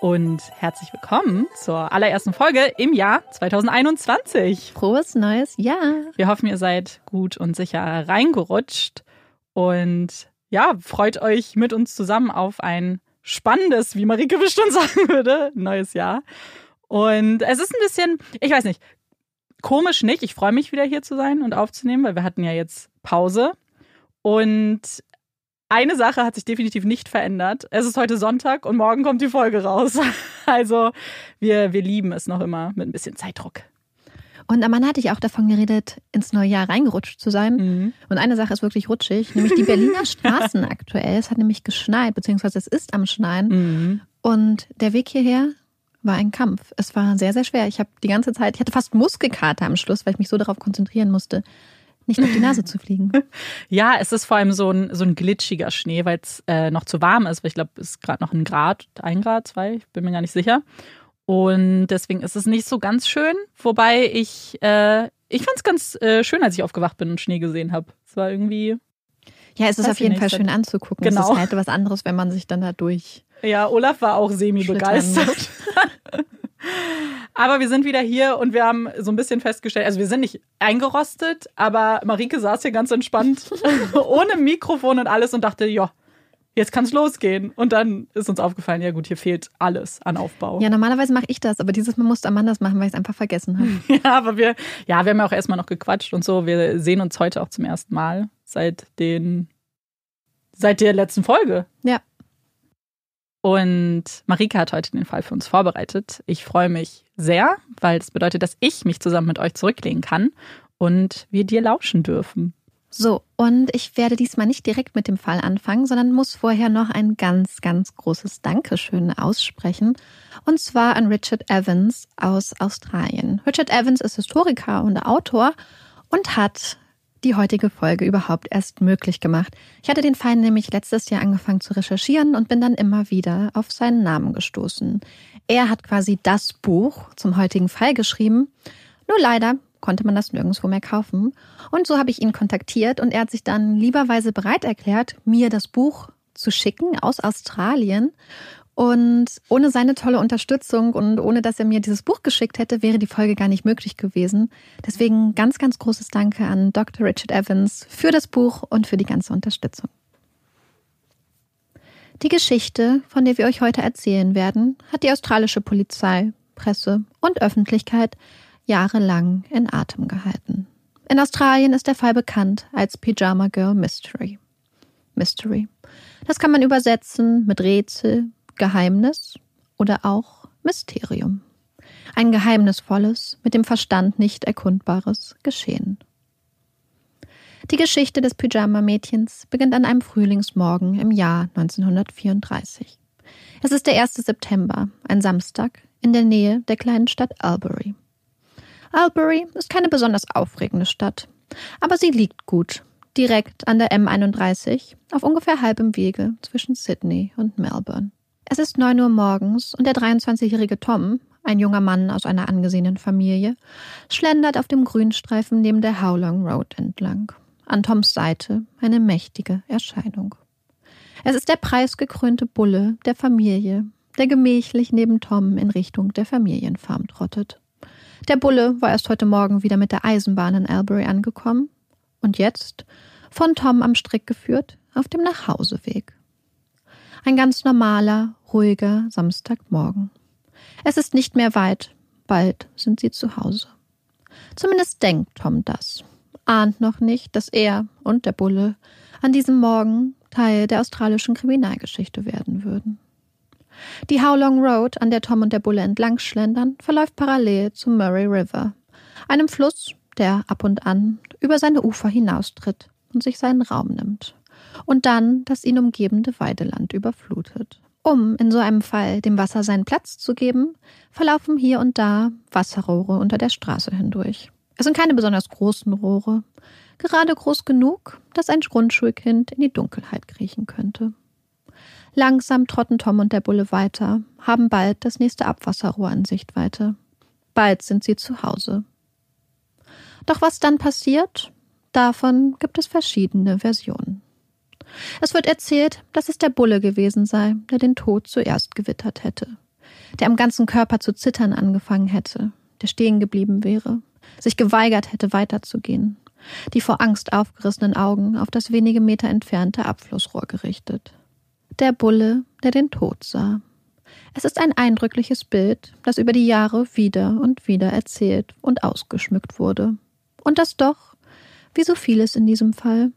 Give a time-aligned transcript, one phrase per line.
[0.00, 4.72] und herzlich willkommen zur allerersten Folge im Jahr 2021.
[4.72, 6.04] Frohes neues Jahr.
[6.16, 9.04] Wir hoffen, ihr seid gut und sicher reingerutscht
[9.54, 15.50] und ja, freut euch mit uns zusammen auf ein spannendes, wie Marike bestimmt sagen würde,
[15.54, 16.22] neues Jahr.
[16.88, 18.80] Und es ist ein bisschen, ich weiß nicht,
[19.62, 20.22] komisch nicht.
[20.22, 23.52] Ich freue mich wieder hier zu sein und aufzunehmen, weil wir hatten ja jetzt Pause.
[24.22, 25.02] Und
[25.68, 27.66] eine Sache hat sich definitiv nicht verändert.
[27.70, 29.98] Es ist heute Sonntag und morgen kommt die Folge raus.
[30.48, 30.92] Also
[31.40, 33.62] wir, wir lieben es noch immer mit ein bisschen Zeitdruck.
[34.46, 37.56] Und Amanda hatte ich auch davon geredet, ins neue Jahr reingerutscht zu sein.
[37.56, 37.92] Mhm.
[38.08, 41.18] Und eine Sache ist wirklich rutschig, nämlich die Berliner Straßen aktuell.
[41.18, 43.48] Es hat nämlich geschneit, beziehungsweise es ist am Schneien.
[43.48, 44.00] Mhm.
[44.22, 45.48] Und der Weg hierher
[46.04, 46.72] war ein Kampf.
[46.76, 47.66] Es war sehr, sehr schwer.
[47.66, 50.36] Ich habe die ganze Zeit, ich hatte fast Muskelkater am Schluss, weil ich mich so
[50.36, 51.42] darauf konzentrieren musste,
[52.06, 53.10] nicht auf die Nase zu fliegen.
[53.68, 56.84] Ja, es ist vor allem so ein, so ein glitschiger Schnee, weil es äh, noch
[56.84, 57.42] zu warm ist.
[57.42, 60.12] Weil ich glaube, es ist gerade noch ein Grad, ein Grad, zwei, ich bin mir
[60.12, 60.62] gar nicht sicher.
[61.26, 63.34] Und deswegen ist es nicht so ganz schön.
[63.56, 67.40] Wobei ich, äh, ich fand es ganz äh, schön, als ich aufgewacht bin und Schnee
[67.40, 67.92] gesehen habe.
[68.06, 68.76] Es war irgendwie.
[69.56, 71.08] Ja, es ist auf jeden nicht, Fall schön anzugucken.
[71.08, 71.22] Genau.
[71.22, 73.24] Es ist halt was anderes, wenn man sich dann da durch.
[73.42, 75.50] Ja, Olaf war auch semi-begeistert.
[77.34, 80.20] Aber wir sind wieder hier und wir haben so ein bisschen festgestellt, also wir sind
[80.20, 83.50] nicht eingerostet, aber Marike saß hier ganz entspannt
[83.94, 85.92] ohne Mikrofon und alles und dachte, ja,
[86.56, 87.52] jetzt kann es losgehen.
[87.54, 90.60] Und dann ist uns aufgefallen, ja gut, hier fehlt alles an Aufbau.
[90.60, 92.98] Ja, normalerweise mache ich das, aber dieses Mal musste Amanda das machen, weil ich es
[92.98, 94.00] einfach vergessen habe.
[94.02, 96.46] ja, aber wir, ja, wir haben ja auch erstmal noch gequatscht und so.
[96.46, 99.48] Wir sehen uns heute auch zum ersten Mal seit den,
[100.52, 101.66] seit der letzten Folge.
[101.82, 102.00] Ja.
[103.46, 106.20] Und Marika hat heute den Fall für uns vorbereitet.
[106.26, 110.32] Ich freue mich sehr, weil das bedeutet, dass ich mich zusammen mit euch zurücklehnen kann
[110.78, 112.54] und wir dir lauschen dürfen.
[112.90, 116.90] So, und ich werde diesmal nicht direkt mit dem Fall anfangen, sondern muss vorher noch
[116.90, 119.94] ein ganz, ganz großes Dankeschön aussprechen.
[120.44, 123.40] Und zwar an Richard Evans aus Australien.
[123.46, 125.52] Richard Evans ist Historiker und Autor
[126.08, 126.78] und hat
[127.24, 129.54] die heutige Folge überhaupt erst möglich gemacht.
[129.82, 133.50] Ich hatte den Fall nämlich letztes Jahr angefangen zu recherchieren und bin dann immer wieder
[133.54, 135.00] auf seinen Namen gestoßen.
[135.48, 138.48] Er hat quasi das Buch zum heutigen Fall geschrieben.
[139.08, 141.32] Nur leider konnte man das nirgendwo mehr kaufen.
[141.70, 145.48] Und so habe ich ihn kontaktiert und er hat sich dann lieberweise bereit erklärt, mir
[145.48, 148.12] das Buch zu schicken aus Australien.
[148.76, 152.98] Und ohne seine tolle Unterstützung und ohne dass er mir dieses Buch geschickt hätte, wäre
[152.98, 154.50] die Folge gar nicht möglich gewesen.
[154.86, 157.06] Deswegen ganz, ganz großes Danke an Dr.
[157.06, 159.88] Richard Evans für das Buch und für die ganze Unterstützung.
[162.22, 167.40] Die Geschichte, von der wir euch heute erzählen werden, hat die australische Polizei, Presse und
[167.40, 168.18] Öffentlichkeit
[168.66, 170.66] jahrelang in Atem gehalten.
[171.08, 174.38] In Australien ist der Fall bekannt als Pyjama Girl Mystery.
[175.14, 175.66] Mystery.
[176.26, 178.26] Das kann man übersetzen mit Rätsel,
[178.56, 179.38] Geheimnis
[179.76, 181.42] oder auch Mysterium.
[182.14, 185.98] Ein geheimnisvolles, mit dem Verstand nicht erkundbares Geschehen.
[187.70, 192.98] Die Geschichte des Pyjama-Mädchens beginnt an einem Frühlingsmorgen im Jahr 1934.
[193.62, 194.14] Es ist der 1.
[194.14, 197.94] September, ein Samstag, in der Nähe der kleinen Stadt Albury.
[198.92, 201.28] Albury ist keine besonders aufregende Stadt,
[201.80, 202.84] aber sie liegt gut,
[203.16, 208.12] direkt an der M31, auf ungefähr halbem Wege zwischen Sydney und Melbourne.
[208.48, 212.96] Es ist neun Uhr morgens und der 23-jährige Tom, ein junger Mann aus einer angesehenen
[212.96, 213.56] Familie,
[214.08, 217.32] schlendert auf dem Grünstreifen neben der Howlong Road entlang.
[217.66, 220.36] An Toms Seite eine mächtige Erscheinung.
[221.24, 223.84] Es ist der preisgekrönte Bulle der Familie,
[224.16, 227.60] der gemächlich neben Tom in Richtung der Familienfarm trottet.
[228.28, 231.68] Der Bulle war erst heute Morgen wieder mit der Eisenbahn in Albury angekommen
[232.20, 232.86] und jetzt,
[233.28, 236.15] von Tom am Strick geführt, auf dem Nachhauseweg.
[237.26, 240.10] Ein ganz normaler, ruhiger Samstagmorgen.
[240.84, 241.92] Es ist nicht mehr weit,
[242.28, 243.66] bald sind sie zu Hause.
[244.54, 246.04] Zumindest denkt Tom das,
[246.44, 248.76] ahnt noch nicht, dass er und der Bulle
[249.22, 253.00] an diesem Morgen Teil der australischen Kriminalgeschichte werden würden.
[254.08, 258.26] Die Howlong Road, an der Tom und der Bulle entlang schlendern, verläuft parallel zum Murray
[258.26, 258.72] River,
[259.26, 264.36] einem Fluss, der ab und an über seine Ufer hinaustritt und sich seinen Raum nimmt
[264.84, 267.80] und dann das ihn umgebende Weideland überflutet.
[268.02, 270.74] Um in so einem Fall dem Wasser seinen Platz zu geben,
[271.10, 274.52] verlaufen hier und da Wasserrohre unter der Straße hindurch.
[274.76, 276.44] Es sind keine besonders großen Rohre,
[276.98, 281.14] gerade groß genug, dass ein Grundschulkind in die Dunkelheit kriechen könnte.
[282.14, 286.94] Langsam trotten Tom und der Bulle weiter, haben bald das nächste Abwasserrohr in Sichtweite.
[287.54, 288.84] Bald sind sie zu Hause.
[290.26, 291.52] Doch was dann passiert,
[291.92, 294.22] davon gibt es verschiedene Versionen.
[295.20, 299.48] Es wird erzählt, dass es der Bulle gewesen sei, der den Tod zuerst gewittert hätte,
[300.20, 302.52] der am ganzen Körper zu zittern angefangen hätte,
[302.82, 304.00] der stehen geblieben wäre,
[304.40, 306.16] sich geweigert hätte weiterzugehen,
[306.74, 311.12] die vor Angst aufgerissenen Augen auf das wenige Meter entfernte Abflussrohr gerichtet
[311.78, 313.60] der Bulle, der den Tod sah.
[314.34, 319.58] Es ist ein eindrückliches Bild, das über die Jahre wieder und wieder erzählt und ausgeschmückt
[319.58, 319.96] wurde.
[320.42, 321.16] Und das doch,
[321.74, 323.12] wie so vieles in diesem Fall,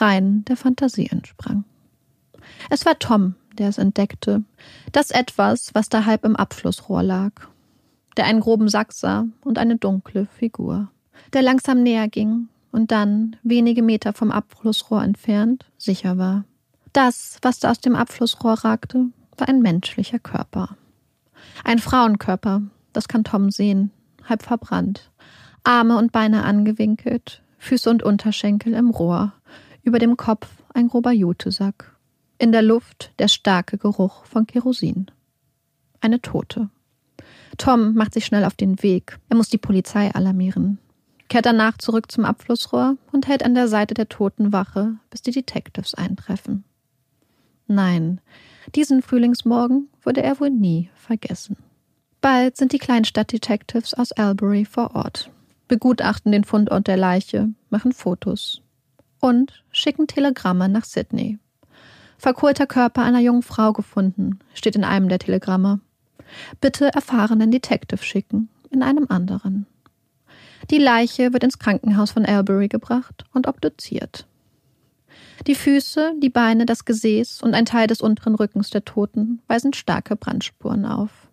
[0.00, 1.64] rein der Fantasie entsprang.
[2.68, 4.42] Es war Tom, der es entdeckte,
[4.92, 7.32] das etwas, was da halb im Abflussrohr lag,
[8.16, 10.90] der einen groben Sack sah und eine dunkle Figur,
[11.32, 16.44] der langsam näher ging und dann, wenige Meter vom Abflussrohr entfernt, sicher war.
[16.92, 20.76] Das, was da aus dem Abflussrohr ragte, war ein menschlicher Körper.
[21.64, 23.90] Ein Frauenkörper, das kann Tom sehen,
[24.28, 25.10] halb verbrannt.
[25.62, 29.32] Arme und Beine angewinkelt, Füße und Unterschenkel im Rohr,
[29.82, 31.96] über dem Kopf ein grober Jutesack.
[32.38, 35.10] In der Luft der starke Geruch von Kerosin.
[36.00, 36.70] Eine Tote.
[37.58, 39.18] Tom macht sich schnell auf den Weg.
[39.28, 40.78] Er muss die Polizei alarmieren.
[41.28, 45.94] Kehrt danach zurück zum Abflussrohr und hält an der Seite der Totenwache, bis die Detectives
[45.94, 46.64] eintreffen.
[47.66, 48.20] Nein,
[48.74, 51.56] diesen Frühlingsmorgen würde er wohl nie vergessen.
[52.20, 55.30] Bald sind die Kleinstadt-Detectives aus Albury vor Ort,
[55.68, 58.62] begutachten den Fundort der Leiche, machen Fotos
[59.20, 61.38] und schicken Telegramme nach Sydney.
[62.18, 65.80] Verkohlter Körper einer jungen Frau gefunden, steht in einem der Telegramme.
[66.60, 69.66] Bitte erfahrenen Detective schicken, in einem anderen.
[70.70, 74.26] Die Leiche wird ins Krankenhaus von Albury gebracht und obduziert.
[75.46, 79.72] Die Füße, die Beine, das Gesäß und ein Teil des unteren Rückens der Toten weisen
[79.72, 81.28] starke Brandspuren auf.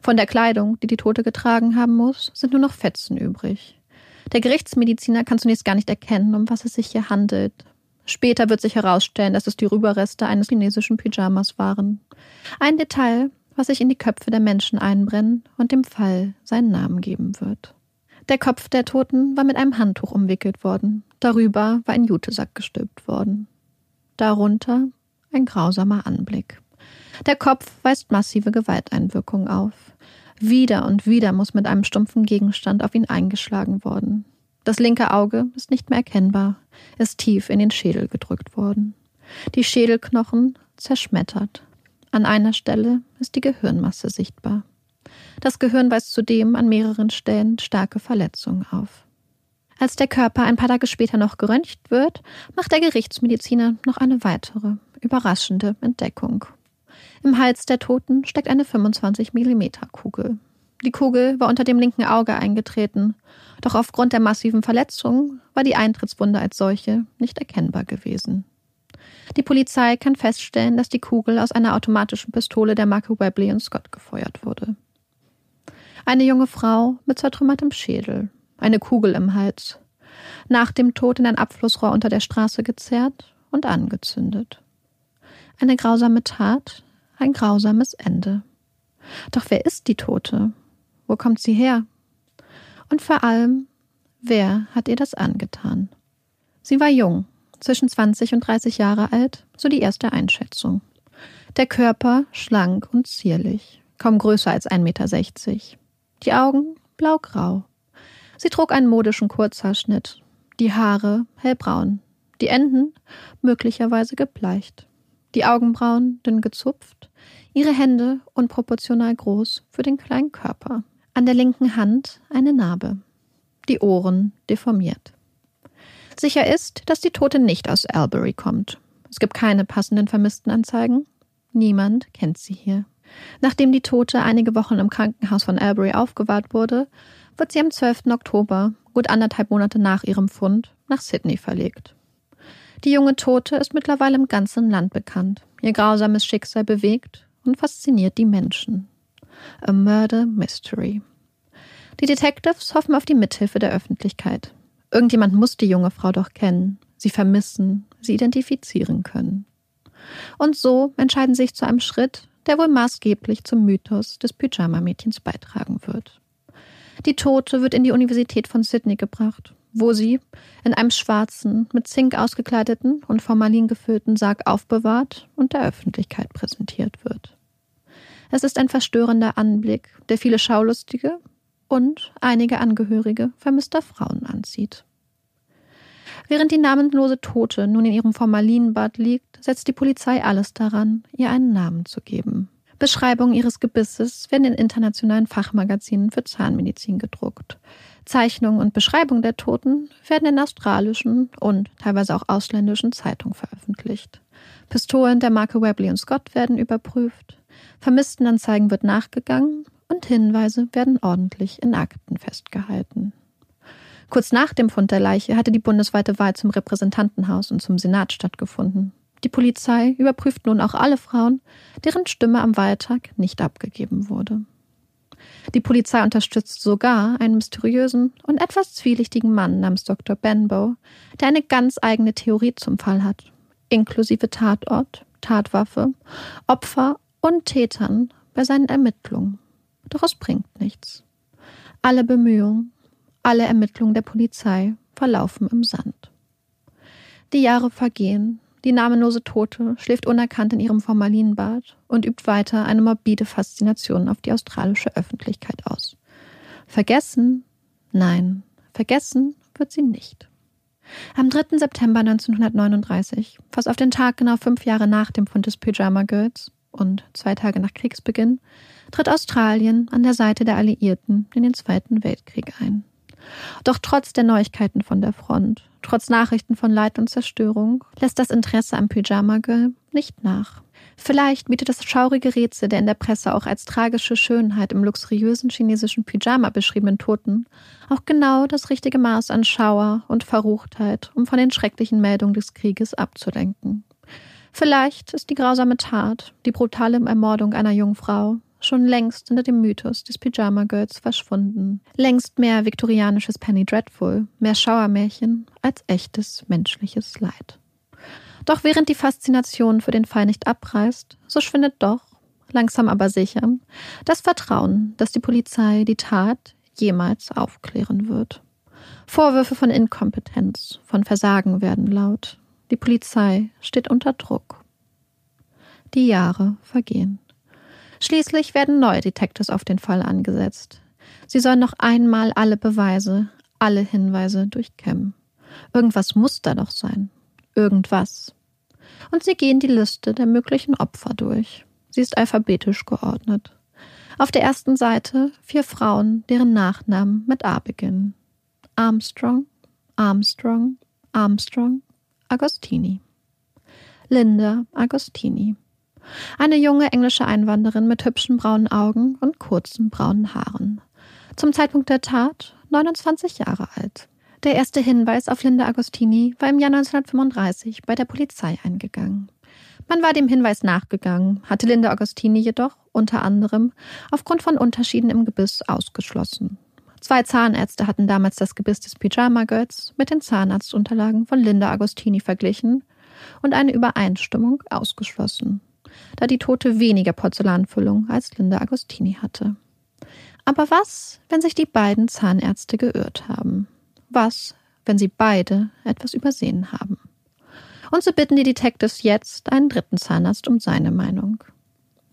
[0.00, 3.78] Von der Kleidung, die die Tote getragen haben muss, sind nur noch Fetzen übrig.
[4.30, 7.52] Der Gerichtsmediziner kann zunächst gar nicht erkennen, um was es sich hier handelt.
[8.04, 12.00] Später wird sich herausstellen, dass es die Rüberreste eines chinesischen Pyjamas waren.
[12.58, 17.00] Ein Detail, was sich in die Köpfe der Menschen einbrennen und dem Fall seinen Namen
[17.00, 17.74] geben wird.
[18.28, 21.04] Der Kopf der Toten war mit einem Handtuch umwickelt worden.
[21.20, 23.48] Darüber war ein Jutesack gestülpt worden.
[24.16, 24.88] Darunter
[25.32, 26.60] ein grausamer Anblick.
[27.26, 29.72] Der Kopf weist massive Gewalteinwirkungen auf.
[30.44, 34.24] Wieder und wieder muss mit einem stumpfen Gegenstand auf ihn eingeschlagen worden.
[34.64, 36.56] Das linke Auge ist nicht mehr erkennbar,
[36.98, 38.94] ist tief in den Schädel gedrückt worden.
[39.54, 41.62] Die Schädelknochen zerschmettert.
[42.10, 44.64] An einer Stelle ist die Gehirnmasse sichtbar.
[45.40, 49.04] Das Gehirn weist zudem an mehreren Stellen starke Verletzungen auf.
[49.78, 52.20] Als der Körper ein paar Tage später noch geröntgt wird,
[52.56, 56.46] macht der Gerichtsmediziner noch eine weitere, überraschende Entdeckung.
[57.24, 59.62] Im Hals der Toten steckt eine 25 mm
[59.92, 60.38] Kugel.
[60.84, 63.14] Die Kugel war unter dem linken Auge eingetreten,
[63.60, 68.44] doch aufgrund der massiven Verletzung war die Eintrittswunde als solche nicht erkennbar gewesen.
[69.36, 73.92] Die Polizei kann feststellen, dass die Kugel aus einer automatischen Pistole der Marke Webley Scott
[73.92, 74.74] gefeuert wurde.
[76.04, 79.78] Eine junge Frau mit zertrümmertem Schädel, eine Kugel im Hals,
[80.48, 84.60] nach dem Tod in ein Abflussrohr unter der Straße gezerrt und angezündet.
[85.60, 86.82] Eine grausame Tat,
[87.22, 88.42] ein grausames Ende.
[89.30, 90.52] Doch wer ist die Tote?
[91.06, 91.84] Wo kommt sie her?
[92.90, 93.66] Und vor allem,
[94.20, 95.88] wer hat ihr das angetan?
[96.62, 97.24] Sie war jung,
[97.60, 100.80] zwischen 20 und 30 Jahre alt, so die erste Einschätzung.
[101.56, 105.78] Der Körper schlank und zierlich, kaum größer als 1,60 Meter.
[106.24, 107.64] Die Augen blaugrau.
[108.36, 110.20] Sie trug einen modischen Kurzhaarschnitt,
[110.58, 112.00] die Haare hellbraun,
[112.40, 112.94] die Enden
[113.40, 114.86] möglicherweise gebleicht,
[115.34, 117.10] die Augenbrauen dünn gezupft,
[117.54, 120.82] ihre Hände unproportional groß für den kleinen Körper.
[121.14, 122.96] An der linken Hand eine Narbe,
[123.68, 125.12] die Ohren deformiert.
[126.18, 128.78] Sicher ist, dass die Tote nicht aus Albury kommt.
[129.10, 131.06] Es gibt keine passenden Vermisstenanzeigen.
[131.52, 132.86] Niemand kennt sie hier.
[133.42, 136.88] Nachdem die Tote einige Wochen im Krankenhaus von Albury aufgewahrt wurde,
[137.36, 138.06] wird sie am 12.
[138.10, 141.94] Oktober, gut anderthalb Monate nach ihrem Fund, nach Sydney verlegt.
[142.84, 145.42] Die junge Tote ist mittlerweile im ganzen Land bekannt.
[145.60, 148.88] Ihr grausames Schicksal bewegt und fasziniert die Menschen.
[149.60, 151.02] A Murder Mystery.
[152.00, 154.54] Die Detectives hoffen auf die Mithilfe der Öffentlichkeit.
[154.90, 159.46] Irgendjemand muss die junge Frau doch kennen, sie vermissen, sie identifizieren können.
[160.38, 165.20] Und so entscheiden sie sich zu einem Schritt, der wohl maßgeblich zum Mythos des Pyjama-Mädchens
[165.20, 166.20] beitragen wird.
[167.06, 170.20] Die Tote wird in die Universität von Sydney gebracht, wo sie
[170.64, 177.04] in einem schwarzen, mit Zink ausgekleideten und Formalin gefüllten Sarg aufbewahrt und der Öffentlichkeit präsentiert
[177.04, 177.31] wird.
[178.32, 181.18] Es ist ein verstörender Anblick, der viele Schaulustige
[181.68, 184.84] und einige Angehörige vermisster Frauen anzieht.
[186.28, 191.28] Während die namenlose Tote nun in ihrem Formalinbad liegt, setzt die Polizei alles daran, ihr
[191.28, 192.48] einen Namen zu geben.
[192.78, 197.58] Beschreibungen ihres Gebisses werden in internationalen Fachmagazinen für Zahnmedizin gedruckt.
[198.06, 204.22] Zeichnungen und Beschreibungen der Toten werden in australischen und teilweise auch ausländischen Zeitungen veröffentlicht.
[204.70, 207.36] Pistolen der Marke Webley Scott werden überprüft.
[207.80, 213.12] Vermisstenanzeigen wird nachgegangen und Hinweise werden ordentlich in Akten festgehalten.
[214.08, 218.12] Kurz nach dem Fund der Leiche hatte die bundesweite Wahl zum Repräsentantenhaus und zum Senat
[218.12, 218.92] stattgefunden.
[219.24, 221.40] Die Polizei überprüft nun auch alle Frauen,
[221.84, 224.42] deren Stimme am Wahltag nicht abgegeben wurde.
[225.54, 230.16] Die Polizei unterstützt sogar einen mysteriösen und etwas zwielichtigen Mann namens Dr.
[230.16, 230.74] Benbow,
[231.20, 233.32] der eine ganz eigene Theorie zum Fall hat,
[233.68, 235.94] inklusive Tatort, Tatwaffe,
[236.46, 239.38] Opfer und Tätern bei seinen Ermittlungen.
[239.88, 241.02] Doch es bringt nichts.
[241.80, 242.72] Alle Bemühungen,
[243.22, 246.12] alle Ermittlungen der Polizei verlaufen im Sand.
[247.32, 252.80] Die Jahre vergehen die namenlose Tote schläft unerkannt in ihrem Formalinbad und übt weiter eine
[252.80, 255.96] morbide Faszination auf die australische Öffentlichkeit aus.
[256.66, 257.44] Vergessen?
[257.90, 260.28] Nein, vergessen wird sie nicht.
[261.16, 261.58] Am 3.
[261.58, 266.52] September 1939, fast auf den Tag genau fünf Jahre nach dem Fund des Pyjama Girls,
[266.72, 268.40] und zwei Tage nach Kriegsbeginn
[268.90, 272.84] tritt Australien an der Seite der Alliierten in den Zweiten Weltkrieg ein.
[273.64, 278.30] Doch trotz der Neuigkeiten von der Front, trotz Nachrichten von Leid und Zerstörung, lässt das
[278.30, 280.62] Interesse am Pyjama Girl nicht nach.
[280.96, 285.50] Vielleicht bietet das schaurige Rätsel der in der Presse auch als tragische Schönheit im luxuriösen
[285.50, 287.46] chinesischen Pyjama beschriebenen Toten
[287.88, 292.54] auch genau das richtige Maß an Schauer und Verruchtheit, um von den schrecklichen Meldungen des
[292.54, 293.84] Krieges abzulenken.
[294.52, 299.60] Vielleicht ist die grausame Tat, die brutale Ermordung einer jungen Frau, schon längst hinter dem
[299.60, 301.80] Mythos des Pyjama Girls verschwunden.
[301.96, 307.58] Längst mehr viktorianisches Penny Dreadful, mehr Schauermärchen als echtes menschliches Leid.
[308.44, 312.02] Doch während die Faszination für den Fall nicht abreißt, so schwindet doch,
[312.52, 313.48] langsam aber sicher,
[314.04, 318.42] das Vertrauen, dass die Polizei die Tat jemals aufklären wird.
[319.06, 322.38] Vorwürfe von Inkompetenz, von Versagen werden laut.
[322.72, 324.64] Die Polizei steht unter Druck.
[325.92, 327.18] Die Jahre vergehen.
[328.00, 330.80] Schließlich werden neue Detectives auf den Fall angesetzt.
[331.26, 335.12] Sie sollen noch einmal alle Beweise, alle Hinweise durchkämmen.
[335.74, 337.10] Irgendwas muss da doch sein.
[337.54, 338.34] Irgendwas.
[339.10, 341.66] Und sie gehen die Liste der möglichen Opfer durch.
[341.90, 343.54] Sie ist alphabetisch geordnet.
[344.16, 348.14] Auf der ersten Seite vier Frauen, deren Nachnamen mit A beginnen.
[348.76, 349.44] Armstrong,
[349.96, 350.78] Armstrong,
[351.12, 351.82] Armstrong,
[352.32, 353.02] Agostini.
[354.08, 355.54] Linda Agostini.
[356.38, 360.80] Eine junge englische Einwanderin mit hübschen braunen Augen und kurzen braunen Haaren.
[361.36, 364.08] Zum Zeitpunkt der Tat 29 Jahre alt.
[364.44, 369.30] Der erste Hinweis auf Linda Agostini war im Jahr 1935 bei der Polizei eingegangen.
[369.86, 373.74] Man war dem Hinweis nachgegangen, hatte Linda Agostini jedoch unter anderem
[374.10, 376.56] aufgrund von Unterschieden im Gebiss ausgeschlossen.
[377.02, 382.20] Zwei Zahnärzte hatten damals das Gebiss des Pyjama Girls mit den Zahnarztunterlagen von Linda Agostini
[382.20, 382.82] verglichen
[383.42, 385.60] und eine Übereinstimmung ausgeschlossen
[386.16, 389.56] da die Tote weniger Porzellanfüllung als Linda Agostini hatte.
[390.44, 393.68] Aber was, wenn sich die beiden Zahnärzte geirrt haben?
[394.08, 394.54] Was,
[394.84, 396.98] wenn sie beide etwas übersehen haben?
[397.90, 401.44] Und so bitten die Detectives jetzt einen dritten Zahnarzt um seine Meinung.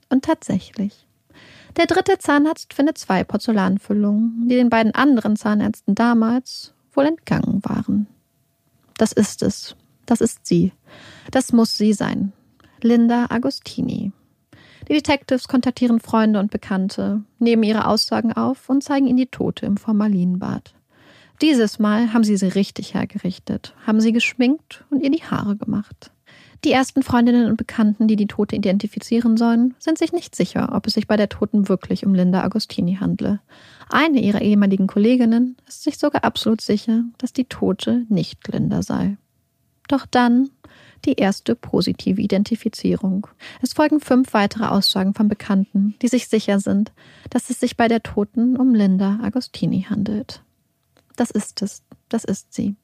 [0.09, 1.07] Und tatsächlich.
[1.77, 8.07] Der dritte Zahnarzt findet zwei Porzellanfüllungen, die den beiden anderen Zahnärzten damals wohl entgangen waren.
[8.97, 9.75] Das ist es.
[10.05, 10.73] Das ist sie.
[11.31, 12.33] Das muss sie sein.
[12.81, 14.11] Linda Agostini.
[14.87, 19.67] Die Detectives kontaktieren Freunde und Bekannte, nehmen ihre Aussagen auf und zeigen ihnen die Tote
[19.67, 20.73] im Formalinbad.
[21.41, 26.11] Dieses Mal haben sie sie richtig hergerichtet, haben sie geschminkt und ihr die Haare gemacht.
[26.65, 30.87] Die ersten Freundinnen und Bekannten, die die Tote identifizieren sollen, sind sich nicht sicher, ob
[30.87, 33.39] es sich bei der Toten wirklich um Linda Agostini handle.
[33.89, 39.17] Eine ihrer ehemaligen Kolleginnen ist sich sogar absolut sicher, dass die Tote nicht Linda sei.
[39.87, 40.49] Doch dann
[41.05, 43.27] die erste positive Identifizierung.
[43.61, 46.91] Es folgen fünf weitere Aussagen von Bekannten, die sich sicher sind,
[47.29, 50.43] dass es sich bei der Toten um Linda Agostini handelt.
[51.15, 52.75] Das ist es, das ist sie.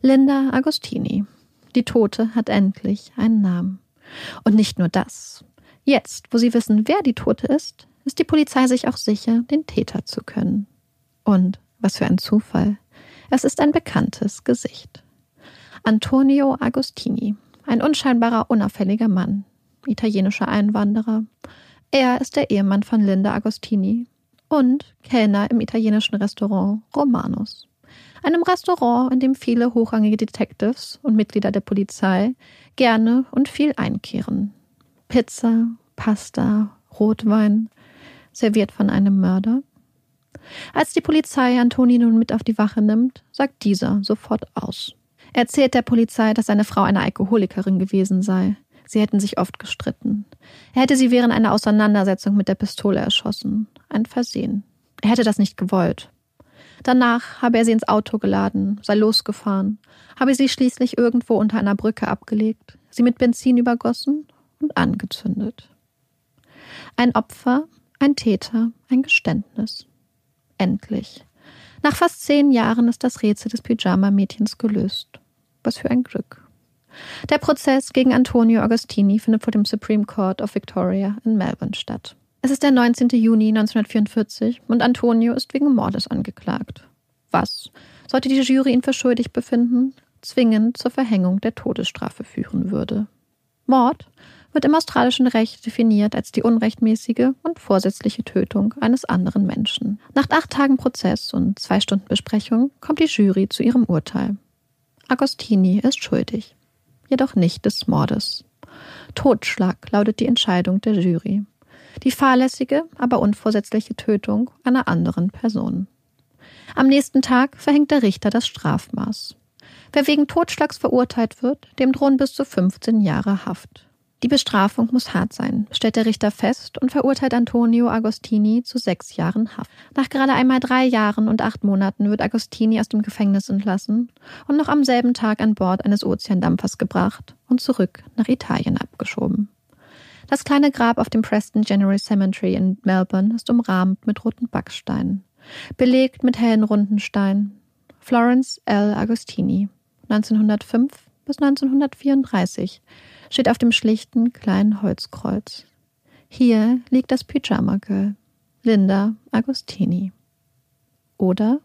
[0.00, 1.26] Linda Agostini.
[1.78, 3.78] Die Tote hat endlich einen Namen.
[4.42, 5.44] Und nicht nur das.
[5.84, 9.64] Jetzt, wo sie wissen, wer die Tote ist, ist die Polizei sich auch sicher, den
[9.64, 10.66] Täter zu können.
[11.22, 12.78] Und was für ein Zufall.
[13.30, 15.04] Es ist ein bekanntes Gesicht.
[15.84, 19.44] Antonio Agostini, ein unscheinbarer, unauffälliger Mann,
[19.86, 21.22] italienischer Einwanderer.
[21.92, 24.08] Er ist der Ehemann von Linda Agostini
[24.48, 27.67] und Kellner im italienischen Restaurant Romanus.
[28.22, 32.34] Einem Restaurant, in dem viele hochrangige Detectives und Mitglieder der Polizei
[32.76, 34.52] gerne und viel einkehren.
[35.08, 37.70] Pizza, Pasta, Rotwein,
[38.32, 39.62] serviert von einem Mörder.
[40.72, 44.94] Als die Polizei Antoni nun mit auf die Wache nimmt, sagt dieser sofort aus.
[45.32, 48.56] Er erzählt der Polizei, dass seine Frau eine Alkoholikerin gewesen sei.
[48.86, 50.24] Sie hätten sich oft gestritten.
[50.74, 53.66] Er hätte sie während einer Auseinandersetzung mit der Pistole erschossen.
[53.90, 54.64] Ein Versehen.
[55.02, 56.10] Er hätte das nicht gewollt.
[56.82, 59.78] Danach habe er sie ins Auto geladen, sei losgefahren,
[60.18, 64.26] habe sie schließlich irgendwo unter einer Brücke abgelegt, sie mit Benzin übergossen
[64.60, 65.68] und angezündet.
[66.96, 67.64] Ein Opfer,
[67.98, 69.86] ein Täter, ein Geständnis.
[70.56, 71.24] Endlich.
[71.82, 75.08] Nach fast zehn Jahren ist das Rätsel des Pyjama-Mädchens gelöst.
[75.62, 76.42] Was für ein Glück.
[77.30, 82.16] Der Prozess gegen Antonio Agostini findet vor dem Supreme Court of Victoria in Melbourne statt.
[82.40, 83.08] Es ist der 19.
[83.08, 86.86] Juni 1944 und Antonio ist wegen Mordes angeklagt.
[87.32, 87.70] Was,
[88.06, 93.06] sollte die Jury ihn für schuldig befinden, zwingend zur Verhängung der Todesstrafe führen würde.
[93.66, 94.08] Mord
[94.52, 100.00] wird im australischen Recht definiert als die unrechtmäßige und vorsätzliche Tötung eines anderen Menschen.
[100.14, 104.36] Nach acht Tagen Prozess und zwei Stunden Besprechung kommt die Jury zu ihrem Urteil.
[105.08, 106.54] Agostini ist schuldig,
[107.08, 108.44] jedoch nicht des Mordes.
[109.14, 111.44] Totschlag lautet die Entscheidung der Jury.
[112.02, 115.86] Die fahrlässige, aber unvorsätzliche Tötung einer anderen Person.
[116.74, 119.34] Am nächsten Tag verhängt der Richter das Strafmaß.
[119.92, 123.88] Wer wegen Totschlags verurteilt wird, dem drohen bis zu 15 Jahre Haft.
[124.24, 129.14] Die Bestrafung muss hart sein, stellt der Richter fest und verurteilt Antonio Agostini zu sechs
[129.14, 129.70] Jahren Haft.
[129.96, 134.10] Nach gerade einmal drei Jahren und acht Monaten wird Agostini aus dem Gefängnis entlassen
[134.48, 139.50] und noch am selben Tag an Bord eines Ozeandampfers gebracht und zurück nach Italien abgeschoben.
[140.28, 145.24] Das kleine Grab auf dem Preston General Cemetery in Melbourne ist umrahmt mit roten Backsteinen,
[145.78, 147.58] belegt mit hellen runden Steinen.
[147.98, 148.92] Florence L.
[148.94, 149.68] Agostini,
[150.10, 150.92] 1905
[151.24, 152.82] bis 1934
[153.30, 155.64] steht auf dem schlichten kleinen Holzkreuz.
[156.28, 158.14] Hier liegt das Pyjama Girl,
[158.62, 160.12] Linda Agostini.
[161.16, 161.60] Oder?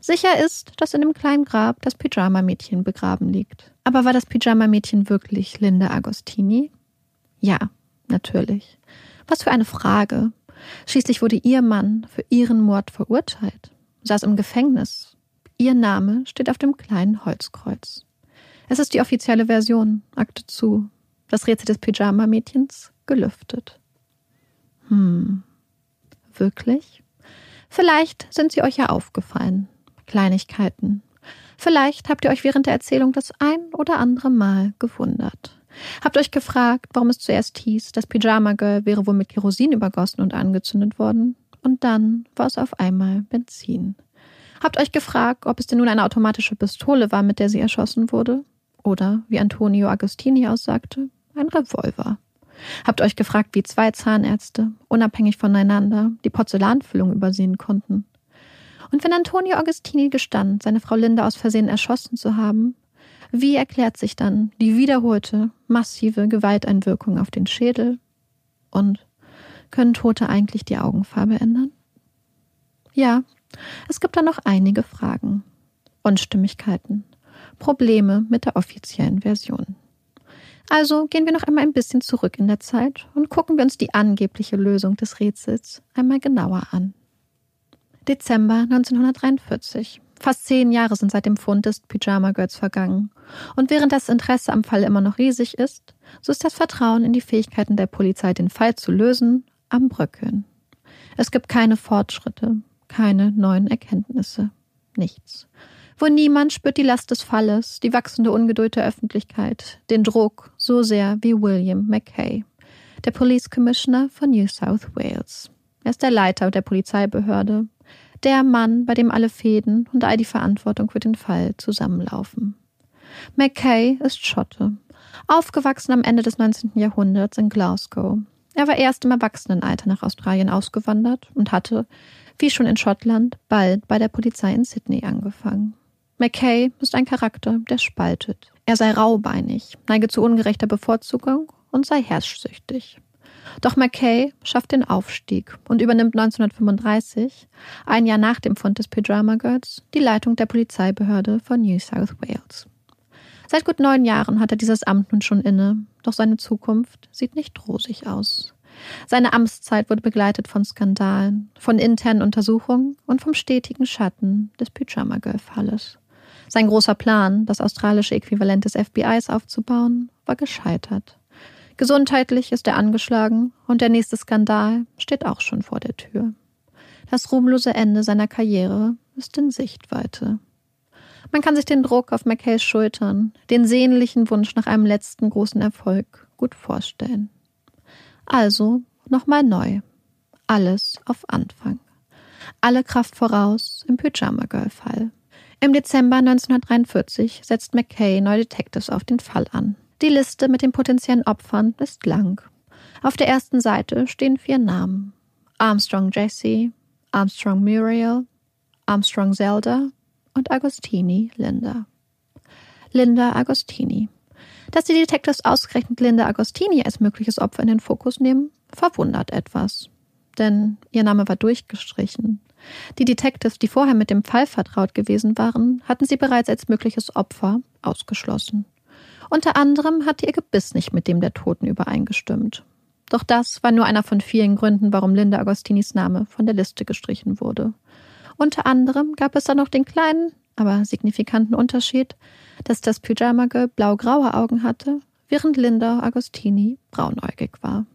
[0.00, 3.72] Sicher ist, dass in dem kleinen Grab das Pyjama-Mädchen begraben liegt.
[3.84, 6.72] Aber war das Pyjama-Mädchen wirklich Linda Agostini?
[7.40, 7.58] Ja,
[8.08, 8.78] natürlich.
[9.26, 10.32] Was für eine Frage.
[10.86, 13.70] Schließlich wurde ihr Mann für ihren Mord verurteilt,
[14.02, 15.16] saß im Gefängnis.
[15.56, 18.06] Ihr Name steht auf dem kleinen Holzkreuz.
[18.68, 20.88] Es ist die offizielle Version, Akte zu.
[21.28, 23.80] Das Rätsel des Pyjama-Mädchens gelüftet.
[24.88, 25.42] Hm.
[26.34, 27.02] Wirklich?
[27.68, 29.68] Vielleicht sind sie euch ja aufgefallen.
[30.06, 31.02] Kleinigkeiten.
[31.56, 35.59] Vielleicht habt ihr euch während der Erzählung das ein oder andere Mal gewundert.
[36.02, 40.20] Habt euch gefragt, warum es zuerst hieß, das Pyjama Girl wäre wohl mit Kerosin übergossen
[40.20, 41.36] und angezündet worden.
[41.62, 43.94] Und dann war es auf einmal Benzin.
[44.62, 48.12] Habt euch gefragt, ob es denn nun eine automatische Pistole war, mit der sie erschossen
[48.12, 48.44] wurde?
[48.82, 52.18] Oder, wie Antonio Agostini aussagte, ein Revolver.
[52.86, 58.04] Habt euch gefragt, wie zwei Zahnärzte, unabhängig voneinander, die Porzellanfüllung übersehen konnten.
[58.92, 62.74] Und wenn Antonio Agostini gestand, seine Frau Linda aus Versehen erschossen zu haben,
[63.32, 67.98] wie erklärt sich dann die wiederholte, massive Gewalteinwirkung auf den Schädel?
[68.70, 69.06] Und
[69.70, 71.72] können Tote eigentlich die Augenfarbe ändern?
[72.92, 73.22] Ja,
[73.88, 75.44] es gibt da noch einige Fragen,
[76.02, 77.04] Unstimmigkeiten,
[77.58, 79.76] Probleme mit der offiziellen Version.
[80.68, 83.76] Also gehen wir noch einmal ein bisschen zurück in der Zeit und gucken wir uns
[83.76, 86.94] die angebliche Lösung des Rätsels einmal genauer an.
[88.06, 90.00] Dezember 1943.
[90.20, 93.10] Fast zehn Jahre sind seit dem Fund des Pyjama Girls vergangen.
[93.56, 97.14] Und während das Interesse am Fall immer noch riesig ist, so ist das Vertrauen in
[97.14, 100.44] die Fähigkeiten der Polizei, den Fall zu lösen, am Bröckeln.
[101.16, 102.56] Es gibt keine Fortschritte,
[102.86, 104.50] keine neuen Erkenntnisse,
[104.94, 105.48] nichts.
[105.96, 110.82] Wo niemand spürt die Last des Falles, die wachsende Ungeduld der Öffentlichkeit, den Druck so
[110.82, 112.44] sehr wie William McKay,
[113.06, 115.50] der Police Commissioner von New South Wales.
[115.82, 117.66] Er ist der Leiter der Polizeibehörde,
[118.22, 122.54] der Mann, bei dem alle Fäden und all die Verantwortung für den Fall zusammenlaufen.
[123.36, 124.72] McKay ist Schotte,
[125.26, 126.72] aufgewachsen am Ende des 19.
[126.74, 128.18] Jahrhunderts in Glasgow.
[128.54, 131.86] Er war erst im Erwachsenenalter nach Australien ausgewandert und hatte,
[132.38, 135.74] wie schon in Schottland, bald bei der Polizei in Sydney angefangen.
[136.18, 138.52] McKay ist ein Charakter, der spaltet.
[138.66, 143.00] Er sei raubeinig, neige zu ungerechter Bevorzugung und sei herrschsüchtig.
[143.60, 147.48] Doch McKay schafft den Aufstieg und übernimmt 1935,
[147.86, 152.14] ein Jahr nach dem Fund des Pyjama Girls, die Leitung der Polizeibehörde von New South
[152.20, 152.66] Wales.
[153.48, 157.34] Seit gut neun Jahren hat er dieses Amt nun schon inne, doch seine Zukunft sieht
[157.34, 158.54] nicht rosig aus.
[159.06, 165.18] Seine Amtszeit wurde begleitet von Skandalen, von internen Untersuchungen und vom stetigen Schatten des Pyjama
[165.18, 165.98] Girl Falles.
[166.48, 171.19] Sein großer Plan, das australische Äquivalent des FBIs aufzubauen, war gescheitert.
[171.80, 176.34] Gesundheitlich ist er angeschlagen und der nächste Skandal steht auch schon vor der Tür.
[177.10, 180.40] Das ruhmlose Ende seiner Karriere ist in Sichtweite.
[181.32, 185.62] Man kann sich den Druck auf McKays Schultern, den sehnlichen Wunsch nach einem letzten großen
[185.62, 187.30] Erfolg gut vorstellen.
[188.26, 189.80] Also nochmal neu.
[190.46, 191.80] Alles auf Anfang.
[192.60, 195.12] Alle Kraft voraus im Pyjama Girl Fall.
[195.60, 199.76] Im Dezember 1943 setzt McKay neue Detectives auf den Fall an.
[200.02, 202.40] Die Liste mit den potenziellen Opfern ist lang.
[203.02, 205.12] Auf der ersten Seite stehen vier Namen.
[205.58, 206.72] Armstrong Jesse,
[207.12, 208.26] Armstrong Muriel,
[208.86, 209.90] Armstrong Zelda
[210.32, 211.84] und Agostini Linda.
[212.92, 214.08] Linda Agostini.
[214.70, 219.90] Dass die Detectives ausgerechnet Linda Agostini als mögliches Opfer in den Fokus nehmen, verwundert etwas.
[220.38, 222.40] Denn ihr Name war durchgestrichen.
[222.98, 227.14] Die Detectives, die vorher mit dem Fall vertraut gewesen waren, hatten sie bereits als mögliches
[227.14, 228.64] Opfer ausgeschlossen.
[229.30, 232.64] Unter anderem hatte ihr Gebiss nicht mit dem der Toten übereingestimmt.
[233.08, 236.84] Doch das war nur einer von vielen Gründen, warum Linda Agostinis Name von der Liste
[236.84, 237.72] gestrichen wurde.
[238.36, 242.16] Unter anderem gab es dann noch den kleinen, aber signifikanten Unterschied,
[242.64, 247.86] dass das Pyjama Girl blau-graue Augen hatte, während Linda Agostini braunäugig war.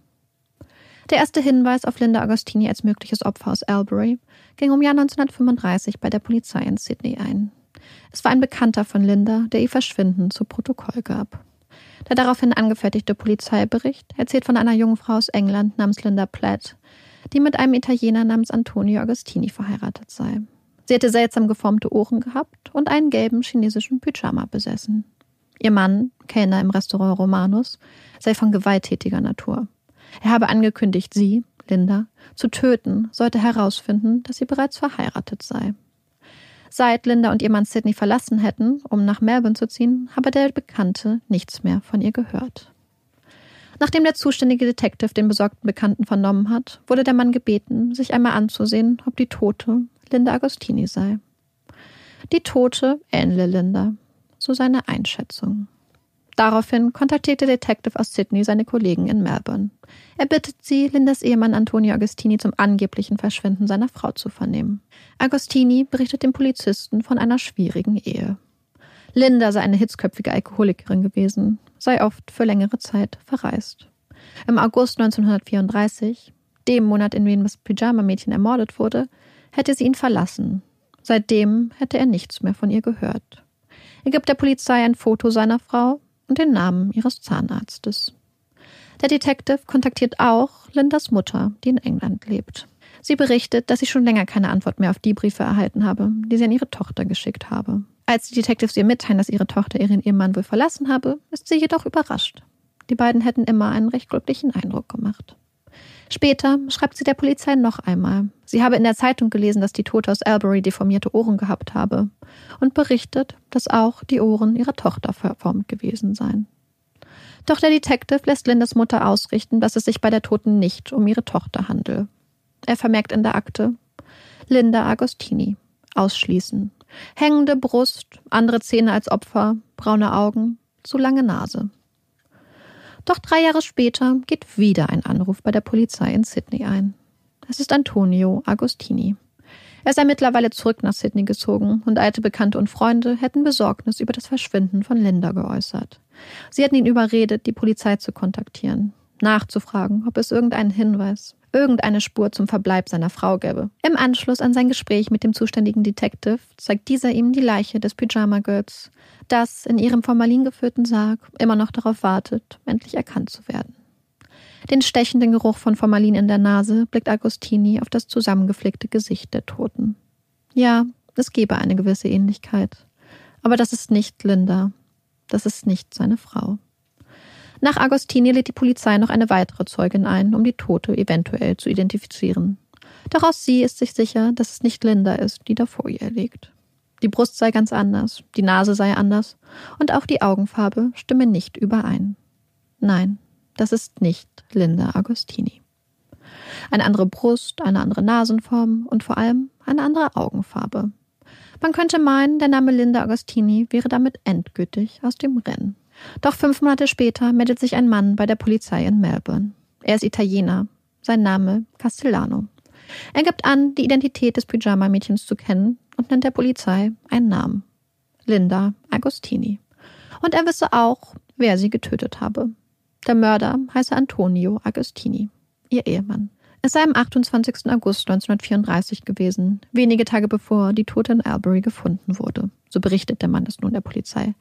[1.10, 4.19] Der erste Hinweis auf Linda Agostini als mögliches Opfer aus Albury
[4.56, 7.52] ging um Jahr 1935 bei der Polizei in Sydney ein.
[8.12, 11.43] Es war ein Bekannter von Linda, der ihr Verschwinden zu Protokoll gab.
[12.08, 16.78] Der daraufhin angefertigte Polizeibericht erzählt von einer jungen Frau aus England namens Linda Platt,
[17.34, 20.41] die mit einem Italiener namens Antonio Agostini verheiratet sei.
[20.86, 25.04] Sie hätte seltsam geformte Ohren gehabt und einen gelben chinesischen Pyjama besessen.
[25.60, 27.80] Ihr Mann, Kellner im Restaurant Romanus,
[28.19, 29.67] sei von gewalttätiger Natur.
[30.21, 35.74] Er habe angekündigt, sie, Linda, zu töten, sollte herausfinden, dass sie bereits verheiratet sei.
[36.77, 40.51] Seit Linda und ihr Mann Sydney verlassen hätten, um nach Melbourne zu ziehen, habe der
[40.51, 42.69] Bekannte nichts mehr von ihr gehört.
[43.79, 48.33] Nachdem der zuständige Detective den besorgten Bekannten vernommen hat, wurde der Mann gebeten, sich einmal
[48.33, 51.19] anzusehen, ob die Tote Linda Agostini sei.
[52.33, 53.93] Die Tote ähnle Linda,
[54.38, 55.69] so seine Einschätzung.
[56.36, 59.69] Daraufhin kontaktierte der Detective aus Sydney seine Kollegen in Melbourne.
[60.17, 64.82] Er bittet sie, Lindas Ehemann Antonio Agostini zum angeblichen Verschwinden seiner Frau zu vernehmen.
[65.17, 68.38] Agostini berichtet dem Polizisten von einer schwierigen Ehe.
[69.13, 73.88] Linda sei eine hitzköpfige Alkoholikerin gewesen, sei oft für längere Zeit verreist.
[74.45, 76.34] Im August 1934,
[76.67, 79.08] dem Monat, in dem das Pyjama-Mädchen ermordet wurde,
[79.52, 80.63] hätte sie ihn verlassen.
[81.02, 83.43] Seitdem hätte er nichts mehr von ihr gehört.
[84.04, 88.13] Er gibt der Polizei ein Foto seiner Frau und den Namen ihres Zahnarztes.
[89.01, 92.67] Der Detective kontaktiert auch Lindas Mutter, die in England lebt.
[93.01, 96.38] Sie berichtet, dass sie schon länger keine Antwort mehr auf die Briefe erhalten habe, die
[96.38, 97.83] sie an ihre Tochter geschickt habe.
[98.05, 101.59] Als die Detectives ihr mitteilen, dass ihre Tochter ihren Ehemann wohl verlassen habe, ist sie
[101.59, 102.43] jedoch überrascht.
[102.89, 105.35] Die beiden hätten immer einen recht glücklichen Eindruck gemacht.
[106.10, 108.30] Später schreibt sie der Polizei noch einmal.
[108.46, 112.10] Sie habe in der Zeitung gelesen, dass die Tote aus Albury deformierte Ohren gehabt habe
[112.60, 116.48] und berichtet, dass auch die Ohren ihrer Tochter verformt gewesen seien.
[117.46, 121.06] Doch der Detective lässt Lindas Mutter ausrichten, dass es sich bei der Toten nicht um
[121.08, 122.08] ihre Tochter handele.
[122.65, 123.74] Er vermerkt in der Akte
[124.48, 125.56] Linda Agostini.
[125.96, 126.72] Ausschließen.
[127.15, 131.70] Hängende Brust, andere Zähne als Opfer, braune Augen, zu lange Nase.
[133.06, 136.96] Doch drei Jahre später geht wieder ein Anruf bei der Polizei in Sydney ein.
[137.48, 139.15] Es ist Antonio Agostini.
[139.84, 144.13] Er sei mittlerweile zurück nach Sydney gezogen und alte Bekannte und Freunde hätten Besorgnis über
[144.13, 146.02] das Verschwinden von Linda geäußert.
[146.50, 152.32] Sie hätten ihn überredet, die Polizei zu kontaktieren, nachzufragen, ob es irgendeinen Hinweis, irgendeine Spur
[152.32, 153.70] zum Verbleib seiner Frau gäbe.
[153.82, 157.96] Im Anschluss an sein Gespräch mit dem zuständigen Detective zeigt dieser ihm die Leiche des
[157.96, 158.91] Pyjama Girls,
[159.30, 163.76] das in ihrem Formalin geführten Sarg immer noch darauf wartet, endlich erkannt zu werden.
[164.70, 169.46] Den stechenden Geruch von Formalin in der Nase blickt Agostini auf das zusammengeflickte Gesicht der
[169.46, 169.96] Toten.
[170.54, 172.86] Ja, es gebe eine gewisse Ähnlichkeit.
[173.41, 174.72] Aber das ist nicht Linda.
[175.28, 176.58] Das ist nicht seine Frau.
[177.65, 181.67] Nach Agostini lädt die Polizei noch eine weitere Zeugin ein, um die Tote eventuell zu
[181.67, 182.60] identifizieren.
[183.10, 186.12] Doch auch sie ist sich sicher, dass es nicht Linda ist, die da vor ihr
[186.12, 186.51] liegt.
[187.01, 189.38] Die Brust sei ganz anders, die Nase sei anders
[189.80, 192.15] und auch die Augenfarbe stimme nicht überein.
[192.82, 193.17] Nein,
[193.58, 195.63] das ist nicht Linda Agostini.
[196.69, 200.91] Eine andere Brust, eine andere Nasenform und vor allem eine andere Augenfarbe.
[201.63, 205.75] Man könnte meinen, der Name Linda Agostini wäre damit endgültig aus dem Rennen.
[206.21, 209.51] Doch fünf Monate später meldet sich ein Mann bei der Polizei in Melbourne.
[209.84, 210.67] Er ist Italiener.
[211.01, 212.45] Sein Name Castellano.
[213.13, 217.63] Er gibt an, die Identität des Pyjama-Mädchens zu kennen und nennt der Polizei einen Namen.
[218.25, 219.60] Linda Agostini.
[220.21, 222.49] Und er wisse auch, wer sie getötet habe.
[223.05, 225.29] Der Mörder heiße Antonio Agostini,
[225.69, 226.29] ihr Ehemann.
[226.63, 227.67] Es sei am 28.
[227.67, 232.49] August 1934 gewesen, wenige Tage bevor die Tote in Albury gefunden wurde.
[232.69, 234.34] So berichtet der Mann es nun der Polizei.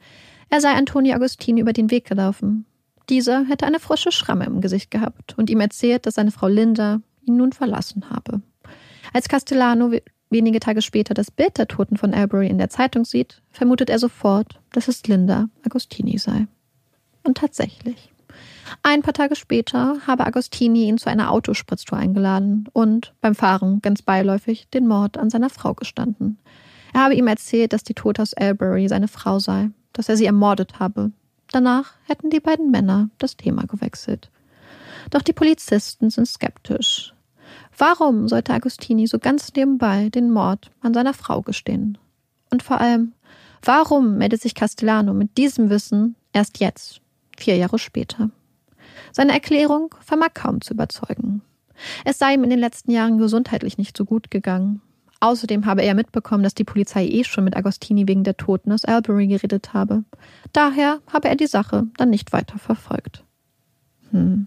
[0.49, 2.65] Er sei Antonio Agostini über den Weg gelaufen.
[3.09, 7.01] Dieser hätte eine frische Schramme im Gesicht gehabt und ihm erzählt, dass seine Frau Linda
[7.23, 8.41] ihn nun verlassen habe.
[9.13, 9.91] Als Castellano
[10.29, 13.99] wenige Tage später das Bild der Toten von Albury in der Zeitung sieht, vermutet er
[13.99, 16.47] sofort, dass es Linda Agostini sei.
[17.23, 18.11] Und tatsächlich.
[18.83, 24.01] Ein paar Tage später habe Agostini ihn zu einer Autospritztour eingeladen und beim Fahren ganz
[24.01, 26.37] beiläufig den Mord an seiner Frau gestanden.
[26.93, 30.25] Er habe ihm erzählt, dass die Tote aus Albury seine Frau sei, dass er sie
[30.25, 31.11] ermordet habe.
[31.51, 34.29] Danach hätten die beiden Männer das Thema gewechselt.
[35.09, 37.13] Doch die Polizisten sind skeptisch.
[37.77, 41.97] Warum sollte Agostini so ganz nebenbei den Mord an seiner Frau gestehen?
[42.51, 43.13] Und vor allem,
[43.63, 47.01] warum meldet sich Castellano mit diesem Wissen erst jetzt,
[47.37, 48.29] vier Jahre später?
[49.11, 51.41] Seine Erklärung vermag kaum zu überzeugen.
[52.03, 54.81] Es sei ihm in den letzten Jahren gesundheitlich nicht so gut gegangen.
[55.25, 58.85] Außerdem habe er mitbekommen, dass die Polizei eh schon mit Agostini wegen der Toten aus
[58.85, 60.03] Albury geredet habe.
[60.53, 63.23] Daher habe er die Sache dann nicht weiter verfolgt.
[64.11, 64.45] Hm,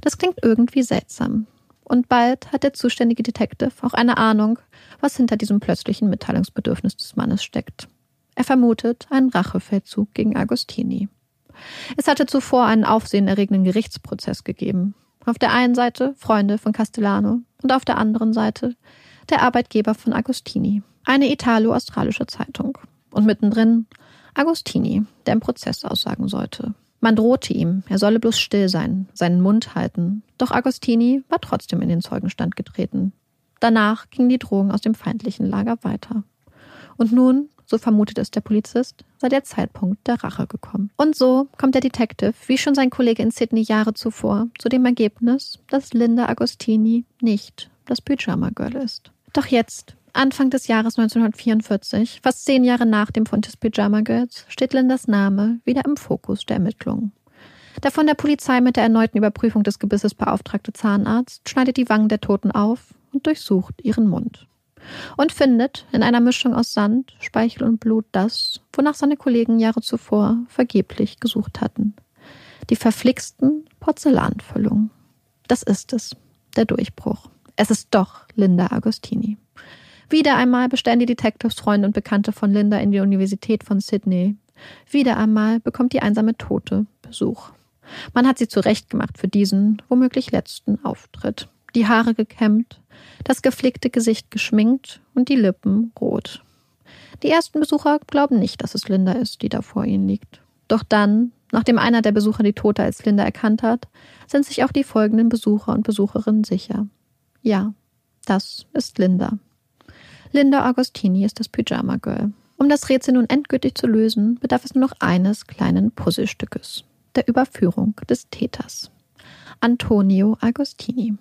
[0.00, 1.46] das klingt irgendwie seltsam.
[1.84, 4.58] Und bald hat der zuständige Detective auch eine Ahnung,
[5.00, 7.86] was hinter diesem plötzlichen Mitteilungsbedürfnis des Mannes steckt.
[8.36, 11.10] Er vermutet einen Rachefeldzug gegen Agostini.
[11.98, 14.94] Es hatte zuvor einen aufsehenerregenden Gerichtsprozess gegeben.
[15.26, 18.76] Auf der einen Seite Freunde von Castellano und auf der anderen Seite
[19.30, 22.78] der Arbeitgeber von Agostini, eine italo-australische Zeitung.
[23.10, 23.86] Und mittendrin
[24.34, 26.74] Agostini, der im Prozess aussagen sollte.
[27.00, 30.22] Man drohte ihm, er solle bloß still sein, seinen Mund halten.
[30.38, 33.12] Doch Agostini war trotzdem in den Zeugenstand getreten.
[33.60, 36.24] Danach ging die Drohung aus dem feindlichen Lager weiter.
[36.96, 40.90] Und nun, so vermutet es der Polizist, sei der Zeitpunkt der Rache gekommen.
[40.96, 44.84] Und so kommt der Detective, wie schon sein Kollege in Sydney Jahre zuvor, zu dem
[44.84, 49.10] Ergebnis, dass Linda Agostini nicht das Pyjama Girl ist.
[49.36, 54.46] Doch jetzt, Anfang des Jahres 1944, fast zehn Jahre nach dem Fund des Pyjama Girls,
[54.48, 57.12] steht Lindas Name wieder im Fokus der Ermittlungen.
[57.82, 62.08] Der von der Polizei mit der erneuten Überprüfung des Gebisses beauftragte Zahnarzt schneidet die Wangen
[62.08, 64.46] der Toten auf und durchsucht ihren Mund.
[65.18, 69.82] Und findet in einer Mischung aus Sand, Speichel und Blut das, wonach seine Kollegen Jahre
[69.82, 71.94] zuvor vergeblich gesucht hatten.
[72.70, 74.88] Die verflixten Porzellanfüllungen.
[75.46, 76.16] Das ist es,
[76.56, 77.28] der Durchbruch.
[77.56, 79.38] Es ist doch Linda Agostini.
[80.10, 84.36] Wieder einmal bestellen die Detectives Freunde und Bekannte von Linda in die Universität von Sydney.
[84.90, 87.50] Wieder einmal bekommt die einsame Tote Besuch.
[88.12, 91.48] Man hat sie zurechtgemacht für diesen, womöglich letzten Auftritt.
[91.74, 92.80] Die Haare gekämmt,
[93.24, 96.42] das geflickte Gesicht geschminkt und die Lippen rot.
[97.22, 100.42] Die ersten Besucher glauben nicht, dass es Linda ist, die da vor ihnen liegt.
[100.68, 103.88] Doch dann, nachdem einer der Besucher die Tote als Linda erkannt hat,
[104.26, 106.86] sind sich auch die folgenden Besucher und Besucherinnen sicher.
[107.46, 107.74] Ja,
[108.24, 109.38] das ist Linda.
[110.32, 112.32] Linda Agostini ist das Pyjama Girl.
[112.56, 116.82] Um das Rätsel nun endgültig zu lösen, bedarf es nur noch eines kleinen Puzzlestückes,
[117.14, 118.90] der Überführung des Täters.
[119.60, 121.14] Antonio Agostini.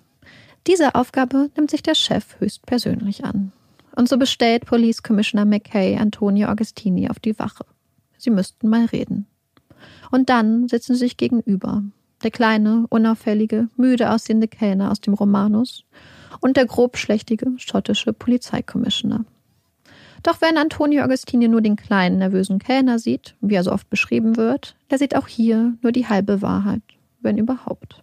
[0.65, 3.51] Diese Aufgabe nimmt sich der Chef höchstpersönlich an.
[3.95, 7.67] Und so bestellt Police Commissioner McKay Antonio Agostini auf die Wache.
[8.17, 9.27] Sie müssten mal reden.
[10.09, 11.83] Und dann sitzen sie sich gegenüber.
[12.25, 15.83] Der kleine, unauffällige, müde aussehende Kellner aus dem Romanus
[16.41, 19.25] und der grobschlächtige schottische Polizeikommissioner.
[20.23, 24.37] Doch wenn Antonio Agostini nur den kleinen, nervösen Kellner sieht, wie er so oft beschrieben
[24.37, 26.81] wird, der sieht auch hier nur die halbe Wahrheit,
[27.21, 28.01] wenn überhaupt.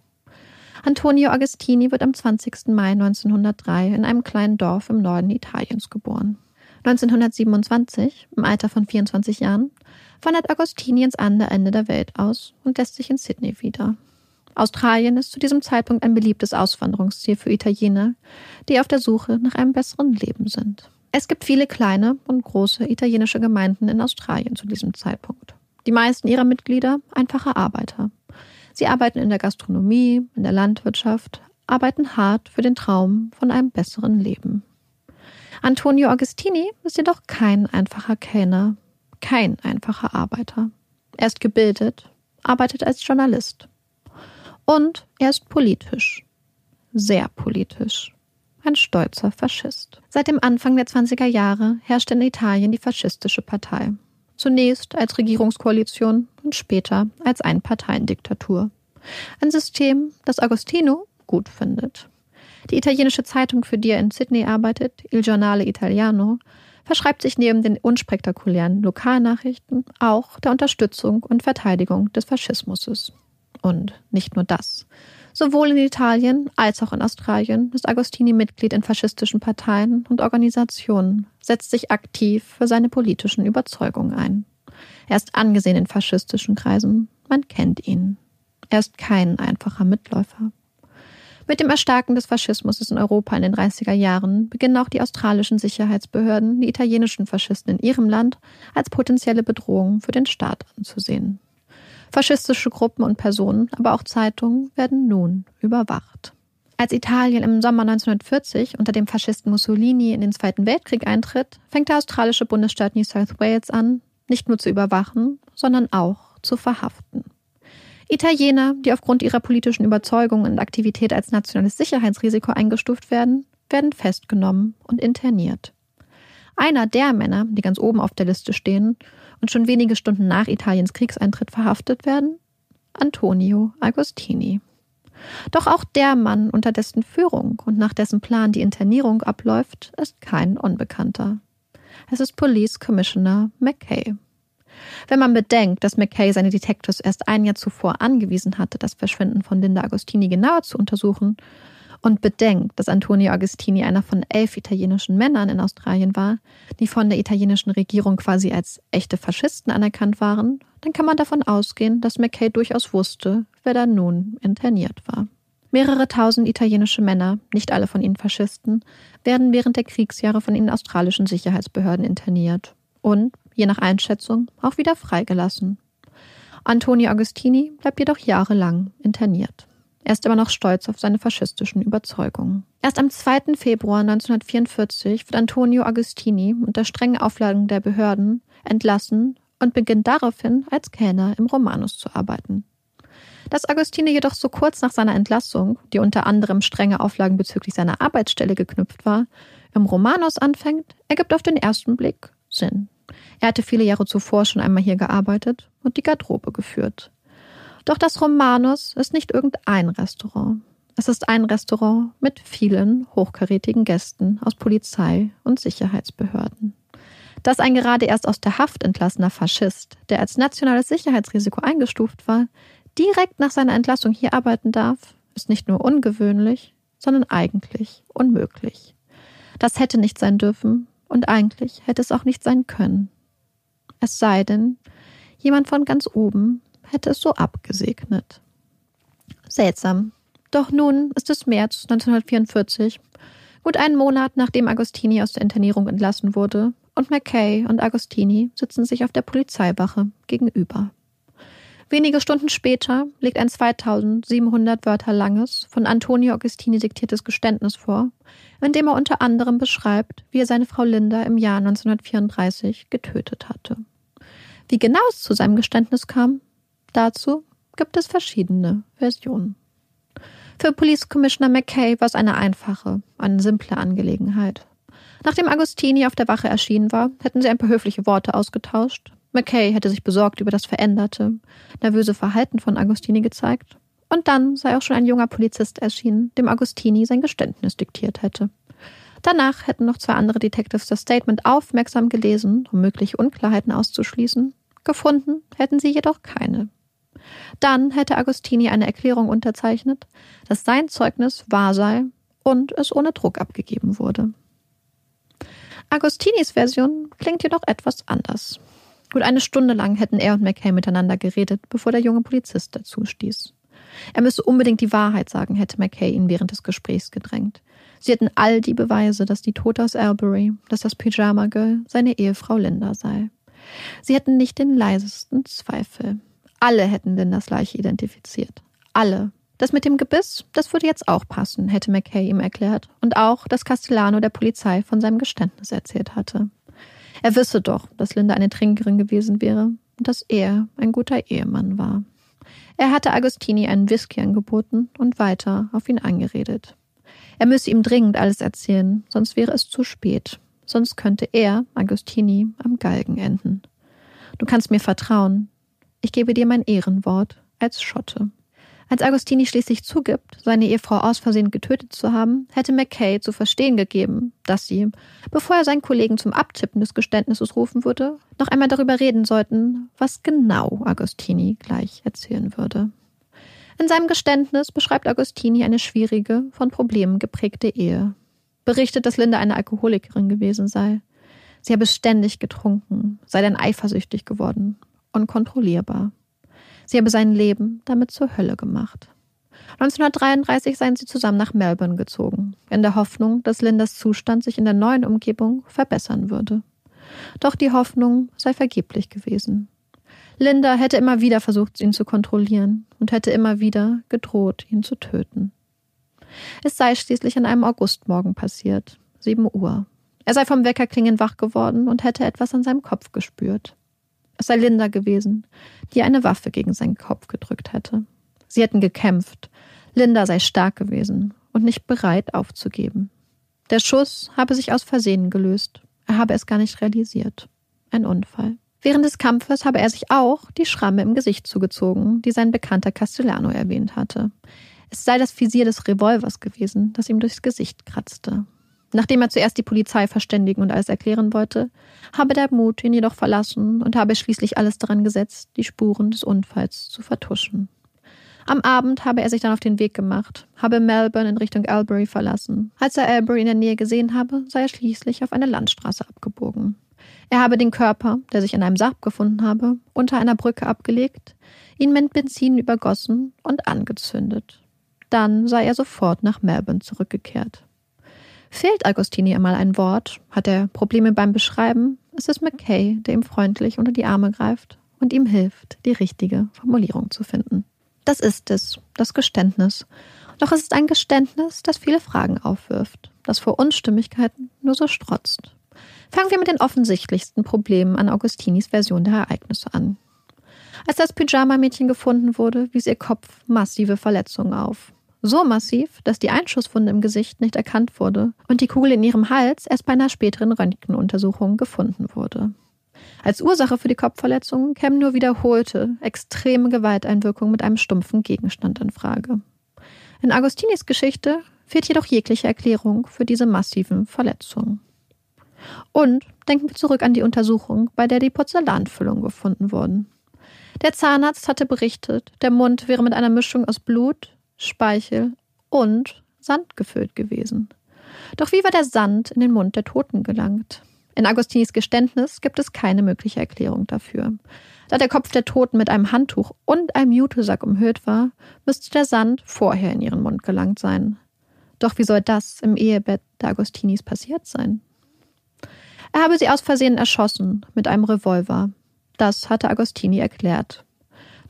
[0.85, 2.69] Antonio Agostini wird am 20.
[2.69, 6.39] Mai 1903 in einem kleinen Dorf im Norden Italiens geboren.
[6.85, 9.73] 1927, im Alter von 24 Jahren,
[10.21, 13.97] wandert Agostini ins andere Ende der Welt aus und lässt sich in Sydney wieder.
[14.55, 18.15] Australien ist zu diesem Zeitpunkt ein beliebtes Auswanderungsziel für Italiener,
[18.69, 20.91] die auf der Suche nach einem besseren Leben sind.
[21.11, 25.55] Es gibt viele kleine und große italienische Gemeinden in Australien zu diesem Zeitpunkt.
[25.87, 28.11] Die meisten ihrer Mitglieder einfache Arbeiter.
[28.73, 33.71] Sie arbeiten in der Gastronomie, in der Landwirtschaft, arbeiten hart für den Traum von einem
[33.71, 34.63] besseren Leben.
[35.61, 38.77] Antonio Agostini ist jedoch kein einfacher Kellner,
[39.21, 40.71] kein einfacher Arbeiter.
[41.17, 42.11] Er ist gebildet,
[42.43, 43.69] arbeitet als Journalist.
[44.65, 46.25] Und er ist politisch.
[46.93, 48.15] Sehr politisch.
[48.65, 50.01] Ein stolzer Faschist.
[50.09, 53.93] Seit dem Anfang der 20er Jahre herrscht in Italien die faschistische Partei.
[54.37, 58.71] Zunächst als Regierungskoalition und später als Einparteiendiktatur.
[59.41, 62.09] Ein System, das Agostino gut findet.
[62.71, 66.39] Die italienische Zeitung, für die er in Sydney arbeitet, Il Giornale Italiano,
[66.85, 73.13] verschreibt sich neben den unspektakulären Lokalnachrichten auch der Unterstützung und Verteidigung des Faschismus.
[73.63, 74.87] Und nicht nur das.
[75.33, 81.27] Sowohl in Italien als auch in Australien ist Agostini Mitglied in faschistischen Parteien und Organisationen,
[81.41, 84.45] setzt sich aktiv für seine politischen Überzeugungen ein.
[85.09, 88.19] Er ist angesehen in faschistischen Kreisen, man kennt ihn.
[88.69, 90.53] Er ist kein einfacher Mitläufer.
[91.49, 95.59] Mit dem Erstarken des Faschismus in Europa in den 30er Jahren beginnen auch die australischen
[95.59, 98.39] Sicherheitsbehörden, die italienischen Faschisten in ihrem Land
[98.75, 101.41] als potenzielle Bedrohung für den Staat anzusehen.
[102.13, 106.35] Faschistische Gruppen und Personen, aber auch Zeitungen werden nun überwacht.
[106.77, 111.89] Als Italien im Sommer 1940 unter dem Faschisten Mussolini in den Zweiten Weltkrieg eintritt, fängt
[111.89, 117.25] der australische Bundesstaat New South Wales an, nicht nur zu überwachen, sondern auch zu verhaften.
[118.11, 124.75] Italiener, die aufgrund ihrer politischen Überzeugung und Aktivität als nationales Sicherheitsrisiko eingestuft werden, werden festgenommen
[124.83, 125.73] und interniert.
[126.57, 128.99] Einer der Männer, die ganz oben auf der Liste stehen
[129.43, 132.39] und schon wenige Stunden nach Italiens Kriegseintritt verhaftet werden?
[132.95, 134.61] Antonio Agostini.
[135.51, 140.21] Doch auch der Mann, unter dessen Führung und nach dessen Plan die Internierung abläuft, ist
[140.21, 141.39] kein Unbekannter.
[142.11, 144.15] Es ist Police Commissioner McKay.
[145.07, 149.43] Wenn man bedenkt, dass McKay seine Detectives erst ein Jahr zuvor angewiesen hatte, das Verschwinden
[149.43, 151.37] von Linda Agostini genauer zu untersuchen,
[152.03, 156.39] und bedenkt, dass Antonio Agostini einer von elf italienischen Männern in Australien war,
[156.81, 161.43] die von der italienischen Regierung quasi als echte Faschisten anerkannt waren, dann kann man davon
[161.43, 165.29] ausgehen, dass McKay durchaus wusste, wer da nun interniert war.
[165.71, 168.85] Mehrere tausend italienische Männer, nicht alle von ihnen Faschisten,
[169.25, 174.97] werden während der Kriegsjahre von den australischen Sicherheitsbehörden interniert und, je nach Einschätzung, auch wieder
[174.97, 175.79] freigelassen.
[176.65, 179.67] Antonio Agostini bleibt jedoch jahrelang interniert.
[180.05, 182.65] Er ist immer noch stolz auf seine faschistischen Überzeugungen.
[182.83, 183.55] Erst am 2.
[183.57, 190.91] Februar 1944 wird Antonio Agostini unter strengen Auflagen der Behörden entlassen und beginnt daraufhin als
[190.91, 192.65] Kellner im Romanus zu arbeiten.
[193.49, 198.01] Dass Agostini jedoch so kurz nach seiner Entlassung, die unter anderem strenge Auflagen bezüglich seiner
[198.01, 199.27] Arbeitsstelle geknüpft war,
[199.75, 202.89] im Romanus anfängt, ergibt auf den ersten Blick Sinn.
[203.41, 207.11] Er hatte viele Jahre zuvor schon einmal hier gearbeitet und die Garderobe geführt.
[207.85, 210.63] Doch das Romanus ist nicht irgendein Restaurant.
[210.97, 216.75] Es ist ein Restaurant mit vielen hochkarätigen Gästen aus Polizei und Sicherheitsbehörden.
[217.43, 222.47] Dass ein gerade erst aus der Haft entlassener Faschist, der als nationales Sicherheitsrisiko eingestuft war,
[222.99, 228.95] direkt nach seiner Entlassung hier arbeiten darf, ist nicht nur ungewöhnlich, sondern eigentlich unmöglich.
[229.59, 233.09] Das hätte nicht sein dürfen und eigentlich hätte es auch nicht sein können.
[233.99, 234.79] Es sei denn,
[235.39, 236.61] jemand von ganz oben
[236.93, 238.41] hätte es so abgesegnet.
[239.49, 240.13] Seltsam.
[240.51, 243.01] Doch nun ist es März 1944,
[243.63, 248.85] gut einen Monat nachdem Agostini aus der Internierung entlassen wurde, und McKay und Agostini sitzen
[248.85, 250.91] sich auf der Polizeiwache gegenüber.
[251.89, 258.11] Wenige Stunden später legt ein 2700 Wörter langes, von Antonio Agostini diktiertes Geständnis vor,
[258.63, 263.51] in dem er unter anderem beschreibt, wie er seine Frau Linda im Jahr 1934 getötet
[263.51, 263.77] hatte.
[264.71, 266.41] Wie genau es zu seinem Geständnis kam,
[266.93, 267.45] Dazu
[267.77, 269.57] gibt es verschiedene Versionen.
[270.59, 274.67] Für Police Commissioner McKay war es eine einfache, eine simple Angelegenheit.
[275.25, 279.13] Nachdem Agostini auf der Wache erschienen war, hätten sie ein paar höfliche Worte ausgetauscht.
[279.33, 281.33] McKay hätte sich besorgt über das veränderte,
[281.81, 283.77] nervöse Verhalten von Agostini gezeigt.
[284.09, 288.51] Und dann sei auch schon ein junger Polizist erschienen, dem Agostini sein Geständnis diktiert hätte.
[289.23, 294.53] Danach hätten noch zwei andere Detectives das Statement aufmerksam gelesen, um mögliche Unklarheiten auszuschließen.
[294.85, 296.69] Gefunden hätten sie jedoch keine.
[297.61, 300.07] Dann hätte Agostini eine Erklärung unterzeichnet,
[300.49, 302.05] dass sein Zeugnis wahr sei
[302.43, 304.33] und es ohne Druck abgegeben wurde.
[305.91, 308.59] Agostinis Version klingt jedoch etwas anders.
[309.13, 313.05] Gut eine Stunde lang hätten er und McKay miteinander geredet, bevor der junge Polizist dazu
[313.05, 313.53] stieß.
[314.15, 317.61] Er müsse unbedingt die Wahrheit sagen, hätte McKay ihn während des Gesprächs gedrängt.
[318.01, 322.19] Sie hätten all die Beweise, dass die Tote aus Albury, dass das Pyjama Girl seine
[322.19, 323.31] Ehefrau Linda sei.
[324.01, 326.19] Sie hätten nicht den leisesten Zweifel.
[326.63, 328.63] Alle hätten Lindas Leiche identifiziert.
[328.93, 329.33] Alle.
[329.59, 332.89] Das mit dem Gebiss, das würde jetzt auch passen, hätte McKay ihm erklärt.
[333.01, 336.51] Und auch, dass Castellano der Polizei von seinem Geständnis erzählt hatte.
[337.21, 341.79] Er wisse doch, dass Linda eine Trinkerin gewesen wäre und dass er ein guter Ehemann
[341.79, 342.05] war.
[342.77, 346.77] Er hatte Agostini einen Whisky angeboten und weiter auf ihn angeredet.
[347.41, 350.39] Er müsse ihm dringend alles erzählen, sonst wäre es zu spät.
[350.65, 353.63] Sonst könnte er, Agostini, am Galgen enden.
[354.39, 355.49] Du kannst mir vertrauen,
[356.03, 358.31] ich gebe dir mein Ehrenwort als Schotte.
[358.89, 363.79] Als Agostini schließlich zugibt, seine Ehefrau aus Versehen getötet zu haben, hätte McKay zu verstehen
[363.79, 364.89] gegeben, dass sie,
[365.31, 369.89] bevor er seinen Kollegen zum Abtippen des Geständnisses rufen würde, noch einmal darüber reden sollten,
[369.97, 372.91] was genau Agostini gleich erzählen würde.
[373.81, 378.15] In seinem Geständnis beschreibt Agostini eine schwierige, von Problemen geprägte Ehe.
[378.67, 381.01] Berichtet, dass Linda eine Alkoholikerin gewesen sei.
[381.63, 384.77] Sie habe ständig getrunken, sei dann eifersüchtig geworden
[385.13, 386.13] unkontrollierbar.
[386.87, 389.09] Sie habe sein Leben damit zur Hölle gemacht.
[389.79, 394.65] 1933 seien sie zusammen nach Melbourne gezogen, in der Hoffnung, dass Lindas Zustand sich in
[394.65, 396.63] der neuen Umgebung verbessern würde.
[397.41, 399.69] Doch die Hoffnung sei vergeblich gewesen.
[400.39, 404.97] Linda hätte immer wieder versucht, ihn zu kontrollieren und hätte immer wieder gedroht, ihn zu
[404.97, 405.53] töten.
[406.65, 409.87] Es sei schließlich an einem Augustmorgen passiert, sieben Uhr.
[410.25, 413.77] Er sei vom Weckerklingen wach geworden und hätte etwas an seinem Kopf gespürt.
[414.43, 415.47] Es sei Linda gewesen,
[415.95, 418.03] die eine Waffe gegen seinen Kopf gedrückt hätte.
[418.49, 419.51] Sie hätten gekämpft.
[419.95, 423.09] Linda sei stark gewesen und nicht bereit aufzugeben.
[423.71, 425.81] Der Schuss habe sich aus Versehen gelöst.
[426.09, 427.49] Er habe es gar nicht realisiert.
[427.93, 428.57] Ein Unfall.
[428.81, 432.91] Während des Kampfes habe er sich auch die Schramme im Gesicht zugezogen, die sein bekannter
[432.91, 434.33] Castellano erwähnt hatte.
[434.91, 438.45] Es sei das Visier des Revolvers gewesen, das ihm durchs Gesicht kratzte.
[438.93, 441.71] Nachdem er zuerst die Polizei verständigen und alles erklären wollte,
[442.17, 446.25] habe der Mut ihn jedoch verlassen und habe schließlich alles daran gesetzt, die Spuren des
[446.25, 447.69] Unfalls zu vertuschen.
[448.47, 452.07] Am Abend habe er sich dann auf den Weg gemacht, habe Melbourne in Richtung Albury
[452.07, 452.73] verlassen.
[452.79, 456.77] Als er Albury in der Nähe gesehen habe, sei er schließlich auf eine Landstraße abgebogen.
[457.31, 461.35] Er habe den Körper, der sich in einem Sarg gefunden habe, unter einer Brücke abgelegt,
[461.79, 464.61] ihn mit Benzin übergossen und angezündet.
[465.09, 467.65] Dann sei er sofort nach Melbourne zurückgekehrt.
[468.55, 473.23] Fehlt Agostini einmal ein Wort, hat er Probleme beim Beschreiben, ist es McKay, der ihm
[473.23, 477.65] freundlich unter die Arme greift und ihm hilft, die richtige Formulierung zu finden.
[478.05, 479.87] Das ist es, das Geständnis.
[480.39, 485.55] Doch es ist ein Geständnis, das viele Fragen aufwirft, das vor Unstimmigkeiten nur so strotzt.
[486.11, 489.97] Fangen wir mit den offensichtlichsten Problemen an Augustinis Version der Ereignisse an.
[490.87, 494.93] Als das Pyjama-Mädchen gefunden wurde, wies ihr Kopf massive Verletzungen auf.
[495.23, 499.31] So massiv, dass die Einschusswunde im Gesicht nicht erkannt wurde und die Kugel in ihrem
[499.31, 502.53] Hals erst bei einer späteren Röntgenuntersuchung gefunden wurde.
[503.23, 508.91] Als Ursache für die Kopfverletzungen kämen nur wiederholte, extreme Gewalteinwirkungen mit einem stumpfen Gegenstand in
[508.91, 509.41] Frage.
[510.23, 514.81] In Agostinis Geschichte fehlt jedoch jegliche Erklärung für diese massiven Verletzungen.
[515.93, 520.07] Und denken wir zurück an die Untersuchung, bei der die Porzellanfüllungen gefunden wurden.
[520.83, 524.32] Der Zahnarzt hatte berichtet, der Mund wäre mit einer Mischung aus Blut,
[524.65, 525.33] Speichel
[525.71, 527.69] und Sand gefüllt gewesen.
[528.37, 530.83] Doch wie war der Sand in den Mund der Toten gelangt?
[531.15, 534.33] In Agostinis Geständnis gibt es keine mögliche Erklärung dafür.
[534.89, 538.31] Da der Kopf der Toten mit einem Handtuch und einem Jutesack umhüllt war,
[538.67, 541.19] müsste der Sand vorher in ihren Mund gelangt sein.
[541.79, 544.81] Doch wie soll das im Ehebett der Agostinis passiert sein?
[546.13, 548.71] Er habe sie aus Versehen erschossen mit einem Revolver.
[549.17, 550.85] Das hatte Agostini erklärt.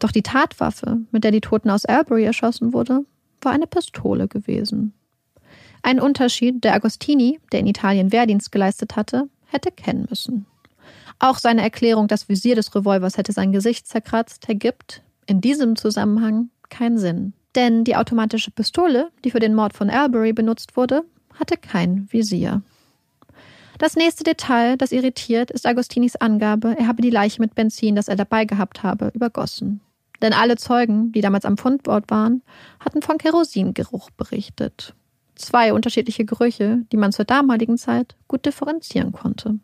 [0.02, 3.04] Doch die Tatwaffe, mit der die Toten aus Albury erschossen wurde,
[3.40, 4.94] war eine Pistole gewesen.
[5.80, 10.46] Ein Unterschied, der Agostini, der in Italien Wehrdienst geleistet hatte, hätte kennen müssen.
[11.20, 16.50] Auch seine Erklärung, das Visier des Revolvers hätte sein Gesicht zerkratzt, ergibt in diesem Zusammenhang
[16.68, 17.32] keinen Sinn.
[17.54, 21.04] Denn die automatische Pistole, die für den Mord von Albury benutzt wurde,
[21.38, 22.62] hatte kein Visier.
[23.78, 28.08] Das nächste Detail, das irritiert, ist Agostinis Angabe, er habe die Leiche mit Benzin, das
[28.08, 29.80] er dabei gehabt habe, übergossen.
[30.22, 32.42] Denn alle Zeugen, die damals am Fundort waren,
[32.80, 34.94] hatten von Kerosingeruch berichtet.
[35.34, 39.58] Zwei unterschiedliche Gerüche, die man zur damaligen Zeit gut differenzieren konnte.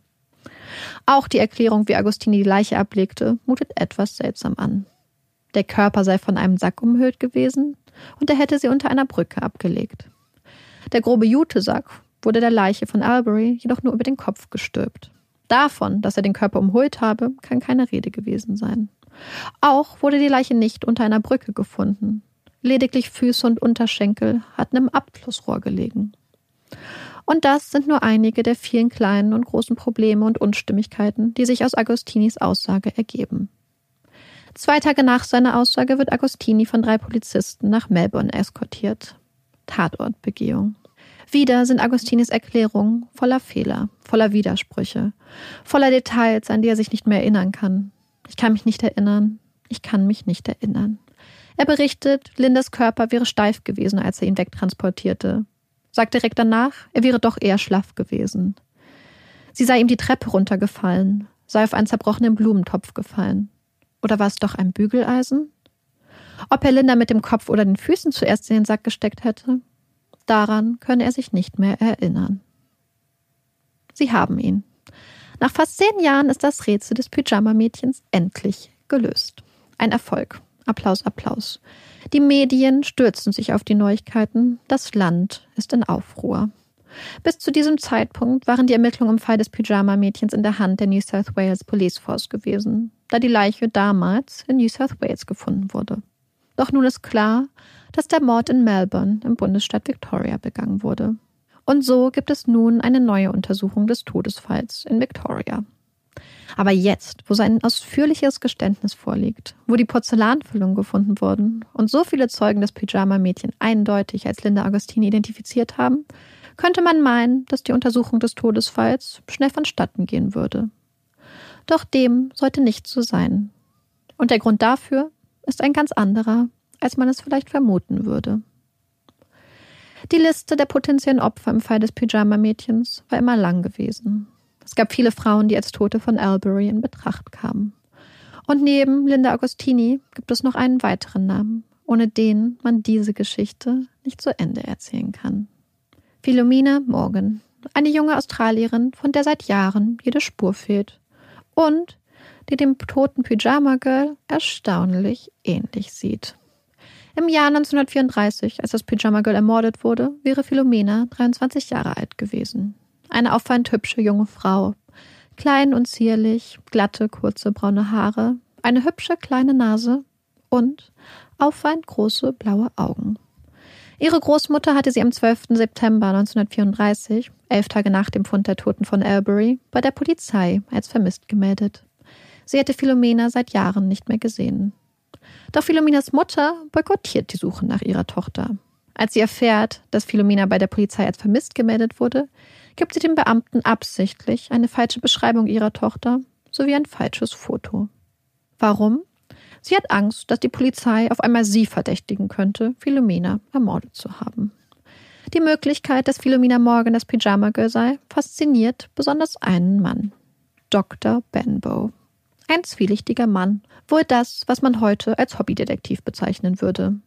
[1.06, 4.86] Auch die Erklärung, wie Agostini die Leiche ablegte, mutet etwas seltsam an.
[5.54, 7.76] Der Körper sei von einem Sack umhüllt gewesen
[8.20, 10.10] und er hätte sie unter einer Brücke abgelegt.
[10.92, 11.88] Der grobe Jutesack
[12.22, 15.10] wurde der Leiche von Albury jedoch nur über den Kopf gestülpt.
[15.46, 18.90] Davon, dass er den Körper umhüllt habe, kann keine Rede gewesen sein.
[19.60, 22.22] Auch wurde die Leiche nicht unter einer Brücke gefunden.
[22.62, 26.12] Lediglich Füße und Unterschenkel hatten im Abflussrohr gelegen.
[27.24, 31.64] Und das sind nur einige der vielen kleinen und großen Probleme und Unstimmigkeiten, die sich
[31.64, 33.48] aus Agostinis Aussage ergeben.
[34.54, 39.16] Zwei Tage nach seiner Aussage wird Agostini von drei Polizisten nach Melbourne eskortiert.
[39.66, 40.74] Tatortbegehung.
[41.30, 45.12] Wieder sind Agostinis Erklärungen voller Fehler, voller Widersprüche,
[45.62, 47.92] voller Details, an die er sich nicht mehr erinnern kann.
[48.28, 49.40] Ich kann mich nicht erinnern.
[49.68, 50.98] Ich kann mich nicht erinnern.
[51.56, 55.44] Er berichtet, Lindas Körper wäre steif gewesen, als er ihn wegtransportierte.
[55.90, 58.54] Sagt direkt danach, er wäre doch eher schlaff gewesen.
[59.52, 63.48] Sie sei ihm die Treppe runtergefallen, sei auf einen zerbrochenen Blumentopf gefallen.
[64.02, 65.50] Oder war es doch ein Bügeleisen?
[66.50, 69.60] Ob er Linda mit dem Kopf oder den Füßen zuerst in den Sack gesteckt hätte?
[70.26, 72.40] Daran könne er sich nicht mehr erinnern.
[73.94, 74.62] Sie haben ihn.
[75.40, 79.42] Nach fast zehn Jahren ist das Rätsel des Pyjama-Mädchens endlich gelöst.
[79.78, 80.40] Ein Erfolg.
[80.66, 81.60] Applaus, Applaus.
[82.12, 84.58] Die Medien stürzen sich auf die Neuigkeiten.
[84.68, 86.50] Das Land ist in Aufruhr.
[87.22, 90.88] Bis zu diesem Zeitpunkt waren die Ermittlungen im Fall des Pyjama-Mädchens in der Hand der
[90.88, 95.72] New South Wales Police Force gewesen, da die Leiche damals in New South Wales gefunden
[95.72, 96.02] wurde.
[96.56, 97.46] Doch nun ist klar,
[97.92, 101.14] dass der Mord in Melbourne im Bundesstaat Victoria begangen wurde.
[101.68, 105.64] Und so gibt es nun eine neue Untersuchung des Todesfalls in Victoria.
[106.56, 112.28] Aber jetzt, wo sein ausführliches Geständnis vorliegt, wo die Porzellanfüllungen gefunden wurden und so viele
[112.28, 116.06] Zeugen das Pyjama-Mädchen eindeutig als Linda Agostini identifiziert haben,
[116.56, 120.70] könnte man meinen, dass die Untersuchung des Todesfalls schnell vonstatten gehen würde.
[121.66, 123.50] Doch dem sollte nicht so sein.
[124.16, 125.10] Und der Grund dafür
[125.42, 126.48] ist ein ganz anderer,
[126.80, 128.40] als man es vielleicht vermuten würde.
[130.12, 134.28] Die Liste der potenziellen Opfer im Fall des Pyjama-Mädchens war immer lang gewesen.
[134.64, 137.72] Es gab viele Frauen, die als Tote von Albury in Betracht kamen.
[138.46, 143.82] Und neben Linda Agostini gibt es noch einen weiteren Namen, ohne den man diese Geschichte
[144.04, 145.48] nicht zu Ende erzählen kann.
[146.22, 147.40] Philomena Morgan,
[147.74, 151.00] eine junge Australierin, von der seit Jahren jede Spur fehlt
[151.54, 151.98] und
[152.48, 156.37] die dem toten Pyjama Girl erstaunlich ähnlich sieht.
[157.16, 162.74] Im Jahr 1934, als das Pyjama Girl ermordet wurde, wäre Philomena 23 Jahre alt gewesen.
[163.08, 164.74] Eine auffallend hübsche junge Frau.
[165.36, 170.04] Klein und zierlich, glatte, kurze braune Haare, eine hübsche kleine Nase
[170.48, 170.92] und
[171.38, 173.18] auffallend große blaue Augen.
[174.00, 175.46] Ihre Großmutter hatte sie am 12.
[175.50, 180.86] September 1934, elf Tage nach dem Fund der Toten von Albury, bei der Polizei als
[180.86, 181.84] vermisst gemeldet.
[182.44, 184.72] Sie hätte Philomena seit Jahren nicht mehr gesehen.
[185.52, 188.56] Doch Philomenas Mutter boykottiert die Suche nach ihrer Tochter.
[188.94, 192.28] Als sie erfährt, dass Philomena bei der Polizei als vermisst gemeldet wurde,
[192.76, 196.20] gibt sie den Beamten absichtlich eine falsche Beschreibung ihrer Tochter
[196.50, 197.88] sowie ein falsches Foto.
[198.58, 199.02] Warum?
[199.60, 204.52] Sie hat Angst, dass die Polizei auf einmal sie verdächtigen könnte, Philomena ermordet zu haben.
[205.34, 210.12] Die Möglichkeit, dass Philomena Morgan das Pyjama Girl sei, fasziniert besonders einen Mann.
[210.70, 211.22] Dr.
[211.32, 211.92] Benbow.
[212.48, 213.62] Ein zwielichtiger Mann.
[213.86, 216.98] Wohl das, was man heute als Hobbydetektiv bezeichnen würde.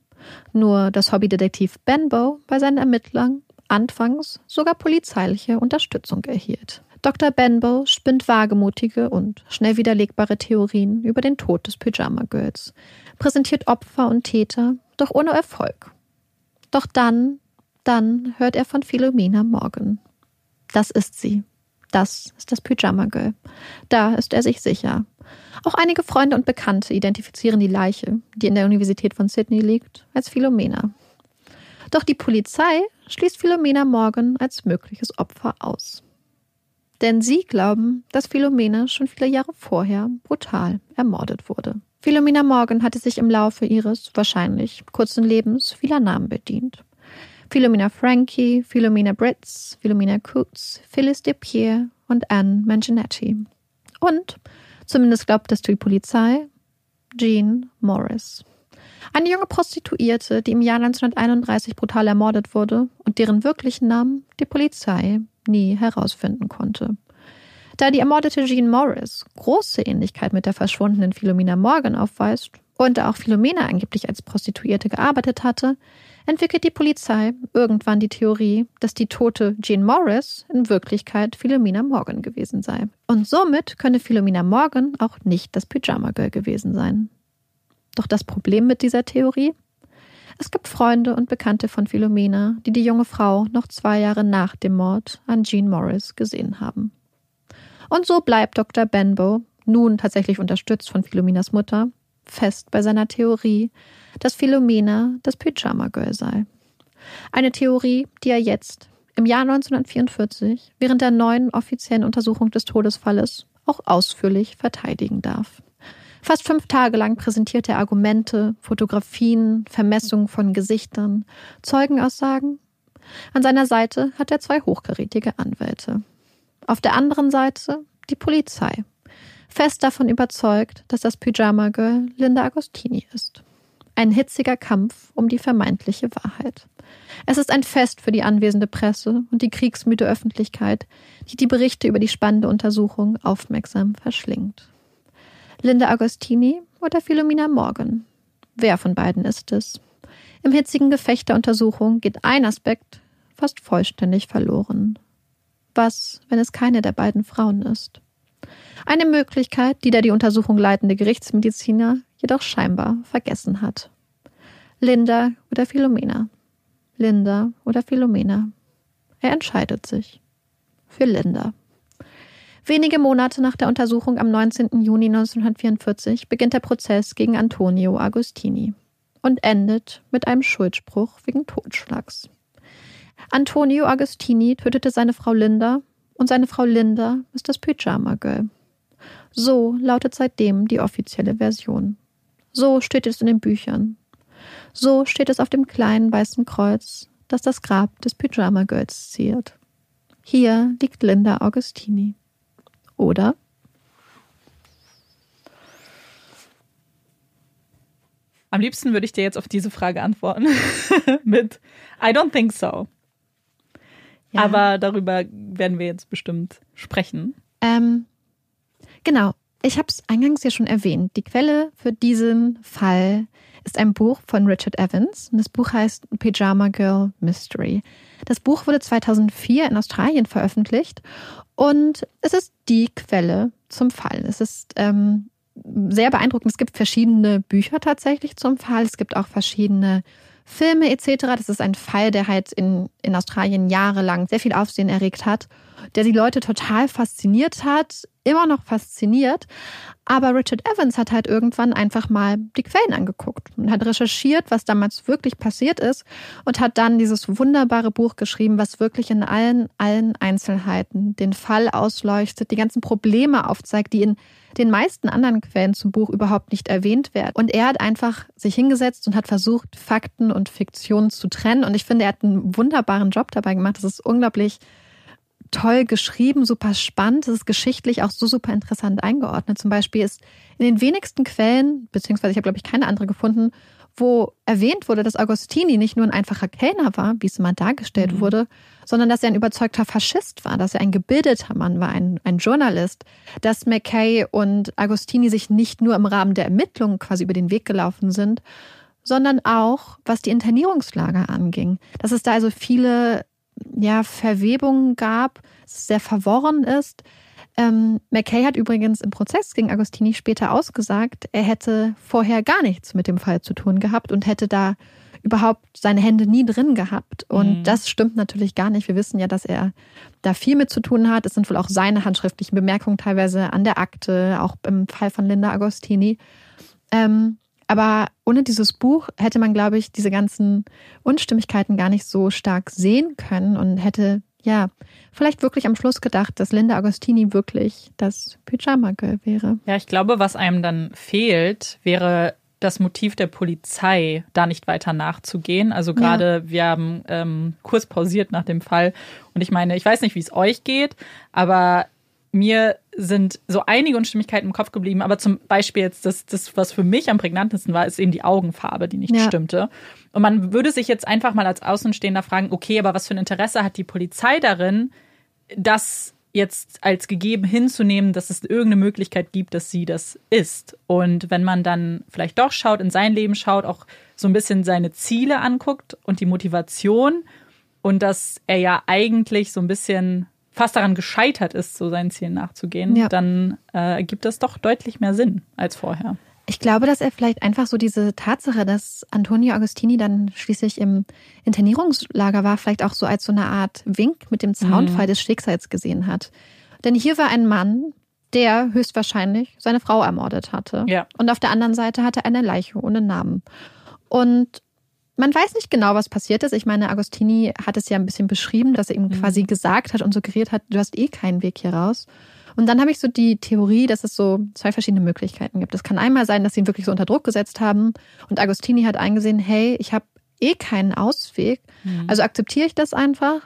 [0.53, 6.83] Nur, dass Hobbydetektiv Benbow bei seinen Ermittlern anfangs sogar polizeiliche Unterstützung erhielt.
[7.01, 7.31] Dr.
[7.31, 12.73] Benbow spinnt wagemutige und schnell widerlegbare Theorien über den Tod des Pyjama Girls,
[13.17, 15.91] präsentiert Opfer und Täter, doch ohne Erfolg.
[16.69, 17.39] Doch dann,
[17.83, 19.97] dann hört er von Philomena Morgan.
[20.71, 21.43] Das ist sie.
[21.91, 23.33] Das ist das Pyjama Girl.
[23.89, 25.05] Da ist er sich sicher.
[25.63, 30.05] Auch einige Freunde und Bekannte identifizieren die Leiche, die in der Universität von Sydney liegt,
[30.13, 30.91] als Philomena.
[31.91, 36.03] Doch die Polizei schließt Philomena Morgan als mögliches Opfer aus.
[37.01, 41.81] Denn sie glauben, dass Philomena schon viele Jahre vorher brutal ermordet wurde.
[42.01, 46.83] Philomena Morgan hatte sich im Laufe ihres wahrscheinlich kurzen Lebens vieler Namen bedient.
[47.52, 53.45] Philomena Frankie, Philomena Britz, Philomena Coots, Phyllis de Pierre und Anne Manginetti.
[53.99, 54.38] Und,
[54.86, 56.47] zumindest glaubt es die Polizei,
[57.18, 58.45] Jean Morris.
[59.12, 64.45] Eine junge Prostituierte, die im Jahr 1931 brutal ermordet wurde und deren wirklichen Namen die
[64.45, 66.95] Polizei nie herausfinden konnte.
[67.76, 73.10] Da die ermordete Jean Morris große Ähnlichkeit mit der verschwundenen Philomena Morgan aufweist und da
[73.10, 75.76] auch Philomena angeblich als Prostituierte gearbeitet hatte,
[76.26, 82.22] entwickelt die Polizei irgendwann die Theorie, dass die tote Jean Morris in Wirklichkeit Philomena Morgan
[82.22, 82.88] gewesen sei.
[83.07, 87.09] Und somit könne Philomena Morgan auch nicht das Pyjama Girl gewesen sein.
[87.95, 89.53] Doch das Problem mit dieser Theorie?
[90.38, 94.55] Es gibt Freunde und Bekannte von Philomena, die die junge Frau noch zwei Jahre nach
[94.55, 96.91] dem Mord an Jean Morris gesehen haben.
[97.89, 98.86] Und so bleibt Dr.
[98.86, 101.89] Benbow, nun tatsächlich unterstützt von Philomenas Mutter,
[102.24, 103.69] fest bei seiner Theorie,
[104.20, 106.45] dass Philomena das Pyjama Girl sei.
[107.32, 113.45] Eine Theorie, die er jetzt, im Jahr 1944, während der neuen offiziellen Untersuchung des Todesfalles
[113.66, 115.62] auch ausführlich verteidigen darf.
[116.22, 121.26] Fast fünf Tage lang präsentiert er Argumente, Fotografien, Vermessungen von Gesichtern,
[121.64, 122.59] Zeugenaussagen.
[123.34, 126.03] An seiner Seite hat er zwei hochkarätige Anwälte.
[126.68, 128.84] Auf der anderen Seite die Polizei,
[129.47, 133.43] fest davon überzeugt, dass das Pyjama Girl Linda Agostini ist.
[133.95, 136.67] Ein hitziger Kampf um die vermeintliche Wahrheit.
[137.25, 140.87] Es ist ein Fest für die anwesende Presse und die kriegsmüde Öffentlichkeit,
[141.27, 144.69] die die Berichte über die spannende Untersuchung aufmerksam verschlingt.
[145.61, 148.05] Linda Agostini oder Philomena Morgan?
[148.55, 149.79] Wer von beiden ist es?
[150.43, 153.01] Im hitzigen Gefecht der Untersuchung geht ein Aspekt
[153.35, 154.97] fast vollständig verloren.
[155.75, 158.01] Was, wenn es keine der beiden Frauen ist?
[158.85, 163.89] Eine Möglichkeit, die der die Untersuchung leitende Gerichtsmediziner jedoch scheinbar vergessen hat.
[164.80, 166.30] Linda oder Philomena?
[166.97, 168.49] Linda oder Philomena?
[169.19, 170.22] Er entscheidet sich.
[170.88, 171.53] Für Linda.
[172.65, 174.82] Wenige Monate nach der Untersuchung am 19.
[174.82, 178.74] Juni 1944 beginnt der Prozess gegen Antonio Agostini
[179.22, 182.30] und endet mit einem Schuldspruch wegen Totschlags.
[183.32, 185.82] Antonio Agostini tötete seine Frau Linda
[186.15, 188.49] und seine Frau Linda ist das Pyjama Girl.
[189.32, 191.97] So lautet seitdem die offizielle Version.
[192.54, 193.97] So steht es in den Büchern.
[194.74, 199.58] So steht es auf dem kleinen weißen Kreuz, das das Grab des Pyjama Girls ziert.
[200.24, 202.16] Hier liegt Linda Augustini
[203.02, 203.36] oder?
[208.52, 210.45] Am liebsten würde ich dir jetzt auf diese Frage antworten
[211.24, 211.60] mit
[212.02, 212.88] I don't think so.
[214.32, 214.43] Ja.
[214.43, 217.34] Aber darüber werden wir jetzt bestimmt sprechen.
[217.62, 218.06] Ähm,
[219.04, 219.34] genau.
[219.62, 221.16] Ich habe es eingangs ja schon erwähnt.
[221.16, 223.28] Die Quelle für diesen Fall
[223.64, 225.30] ist ein Buch von Richard Evans.
[225.32, 227.82] Und das Buch heißt Pyjama Girl Mystery.
[228.26, 231.01] Das Buch wurde 2004 in Australien veröffentlicht
[231.55, 234.24] und es ist die Quelle zum Fall.
[234.28, 235.30] Es ist ähm,
[235.89, 236.51] sehr beeindruckend.
[236.51, 238.84] Es gibt verschiedene Bücher tatsächlich zum Fall.
[238.84, 240.03] Es gibt auch verschiedene
[240.52, 241.28] Filme etc.
[241.38, 245.47] Das ist ein Fall, der halt in, in Australien jahrelang sehr viel Aufsehen erregt hat,
[245.95, 249.47] der die Leute total fasziniert hat, immer noch fasziniert.
[250.04, 254.66] Aber Richard Evans hat halt irgendwann einfach mal die Quellen angeguckt und hat recherchiert, was
[254.66, 256.04] damals wirklich passiert ist
[256.43, 261.70] und hat dann dieses wunderbare Buch geschrieben, was wirklich in allen, allen Einzelheiten den Fall
[261.70, 264.18] ausleuchtet, die ganzen Probleme aufzeigt, die in
[264.58, 267.34] den meisten anderen Quellen zum Buch überhaupt nicht erwähnt werden.
[267.36, 271.64] Und er hat einfach sich hingesetzt und hat versucht, Fakten und Fiktion zu trennen.
[271.64, 273.78] Und ich finde, er hat einen wunderbaren Job dabei gemacht.
[273.78, 274.60] Das ist unglaublich
[275.52, 277.28] toll geschrieben, super spannend.
[277.28, 279.58] Es ist geschichtlich auch so super interessant eingeordnet.
[279.58, 280.22] Zum Beispiel ist
[280.58, 283.52] in den wenigsten Quellen, beziehungsweise ich habe, glaube ich, keine andere gefunden,
[283.95, 288.13] wo erwähnt wurde, dass Agostini nicht nur ein einfacher Kellner war, wie es immer dargestellt
[288.13, 288.19] mhm.
[288.21, 288.47] wurde,
[288.85, 292.37] sondern dass er ein überzeugter Faschist war, dass er ein gebildeter Mann war, ein, ein
[292.37, 293.03] Journalist,
[293.41, 297.65] dass McKay und Agostini sich nicht nur im Rahmen der Ermittlungen quasi über den Weg
[297.65, 298.41] gelaufen sind,
[299.03, 301.79] sondern auch, was die Internierungslager anging.
[301.99, 303.25] Dass es da also viele
[303.75, 307.03] ja, Verwebungen gab, es sehr verworren ist.
[307.58, 312.93] Ähm, McKay hat übrigens im Prozess gegen Agostini später ausgesagt, er hätte vorher gar nichts
[312.93, 314.76] mit dem Fall zu tun gehabt und hätte da
[315.24, 317.26] überhaupt seine Hände nie drin gehabt.
[317.30, 317.64] Und mhm.
[317.64, 318.88] das stimmt natürlich gar nicht.
[318.88, 319.72] Wir wissen ja, dass er
[320.22, 321.26] da viel mit zu tun hat.
[321.26, 325.26] Es sind wohl auch seine handschriftlichen Bemerkungen teilweise an der Akte, auch im Fall von
[325.26, 326.18] Linda Agostini.
[326.91, 327.38] Ähm,
[327.68, 330.66] aber ohne dieses Buch hätte man, glaube ich, diese ganzen
[331.04, 334.69] Unstimmigkeiten gar nicht so stark sehen können und hätte, ja,
[335.11, 339.59] vielleicht wirklich am Schluss gedacht, dass Linda Agostini wirklich das Pyjama Girl wäre.
[339.65, 344.93] Ja, ich glaube, was einem dann fehlt, wäre das Motiv der Polizei, da nicht weiter
[344.93, 345.73] nachzugehen.
[345.73, 346.49] Also gerade, ja.
[346.49, 348.93] wir haben ähm, kurz pausiert nach dem Fall.
[349.33, 350.95] Und ich meine, ich weiß nicht, wie es euch geht,
[351.31, 351.87] aber
[352.31, 356.71] mir sind so einige Unstimmigkeiten im Kopf geblieben, aber zum Beispiel jetzt das, das, was
[356.71, 359.25] für mich am prägnantesten war, ist eben die Augenfarbe, die nicht ja.
[359.25, 359.69] stimmte.
[360.11, 363.19] Und man würde sich jetzt einfach mal als Außenstehender fragen, okay, aber was für ein
[363.19, 364.91] Interesse hat die Polizei darin,
[365.55, 370.77] das jetzt als gegeben hinzunehmen, dass es irgendeine Möglichkeit gibt, dass sie das ist.
[370.87, 373.85] Und wenn man dann vielleicht doch schaut, in sein Leben schaut, auch
[374.15, 377.23] so ein bisschen seine Ziele anguckt und die Motivation
[377.81, 382.34] und dass er ja eigentlich so ein bisschen fast daran gescheitert ist, so seinen Zielen
[382.34, 383.08] nachzugehen, ja.
[383.08, 386.18] dann äh, ergibt das doch deutlich mehr Sinn als vorher.
[386.47, 391.06] Ich glaube, dass er vielleicht einfach so diese Tatsache, dass Antonio Agostini dann schließlich im
[391.45, 395.10] Internierungslager war, vielleicht auch so als so eine Art Wink mit dem Zaunfall mhm.
[395.10, 396.32] des Schicksals gesehen hat.
[396.84, 397.93] Denn hier war ein Mann,
[398.34, 400.86] der höchstwahrscheinlich seine Frau ermordet hatte.
[400.88, 401.08] Ja.
[401.18, 403.43] Und auf der anderen Seite hatte er eine Leiche ohne Namen.
[404.10, 404.62] Und
[405.22, 406.51] man weiß nicht genau, was passiert ist.
[406.51, 409.22] Ich meine, Agostini hat es ja ein bisschen beschrieben, dass er ihm mhm.
[409.22, 412.07] quasi gesagt hat und suggeriert hat, du hast eh keinen Weg hier raus.
[412.55, 415.76] Und dann habe ich so die Theorie, dass es so zwei verschiedene Möglichkeiten gibt.
[415.76, 417.93] Es kann einmal sein, dass sie ihn wirklich so unter Druck gesetzt haben
[418.30, 420.05] und Agostini hat eingesehen, hey, ich habe
[420.39, 422.05] eh keinen Ausweg, mhm.
[422.07, 423.41] also akzeptiere ich das einfach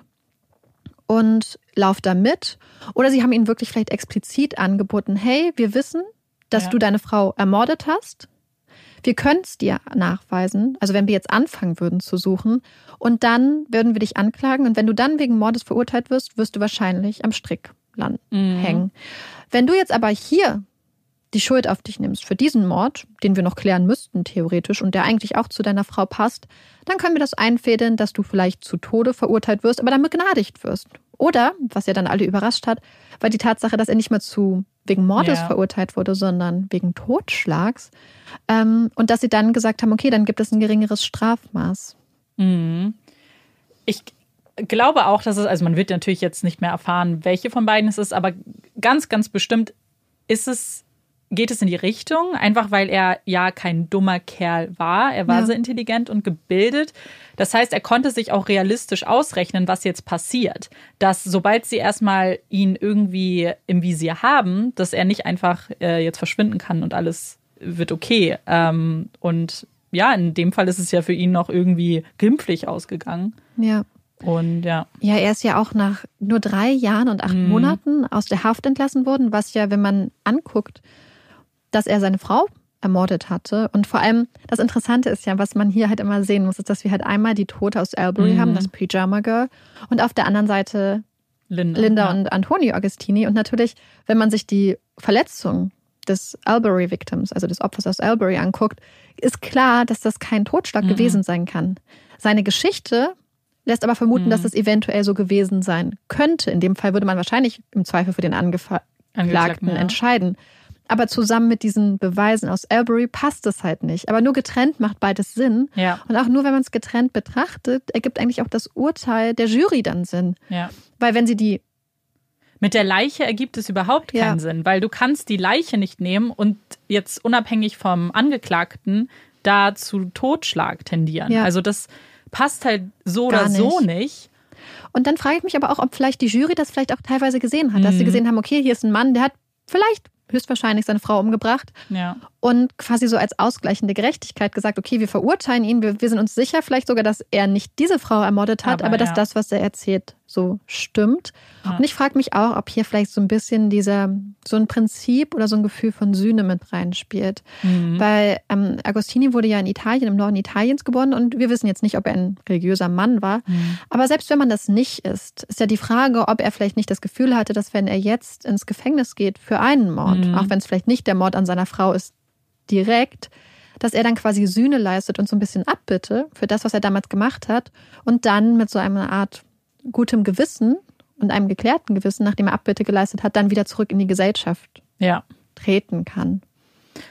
[1.08, 2.58] und lauf da mit.
[2.94, 6.04] Oder sie haben ihn wirklich vielleicht explizit angeboten, hey, wir wissen,
[6.50, 6.70] dass ja.
[6.70, 8.30] du deine Frau ermordet hast
[9.06, 12.62] wir können es dir nachweisen, also wenn wir jetzt anfangen würden zu suchen,
[12.98, 14.66] und dann würden wir dich anklagen.
[14.66, 18.58] Und wenn du dann wegen Mordes verurteilt wirst, wirst du wahrscheinlich am Strick landen, mhm.
[18.60, 18.92] hängen.
[19.52, 20.64] Wenn du jetzt aber hier
[21.34, 24.96] die Schuld auf dich nimmst für diesen Mord, den wir noch klären müssten, theoretisch, und
[24.96, 26.48] der eigentlich auch zu deiner Frau passt,
[26.86, 30.64] dann können wir das einfädeln, dass du vielleicht zu Tode verurteilt wirst, aber dann begnadigt
[30.64, 30.88] wirst.
[31.18, 32.80] Oder, was ja dann alle überrascht hat,
[33.20, 35.48] war die Tatsache, dass er nicht mehr zu wegen Mordes ja.
[35.48, 37.92] verurteilt wurde, sondern wegen Totschlags.
[38.48, 41.96] Ähm, und dass sie dann gesagt haben, okay, dann gibt es ein geringeres Strafmaß.
[42.38, 42.94] Mhm.
[43.86, 44.04] Ich
[44.56, 47.90] glaube auch, dass es, also man wird natürlich jetzt nicht mehr erfahren, welche von beiden
[47.90, 48.34] es ist, aber
[48.80, 49.74] ganz, ganz bestimmt
[50.28, 50.84] ist es
[51.32, 55.14] geht es in die Richtung, einfach weil er ja kein dummer Kerl war.
[55.14, 55.46] Er war ja.
[55.48, 56.94] sehr intelligent und gebildet.
[57.36, 60.70] Das heißt, er konnte sich auch realistisch ausrechnen, was jetzt passiert.
[61.00, 66.18] Dass sobald sie erstmal ihn irgendwie im Visier haben, dass er nicht einfach äh, jetzt
[66.18, 68.38] verschwinden kann und alles wird okay.
[68.46, 73.34] Ähm, und ja, in dem Fall ist es ja für ihn noch irgendwie glimpflich ausgegangen.
[73.58, 73.84] Ja.
[74.24, 74.88] Und ja.
[75.02, 77.50] Ja, er ist ja auch nach nur drei Jahren und acht mhm.
[77.50, 80.82] Monaten aus der Haft entlassen worden, was ja, wenn man anguckt,
[81.76, 82.48] dass er seine Frau
[82.80, 83.70] ermordet hatte.
[83.74, 86.70] Und vor allem, das Interessante ist ja, was man hier halt immer sehen muss, ist,
[86.70, 88.40] dass wir halt einmal die Tote aus Albury mhm.
[88.40, 89.50] haben, das Pyjama Girl,
[89.90, 91.04] und auf der anderen Seite
[91.50, 92.12] Linda, Linda ja.
[92.12, 93.28] und Antonio Agostini.
[93.28, 95.72] Und natürlich, wenn man sich die Verletzung
[96.08, 98.80] des Albury Victims, also des Opfers aus Albury anguckt,
[99.20, 100.90] ist klar, dass das kein Totschlag mhm.
[100.90, 101.76] gewesen sein kann.
[102.18, 103.14] Seine Geschichte
[103.66, 104.30] lässt aber vermuten, mhm.
[104.30, 106.52] dass es eventuell so gewesen sein könnte.
[106.52, 109.76] In dem Fall würde man wahrscheinlich im Zweifel für den Angeklagten ja.
[109.76, 110.38] entscheiden.
[110.88, 114.10] Aber zusammen mit diesen Beweisen aus Albury passt es halt nicht.
[114.10, 115.70] Aber nur getrennt macht beides Sinn.
[115.76, 116.00] Ja.
[116.08, 119.82] Und auch nur, wenn man es getrennt betrachtet, ergibt eigentlich auch das Urteil der Jury
[119.82, 120.36] dann Sinn.
[120.50, 120.70] Ja.
[121.00, 121.62] Weil wenn sie die
[122.60, 124.40] mit der Leiche ergibt es überhaupt keinen ja.
[124.40, 126.58] Sinn, weil du kannst die Leiche nicht nehmen und
[126.88, 129.10] jetzt unabhängig vom Angeklagten
[129.44, 131.32] da zu Totschlag tendieren.
[131.32, 131.44] Ja.
[131.44, 131.88] Also das
[132.32, 133.62] passt halt so Gar oder nicht.
[133.62, 134.30] so nicht.
[134.94, 137.40] Und dann frage ich mich aber auch, ob vielleicht die Jury das vielleicht auch teilweise
[137.40, 137.84] gesehen hat, mhm.
[137.84, 138.06] dass sie mhm.
[138.06, 139.34] gesehen haben, okay, hier ist ein Mann, der hat
[139.68, 141.72] vielleicht höchstwahrscheinlich seine Frau umgebracht.
[141.90, 142.18] Ja.
[142.46, 146.36] Und quasi so als ausgleichende Gerechtigkeit gesagt, okay, wir verurteilen ihn, wir, wir sind uns
[146.36, 149.16] sicher vielleicht sogar, dass er nicht diese Frau ermordet hat, aber, aber dass ja.
[149.16, 151.34] das, was er erzählt, so stimmt.
[151.64, 151.76] Ja.
[151.78, 154.16] Und ich frage mich auch, ob hier vielleicht so ein bisschen dieser,
[154.48, 157.42] so ein Prinzip oder so ein Gefühl von Sühne mit reinspielt.
[157.64, 158.00] Mhm.
[158.00, 161.82] Weil ähm, Agostini wurde ja in Italien, im Norden Italiens geboren und wir wissen jetzt
[161.82, 163.40] nicht, ob er ein religiöser Mann war.
[163.48, 163.80] Mhm.
[163.90, 166.92] Aber selbst wenn man das nicht ist, ist ja die Frage, ob er vielleicht nicht
[166.92, 170.36] das Gefühl hatte, dass wenn er jetzt ins Gefängnis geht für einen Mord, mhm.
[170.36, 172.14] auch wenn es vielleicht nicht der Mord an seiner Frau ist,
[172.72, 173.30] direkt,
[173.80, 176.80] dass er dann quasi Sühne leistet und so ein bisschen Abbitte für das, was er
[176.80, 177.72] damals gemacht hat
[178.04, 179.44] und dann mit so einer Art
[179.92, 180.78] gutem Gewissen
[181.20, 184.82] und einem geklärten Gewissen, nachdem er Abbitte geleistet hat, dann wieder zurück in die Gesellschaft
[185.00, 185.24] ja.
[185.56, 186.42] treten kann.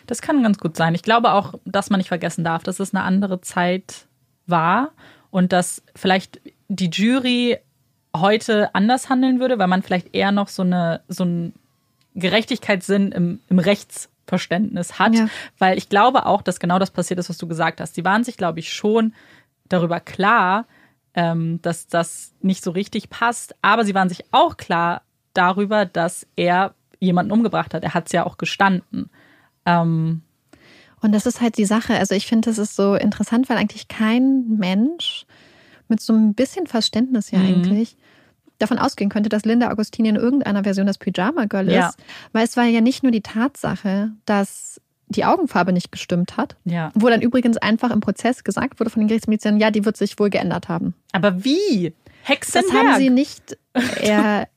[0.07, 0.95] Das kann ganz gut sein.
[0.95, 4.07] Ich glaube auch, dass man nicht vergessen darf, dass es eine andere Zeit
[4.47, 4.93] war
[5.31, 7.59] und dass vielleicht die Jury
[8.17, 11.55] heute anders handeln würde, weil man vielleicht eher noch so eine so einen
[12.15, 13.59] Gerechtigkeitssinn im, im
[14.25, 15.15] Rechtsverständnis hat.
[15.15, 15.29] Ja.
[15.59, 17.95] Weil ich glaube auch, dass genau das passiert ist, was du gesagt hast.
[17.95, 19.15] Sie waren sich, glaube ich, schon
[19.69, 20.67] darüber klar,
[21.15, 23.55] ähm, dass das nicht so richtig passt.
[23.63, 25.03] Aber sie waren sich auch klar
[25.33, 27.83] darüber, dass er jemanden umgebracht hat.
[27.83, 29.11] Er hat es ja auch gestanden.
[29.67, 30.23] Ähm,
[31.01, 31.95] und das ist halt die Sache.
[31.97, 35.27] Also ich finde, das ist so interessant, weil eigentlich kein Mensch
[35.89, 37.47] mit so ein bisschen Verständnis ja mhm.
[37.47, 37.97] eigentlich
[38.59, 41.75] davon ausgehen könnte, dass Linda Augustini in irgendeiner Version das Pyjama Girl ist.
[41.75, 41.93] Ja.
[42.33, 46.57] Weil es war ja nicht nur die Tatsache, dass die Augenfarbe nicht gestimmt hat.
[46.65, 46.91] Ja.
[46.95, 50.19] Wo dann übrigens einfach im Prozess gesagt wurde von den Gerichtsmedizinern, ja, die wird sich
[50.19, 50.95] wohl geändert haben.
[51.13, 51.93] Aber wie?
[52.23, 52.73] Hexenwerk?
[52.73, 53.59] Das haben sie nicht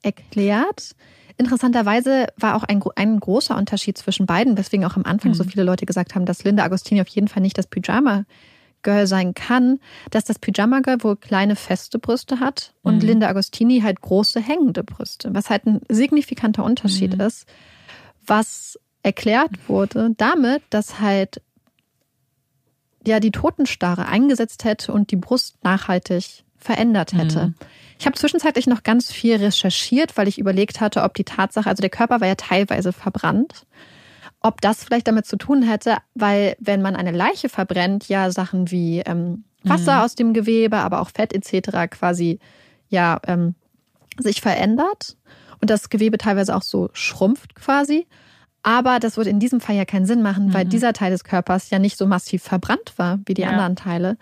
[0.01, 0.95] erklärt.
[1.37, 5.35] Interessanterweise war auch ein, ein großer Unterschied zwischen beiden, weswegen auch am Anfang mhm.
[5.35, 8.25] so viele Leute gesagt haben, dass Linda Agostini auf jeden Fall nicht das Pyjama
[8.83, 9.79] Girl sein kann,
[10.11, 13.09] dass das Pyjama Girl wohl kleine feste Brüste hat und mhm.
[13.09, 17.21] Linda Agostini halt große hängende Brüste, was halt ein signifikanter Unterschied mhm.
[17.21, 17.47] ist,
[18.25, 21.41] was erklärt wurde damit, dass halt
[23.05, 27.47] ja die Totenstarre eingesetzt hätte und die Brust nachhaltig verändert hätte.
[27.47, 27.55] Mhm.
[27.99, 31.81] Ich habe zwischenzeitlich noch ganz viel recherchiert, weil ich überlegt hatte, ob die Tatsache, also
[31.81, 33.65] der Körper war ja teilweise verbrannt,
[34.41, 38.71] ob das vielleicht damit zu tun hätte, weil wenn man eine Leiche verbrennt, ja Sachen
[38.71, 40.01] wie ähm, Wasser mhm.
[40.01, 41.89] aus dem Gewebe, aber auch Fett etc.
[41.89, 42.39] quasi
[42.89, 43.55] ja ähm,
[44.17, 45.17] sich verändert
[45.61, 48.07] und das Gewebe teilweise auch so schrumpft quasi.
[48.63, 50.69] Aber das würde in diesem Fall ja keinen Sinn machen, weil mhm.
[50.69, 53.49] dieser Teil des Körpers ja nicht so massiv verbrannt war wie die ja.
[53.49, 54.17] anderen Teile.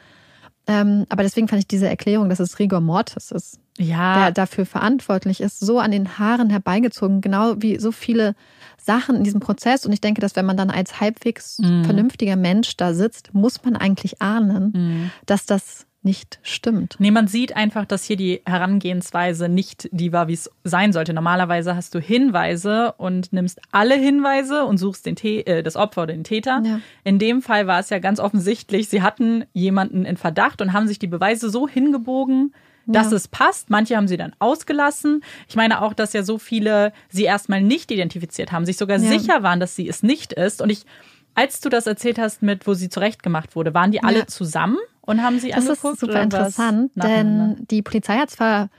[0.67, 4.15] Ähm, aber deswegen fand ich diese Erklärung, dass es Rigor Mortis ist, ja.
[4.15, 8.35] der dafür verantwortlich ist, so an den Haaren herbeigezogen, genau wie so viele
[8.77, 9.85] Sachen in diesem Prozess.
[9.85, 11.85] Und ich denke, dass wenn man dann als halbwegs mhm.
[11.85, 15.11] vernünftiger Mensch da sitzt, muss man eigentlich ahnen, mhm.
[15.25, 16.95] dass das nicht stimmt.
[16.99, 21.13] Nee, man sieht einfach, dass hier die Herangehensweise nicht die war, wie es sein sollte.
[21.13, 26.13] Normalerweise hast du Hinweise und nimmst alle Hinweise und suchst den äh, das Opfer oder
[26.13, 26.61] den Täter.
[26.63, 26.79] Ja.
[27.03, 30.87] In dem Fall war es ja ganz offensichtlich, sie hatten jemanden in Verdacht und haben
[30.87, 32.53] sich die Beweise so hingebogen,
[32.85, 33.17] dass ja.
[33.17, 33.69] es passt.
[33.69, 35.23] Manche haben sie dann ausgelassen.
[35.47, 39.09] Ich meine auch, dass ja so viele sie erstmal nicht identifiziert haben, sich sogar ja.
[39.09, 40.61] sicher waren, dass sie es nicht ist.
[40.61, 40.85] Und ich,
[41.33, 44.77] als du das erzählt hast mit, wo sie zurechtgemacht wurde, waren die alle zusammen?
[45.05, 45.83] Und haben sie das angeguckt?
[45.83, 48.69] Das ist super interessant, denn die Polizei hat zwar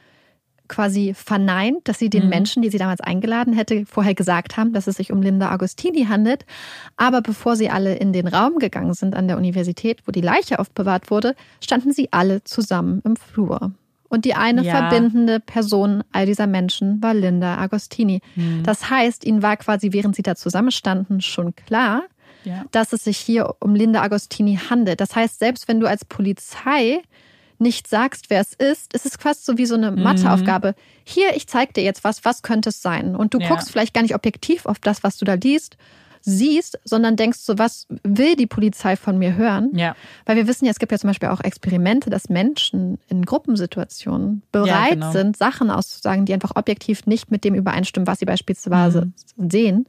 [0.69, 2.31] quasi verneint, dass sie den mhm.
[2.31, 6.07] Menschen, die sie damals eingeladen hätte, vorher gesagt haben, dass es sich um Linda Agostini
[6.07, 6.45] handelt.
[6.97, 10.59] Aber bevor sie alle in den Raum gegangen sind an der Universität, wo die Leiche
[10.59, 13.73] aufbewahrt wurde, standen sie alle zusammen im Flur.
[14.09, 14.73] Und die eine ja.
[14.73, 18.21] verbindende Person all dieser Menschen war Linda Agostini.
[18.37, 18.63] Mhm.
[18.63, 22.03] Das heißt, ihnen war quasi, während sie da zusammenstanden, schon klar,
[22.47, 22.65] ja.
[22.71, 25.01] dass es sich hier um Linda Agostini handelt.
[25.01, 27.03] Das heißt, selbst wenn du als Polizei
[27.59, 30.03] nicht sagst, wer es ist, ist es fast so wie so eine mhm.
[30.03, 30.75] Matheaufgabe.
[31.05, 33.17] Hier, ich zeig dir jetzt was, was könnte es sein?
[33.17, 33.49] Und du ja.
[33.49, 35.77] guckst vielleicht gar nicht objektiv auf das, was du da liest,
[36.21, 39.71] siehst, sondern denkst so, was will die Polizei von mir hören?
[39.75, 39.95] Ja.
[40.27, 44.43] Weil wir wissen ja, es gibt ja zum Beispiel auch Experimente, dass Menschen in Gruppensituationen
[44.51, 45.13] bereit ja, genau.
[45.13, 49.51] sind, Sachen auszusagen, die einfach objektiv nicht mit dem übereinstimmen, was sie beispielsweise mhm.
[49.51, 49.87] sehen.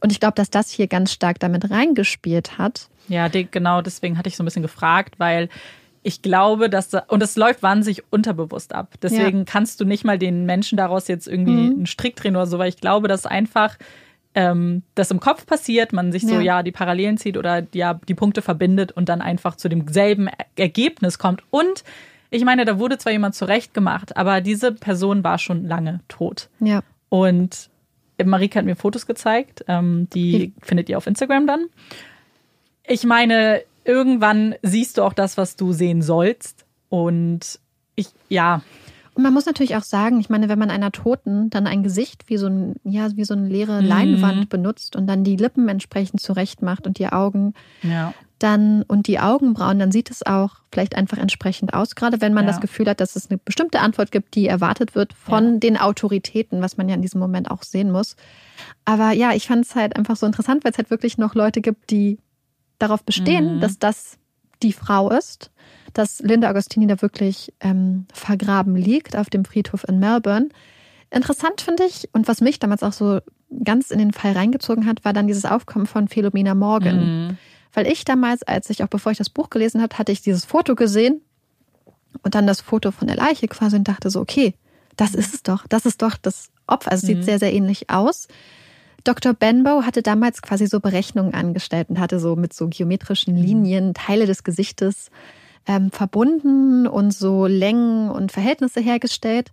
[0.00, 2.88] Und ich glaube, dass das hier ganz stark damit reingespielt hat.
[3.08, 5.48] Ja, genau deswegen hatte ich so ein bisschen gefragt, weil
[6.02, 8.94] ich glaube, dass da, und es läuft wahnsinnig unterbewusst ab.
[9.02, 9.44] Deswegen ja.
[9.44, 11.72] kannst du nicht mal den Menschen daraus jetzt irgendwie mhm.
[11.72, 13.76] einen Strick drehen oder so, weil ich glaube, dass einfach
[14.34, 16.40] ähm, das im Kopf passiert, man sich so ja.
[16.40, 21.18] ja die Parallelen zieht oder ja die Punkte verbindet und dann einfach zu demselben Ergebnis
[21.18, 21.42] kommt.
[21.50, 21.84] Und
[22.30, 26.48] ich meine, da wurde zwar jemand zurechtgemacht, aber diese Person war schon lange tot.
[26.60, 26.82] Ja.
[27.08, 27.70] Und
[28.24, 31.66] Marike hat mir Fotos gezeigt, ähm, die findet ihr auf Instagram dann.
[32.86, 36.66] Ich meine, irgendwann siehst du auch das, was du sehen sollst.
[36.88, 37.58] Und
[37.96, 38.62] ich, ja.
[39.14, 42.24] Und man muss natürlich auch sagen, ich meine, wenn man einer Toten dann ein Gesicht
[42.28, 43.88] wie so, ein, ja, wie so eine leere mhm.
[43.88, 48.14] Leinwand benutzt und dann die Lippen entsprechend zurecht macht und die Augen, ja.
[48.38, 51.94] Dann und die Augenbrauen, dann sieht es auch vielleicht einfach entsprechend aus.
[51.94, 52.52] Gerade wenn man ja.
[52.52, 55.58] das Gefühl hat, dass es eine bestimmte Antwort gibt, die erwartet wird von ja.
[55.58, 58.16] den Autoritäten, was man ja in diesem Moment auch sehen muss.
[58.84, 61.60] Aber ja, ich fand es halt einfach so interessant, weil es halt wirklich noch Leute
[61.60, 62.18] gibt, die
[62.78, 63.60] darauf bestehen, mhm.
[63.60, 64.18] dass das
[64.62, 65.50] die Frau ist,
[65.92, 70.48] dass Linda Agostini da wirklich ähm, vergraben liegt auf dem Friedhof in Melbourne.
[71.10, 73.20] Interessant finde ich und was mich damals auch so
[73.64, 77.26] ganz in den Fall reingezogen hat, war dann dieses Aufkommen von Philomena Morgan.
[77.28, 77.38] Mhm.
[77.72, 80.44] Weil ich damals, als ich auch bevor ich das Buch gelesen habe, hatte ich dieses
[80.44, 81.20] Foto gesehen
[82.22, 84.54] und dann das Foto von der Leiche quasi und dachte so, okay,
[84.96, 86.90] das ist es doch, das ist doch das Opfer.
[86.90, 87.22] Also es sieht mhm.
[87.22, 88.28] sehr, sehr ähnlich aus.
[89.04, 89.32] Dr.
[89.32, 93.42] Benbow hatte damals quasi so Berechnungen angestellt und hatte so mit so geometrischen mhm.
[93.42, 95.10] Linien Teile des Gesichtes
[95.66, 99.52] ähm, verbunden und so Längen und Verhältnisse hergestellt.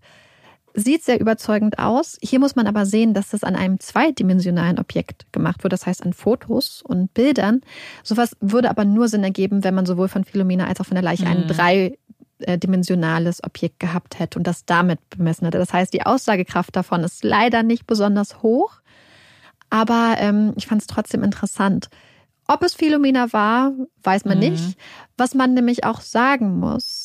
[0.77, 2.17] Sieht sehr überzeugend aus.
[2.21, 6.03] Hier muss man aber sehen, dass das an einem zweidimensionalen Objekt gemacht wurde, das heißt
[6.03, 7.61] an Fotos und Bildern.
[8.03, 11.03] Sowas würde aber nur Sinn ergeben, wenn man sowohl von Philomena als auch von der
[11.03, 11.31] Leiche mhm.
[11.31, 15.59] ein dreidimensionales Objekt gehabt hätte und das damit bemessen hätte.
[15.59, 18.73] Das heißt, die Aussagekraft davon ist leider nicht besonders hoch.
[19.69, 21.89] Aber ähm, ich fand es trotzdem interessant.
[22.47, 23.71] Ob es Philomena war,
[24.03, 24.43] weiß man mhm.
[24.51, 24.77] nicht.
[25.17, 27.04] Was man nämlich auch sagen muss,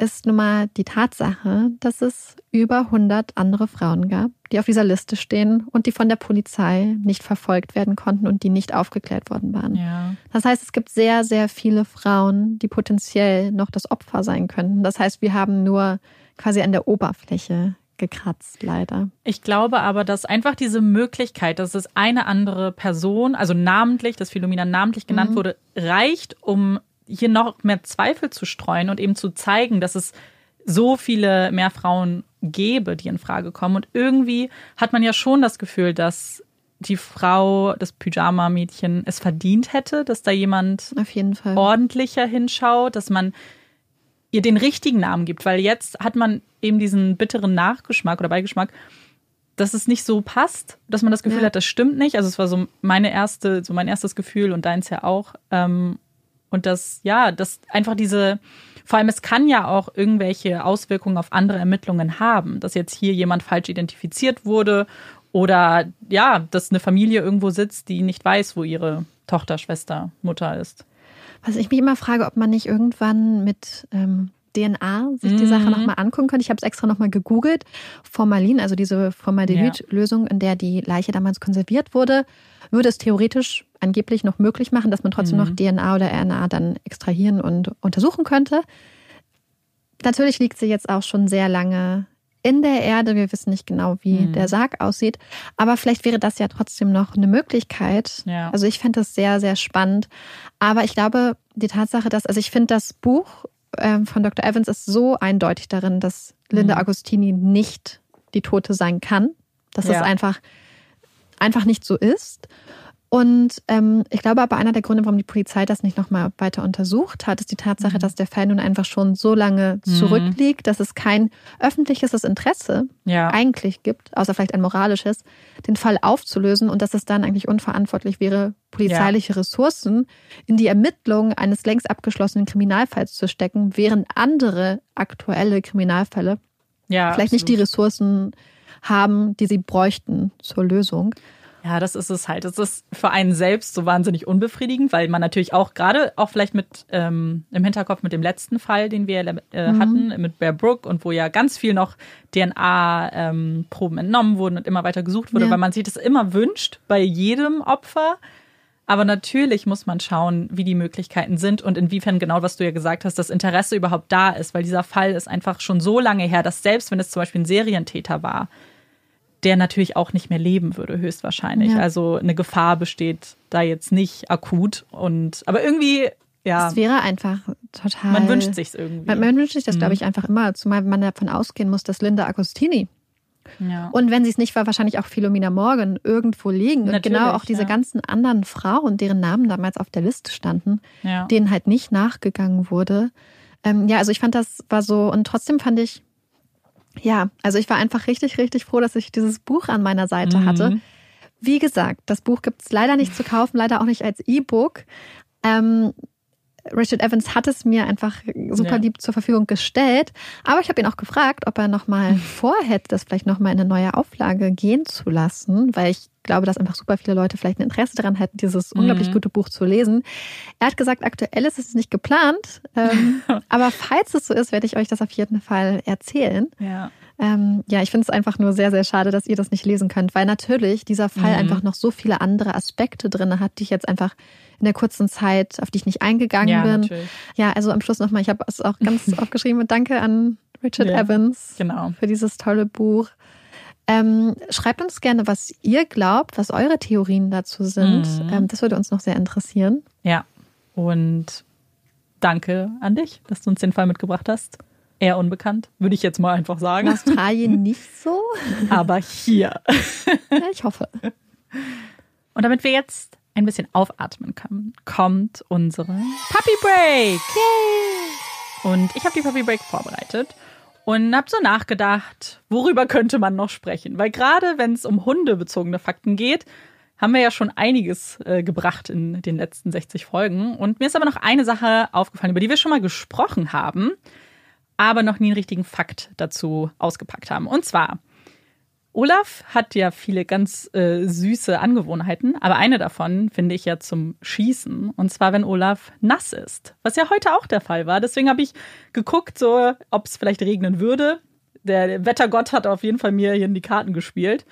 [0.00, 4.82] ist nun mal die Tatsache, dass es über 100 andere Frauen gab, die auf dieser
[4.82, 9.30] Liste stehen und die von der Polizei nicht verfolgt werden konnten und die nicht aufgeklärt
[9.30, 9.74] worden waren.
[9.74, 10.14] Ja.
[10.32, 14.82] Das heißt, es gibt sehr, sehr viele Frauen, die potenziell noch das Opfer sein könnten.
[14.82, 16.00] Das heißt, wir haben nur
[16.38, 19.10] quasi an der Oberfläche gekratzt, leider.
[19.24, 24.30] Ich glaube aber, dass einfach diese Möglichkeit, dass es eine andere Person, also namentlich, dass
[24.30, 25.36] Philomena namentlich genannt mhm.
[25.36, 26.80] wurde, reicht, um
[27.10, 30.12] hier noch mehr Zweifel zu streuen und eben zu zeigen, dass es
[30.64, 33.76] so viele mehr Frauen gäbe, die in Frage kommen.
[33.76, 36.42] Und irgendwie hat man ja schon das Gefühl, dass
[36.78, 40.94] die Frau, das Pyjama-Mädchen, es verdient hätte, dass da jemand
[41.54, 43.34] ordentlicher hinschaut, dass man
[44.30, 48.72] ihr den richtigen Namen gibt, weil jetzt hat man eben diesen bitteren Nachgeschmack oder Beigeschmack,
[49.56, 51.46] dass es nicht so passt, dass man das Gefühl ja.
[51.46, 52.16] hat, das stimmt nicht.
[52.16, 55.34] Also es war so meine erste, so mein erstes Gefühl und deins ja auch.
[55.50, 55.98] Ähm,
[56.50, 58.38] und das, ja, das einfach diese,
[58.84, 63.14] vor allem es kann ja auch irgendwelche Auswirkungen auf andere Ermittlungen haben, dass jetzt hier
[63.14, 64.86] jemand falsch identifiziert wurde
[65.32, 70.58] oder ja, dass eine Familie irgendwo sitzt, die nicht weiß, wo ihre Tochter, Schwester, Mutter
[70.58, 70.84] ist.
[71.44, 75.48] Was ich mich immer frage, ob man nicht irgendwann mit ähm, DNA sich die mhm.
[75.48, 76.42] Sache nochmal angucken könnte.
[76.42, 77.64] Ich habe es extra nochmal gegoogelt.
[78.02, 82.24] Formalin, also diese Formaldehyd-Lösung, in der die Leiche damals konserviert wurde,
[82.70, 85.44] würde es theoretisch angeblich noch möglich machen, dass man trotzdem mhm.
[85.44, 88.62] noch DNA oder RNA dann extrahieren und untersuchen könnte.
[90.04, 92.06] Natürlich liegt sie jetzt auch schon sehr lange
[92.42, 93.14] in der Erde.
[93.14, 94.32] Wir wissen nicht genau, wie mhm.
[94.32, 95.18] der Sarg aussieht.
[95.56, 98.22] Aber vielleicht wäre das ja trotzdem noch eine Möglichkeit.
[98.24, 98.50] Ja.
[98.50, 100.08] Also ich fände das sehr, sehr spannend.
[100.58, 103.44] Aber ich glaube, die Tatsache, dass, also ich finde das Buch
[103.76, 104.44] äh, von Dr.
[104.44, 106.80] Evans ist so eindeutig darin, dass Linda mhm.
[106.80, 108.00] Agostini nicht
[108.34, 109.30] die Tote sein kann.
[109.72, 109.94] Dass ja.
[109.94, 110.40] das einfach,
[111.38, 112.48] einfach nicht so ist.
[113.12, 116.62] Und ähm, ich glaube aber, einer der Gründe, warum die Polizei das nicht nochmal weiter
[116.62, 117.98] untersucht hat, ist die Tatsache, mhm.
[117.98, 119.90] dass der Fall nun einfach schon so lange mhm.
[119.90, 123.28] zurückliegt, dass es kein öffentliches Interesse ja.
[123.30, 125.24] eigentlich gibt, außer vielleicht ein moralisches,
[125.66, 129.40] den Fall aufzulösen und dass es dann eigentlich unverantwortlich wäre, polizeiliche ja.
[129.40, 130.06] Ressourcen
[130.46, 136.38] in die Ermittlung eines längst abgeschlossenen Kriminalfalls zu stecken, während andere aktuelle Kriminalfälle
[136.86, 137.32] ja, vielleicht absolut.
[137.32, 138.30] nicht die Ressourcen
[138.82, 141.12] haben, die sie bräuchten zur Lösung.
[141.64, 142.44] Ja, das ist es halt.
[142.44, 146.54] Es ist für einen selbst so wahnsinnig unbefriedigend, weil man natürlich auch gerade auch vielleicht
[146.54, 149.20] mit ähm, im Hinterkopf mit dem letzten Fall, den wir
[149.52, 149.78] äh, mhm.
[149.78, 151.96] hatten, mit Bear Brook und wo ja ganz viel noch
[152.34, 155.50] DNA-Proben ähm, entnommen wurden und immer weiter gesucht wurde, ja.
[155.50, 158.16] weil man sich das immer wünscht bei jedem Opfer.
[158.86, 162.72] Aber natürlich muss man schauen, wie die Möglichkeiten sind und inwiefern genau, was du ja
[162.72, 166.24] gesagt hast, das Interesse überhaupt da ist, weil dieser Fall ist einfach schon so lange
[166.24, 168.48] her, dass selbst wenn es zum Beispiel ein Serientäter war,
[169.44, 171.72] der natürlich auch nicht mehr leben würde, höchstwahrscheinlich.
[171.72, 171.78] Ja.
[171.78, 174.84] Also eine Gefahr besteht da jetzt nicht akut.
[174.90, 176.08] Und aber irgendwie,
[176.44, 177.38] ja, Es wäre einfach
[177.72, 178.12] total.
[178.12, 179.06] man wünscht sich's irgendwie.
[179.06, 179.80] Man, man wünscht sich das, Mhm.
[179.80, 182.88] glaube ich, einfach immer, zumal man davon ausgehen muss, dass Linda Agostini
[183.58, 183.88] ja.
[183.92, 186.88] und wenn sie es nicht war, wahrscheinlich auch Philomena Morgan irgendwo liegen.
[186.88, 187.68] Und genau auch diese ja.
[187.68, 191.26] ganzen anderen Frauen, deren Namen damals auf der Liste standen, ja.
[191.26, 193.10] denen halt nicht nachgegangen wurde.
[193.64, 196.02] Ähm, ja, also ich fand, das war so, und trotzdem fand ich,
[197.00, 200.38] ja, also ich war einfach richtig, richtig froh, dass ich dieses Buch an meiner Seite
[200.38, 200.46] Mhm.
[200.46, 200.80] hatte.
[201.40, 204.84] Wie gesagt, das Buch gibt es leider nicht zu kaufen, leider auch nicht als E-Book.
[205.42, 205.94] Ähm,
[206.76, 208.16] Richard Evans hat es mir einfach
[208.50, 208.76] super Ja.
[208.76, 210.12] lieb zur Verfügung gestellt.
[210.44, 213.68] Aber ich habe ihn auch gefragt, ob er nochmal vorhätte, das vielleicht nochmal in eine
[213.68, 217.62] neue Auflage gehen zu lassen, weil ich glaube, dass einfach super viele Leute vielleicht ein
[217.64, 219.12] Interesse daran hätten, dieses unglaublich Mhm.
[219.12, 220.02] gute Buch zu lesen.
[220.58, 222.60] Er hat gesagt, aktuell ist es nicht geplant.
[222.76, 226.46] Ähm, aber falls es so ist, werde ich euch das auf jeden Fall erzählen.
[226.58, 226.90] ja.
[227.22, 229.88] Ähm, ja, ich finde es einfach nur sehr, sehr schade, dass ihr das nicht lesen
[229.88, 231.38] könnt, weil natürlich dieser Fall Mhm.
[231.38, 234.14] einfach noch so viele andere Aspekte drin hat, die ich jetzt einfach
[234.58, 236.80] in der kurzen Zeit, auf die ich nicht eingegangen ja, bin.
[236.80, 237.10] natürlich.
[237.36, 240.88] Ja, also am Schluss nochmal, ich habe es auch ganz aufgeschrieben und danke an Richard
[240.88, 241.92] Ja, Evans Genau.
[242.00, 243.10] für dieses tolle Buch.
[243.86, 248.02] Ähm, schreibt uns gerne, was ihr glaubt, was eure Theorien dazu sind.
[248.02, 248.32] Mhm.
[248.32, 249.82] Ähm, das würde uns noch sehr interessieren.
[250.02, 250.24] Ja.
[250.74, 251.44] Und
[252.20, 254.58] danke an dich, dass du uns den Fall mitgebracht hast.
[255.00, 256.88] Eher unbekannt, würde ich jetzt mal einfach In sagen.
[256.90, 258.20] Australien nicht so.
[258.70, 259.60] Aber hier.
[260.30, 260.88] Ja, ich hoffe.
[262.34, 267.20] Und damit wir jetzt ein bisschen aufatmen können, kommt unsere Puppy Break.
[268.62, 270.28] Und ich habe die Puppy Break vorbereitet
[270.90, 273.96] und habe so nachgedacht, worüber könnte man noch sprechen?
[273.96, 276.46] Weil gerade wenn es um hundebezogene Fakten geht,
[276.98, 280.56] haben wir ja schon einiges äh, gebracht in den letzten 60 Folgen.
[280.56, 283.92] Und mir ist aber noch eine Sache aufgefallen, über die wir schon mal gesprochen haben,
[284.76, 287.46] aber noch nie einen richtigen Fakt dazu ausgepackt haben.
[287.46, 288.00] Und zwar,
[288.92, 294.16] Olaf hat ja viele ganz äh, süße Angewohnheiten, aber eine davon finde ich ja zum
[294.20, 294.90] Schießen.
[294.90, 298.00] Und zwar, wenn Olaf nass ist, was ja heute auch der Fall war.
[298.00, 298.52] Deswegen habe ich
[298.92, 301.20] geguckt, so, ob es vielleicht regnen würde.
[301.62, 304.44] Der Wettergott hat auf jeden Fall mir hier in die Karten gespielt.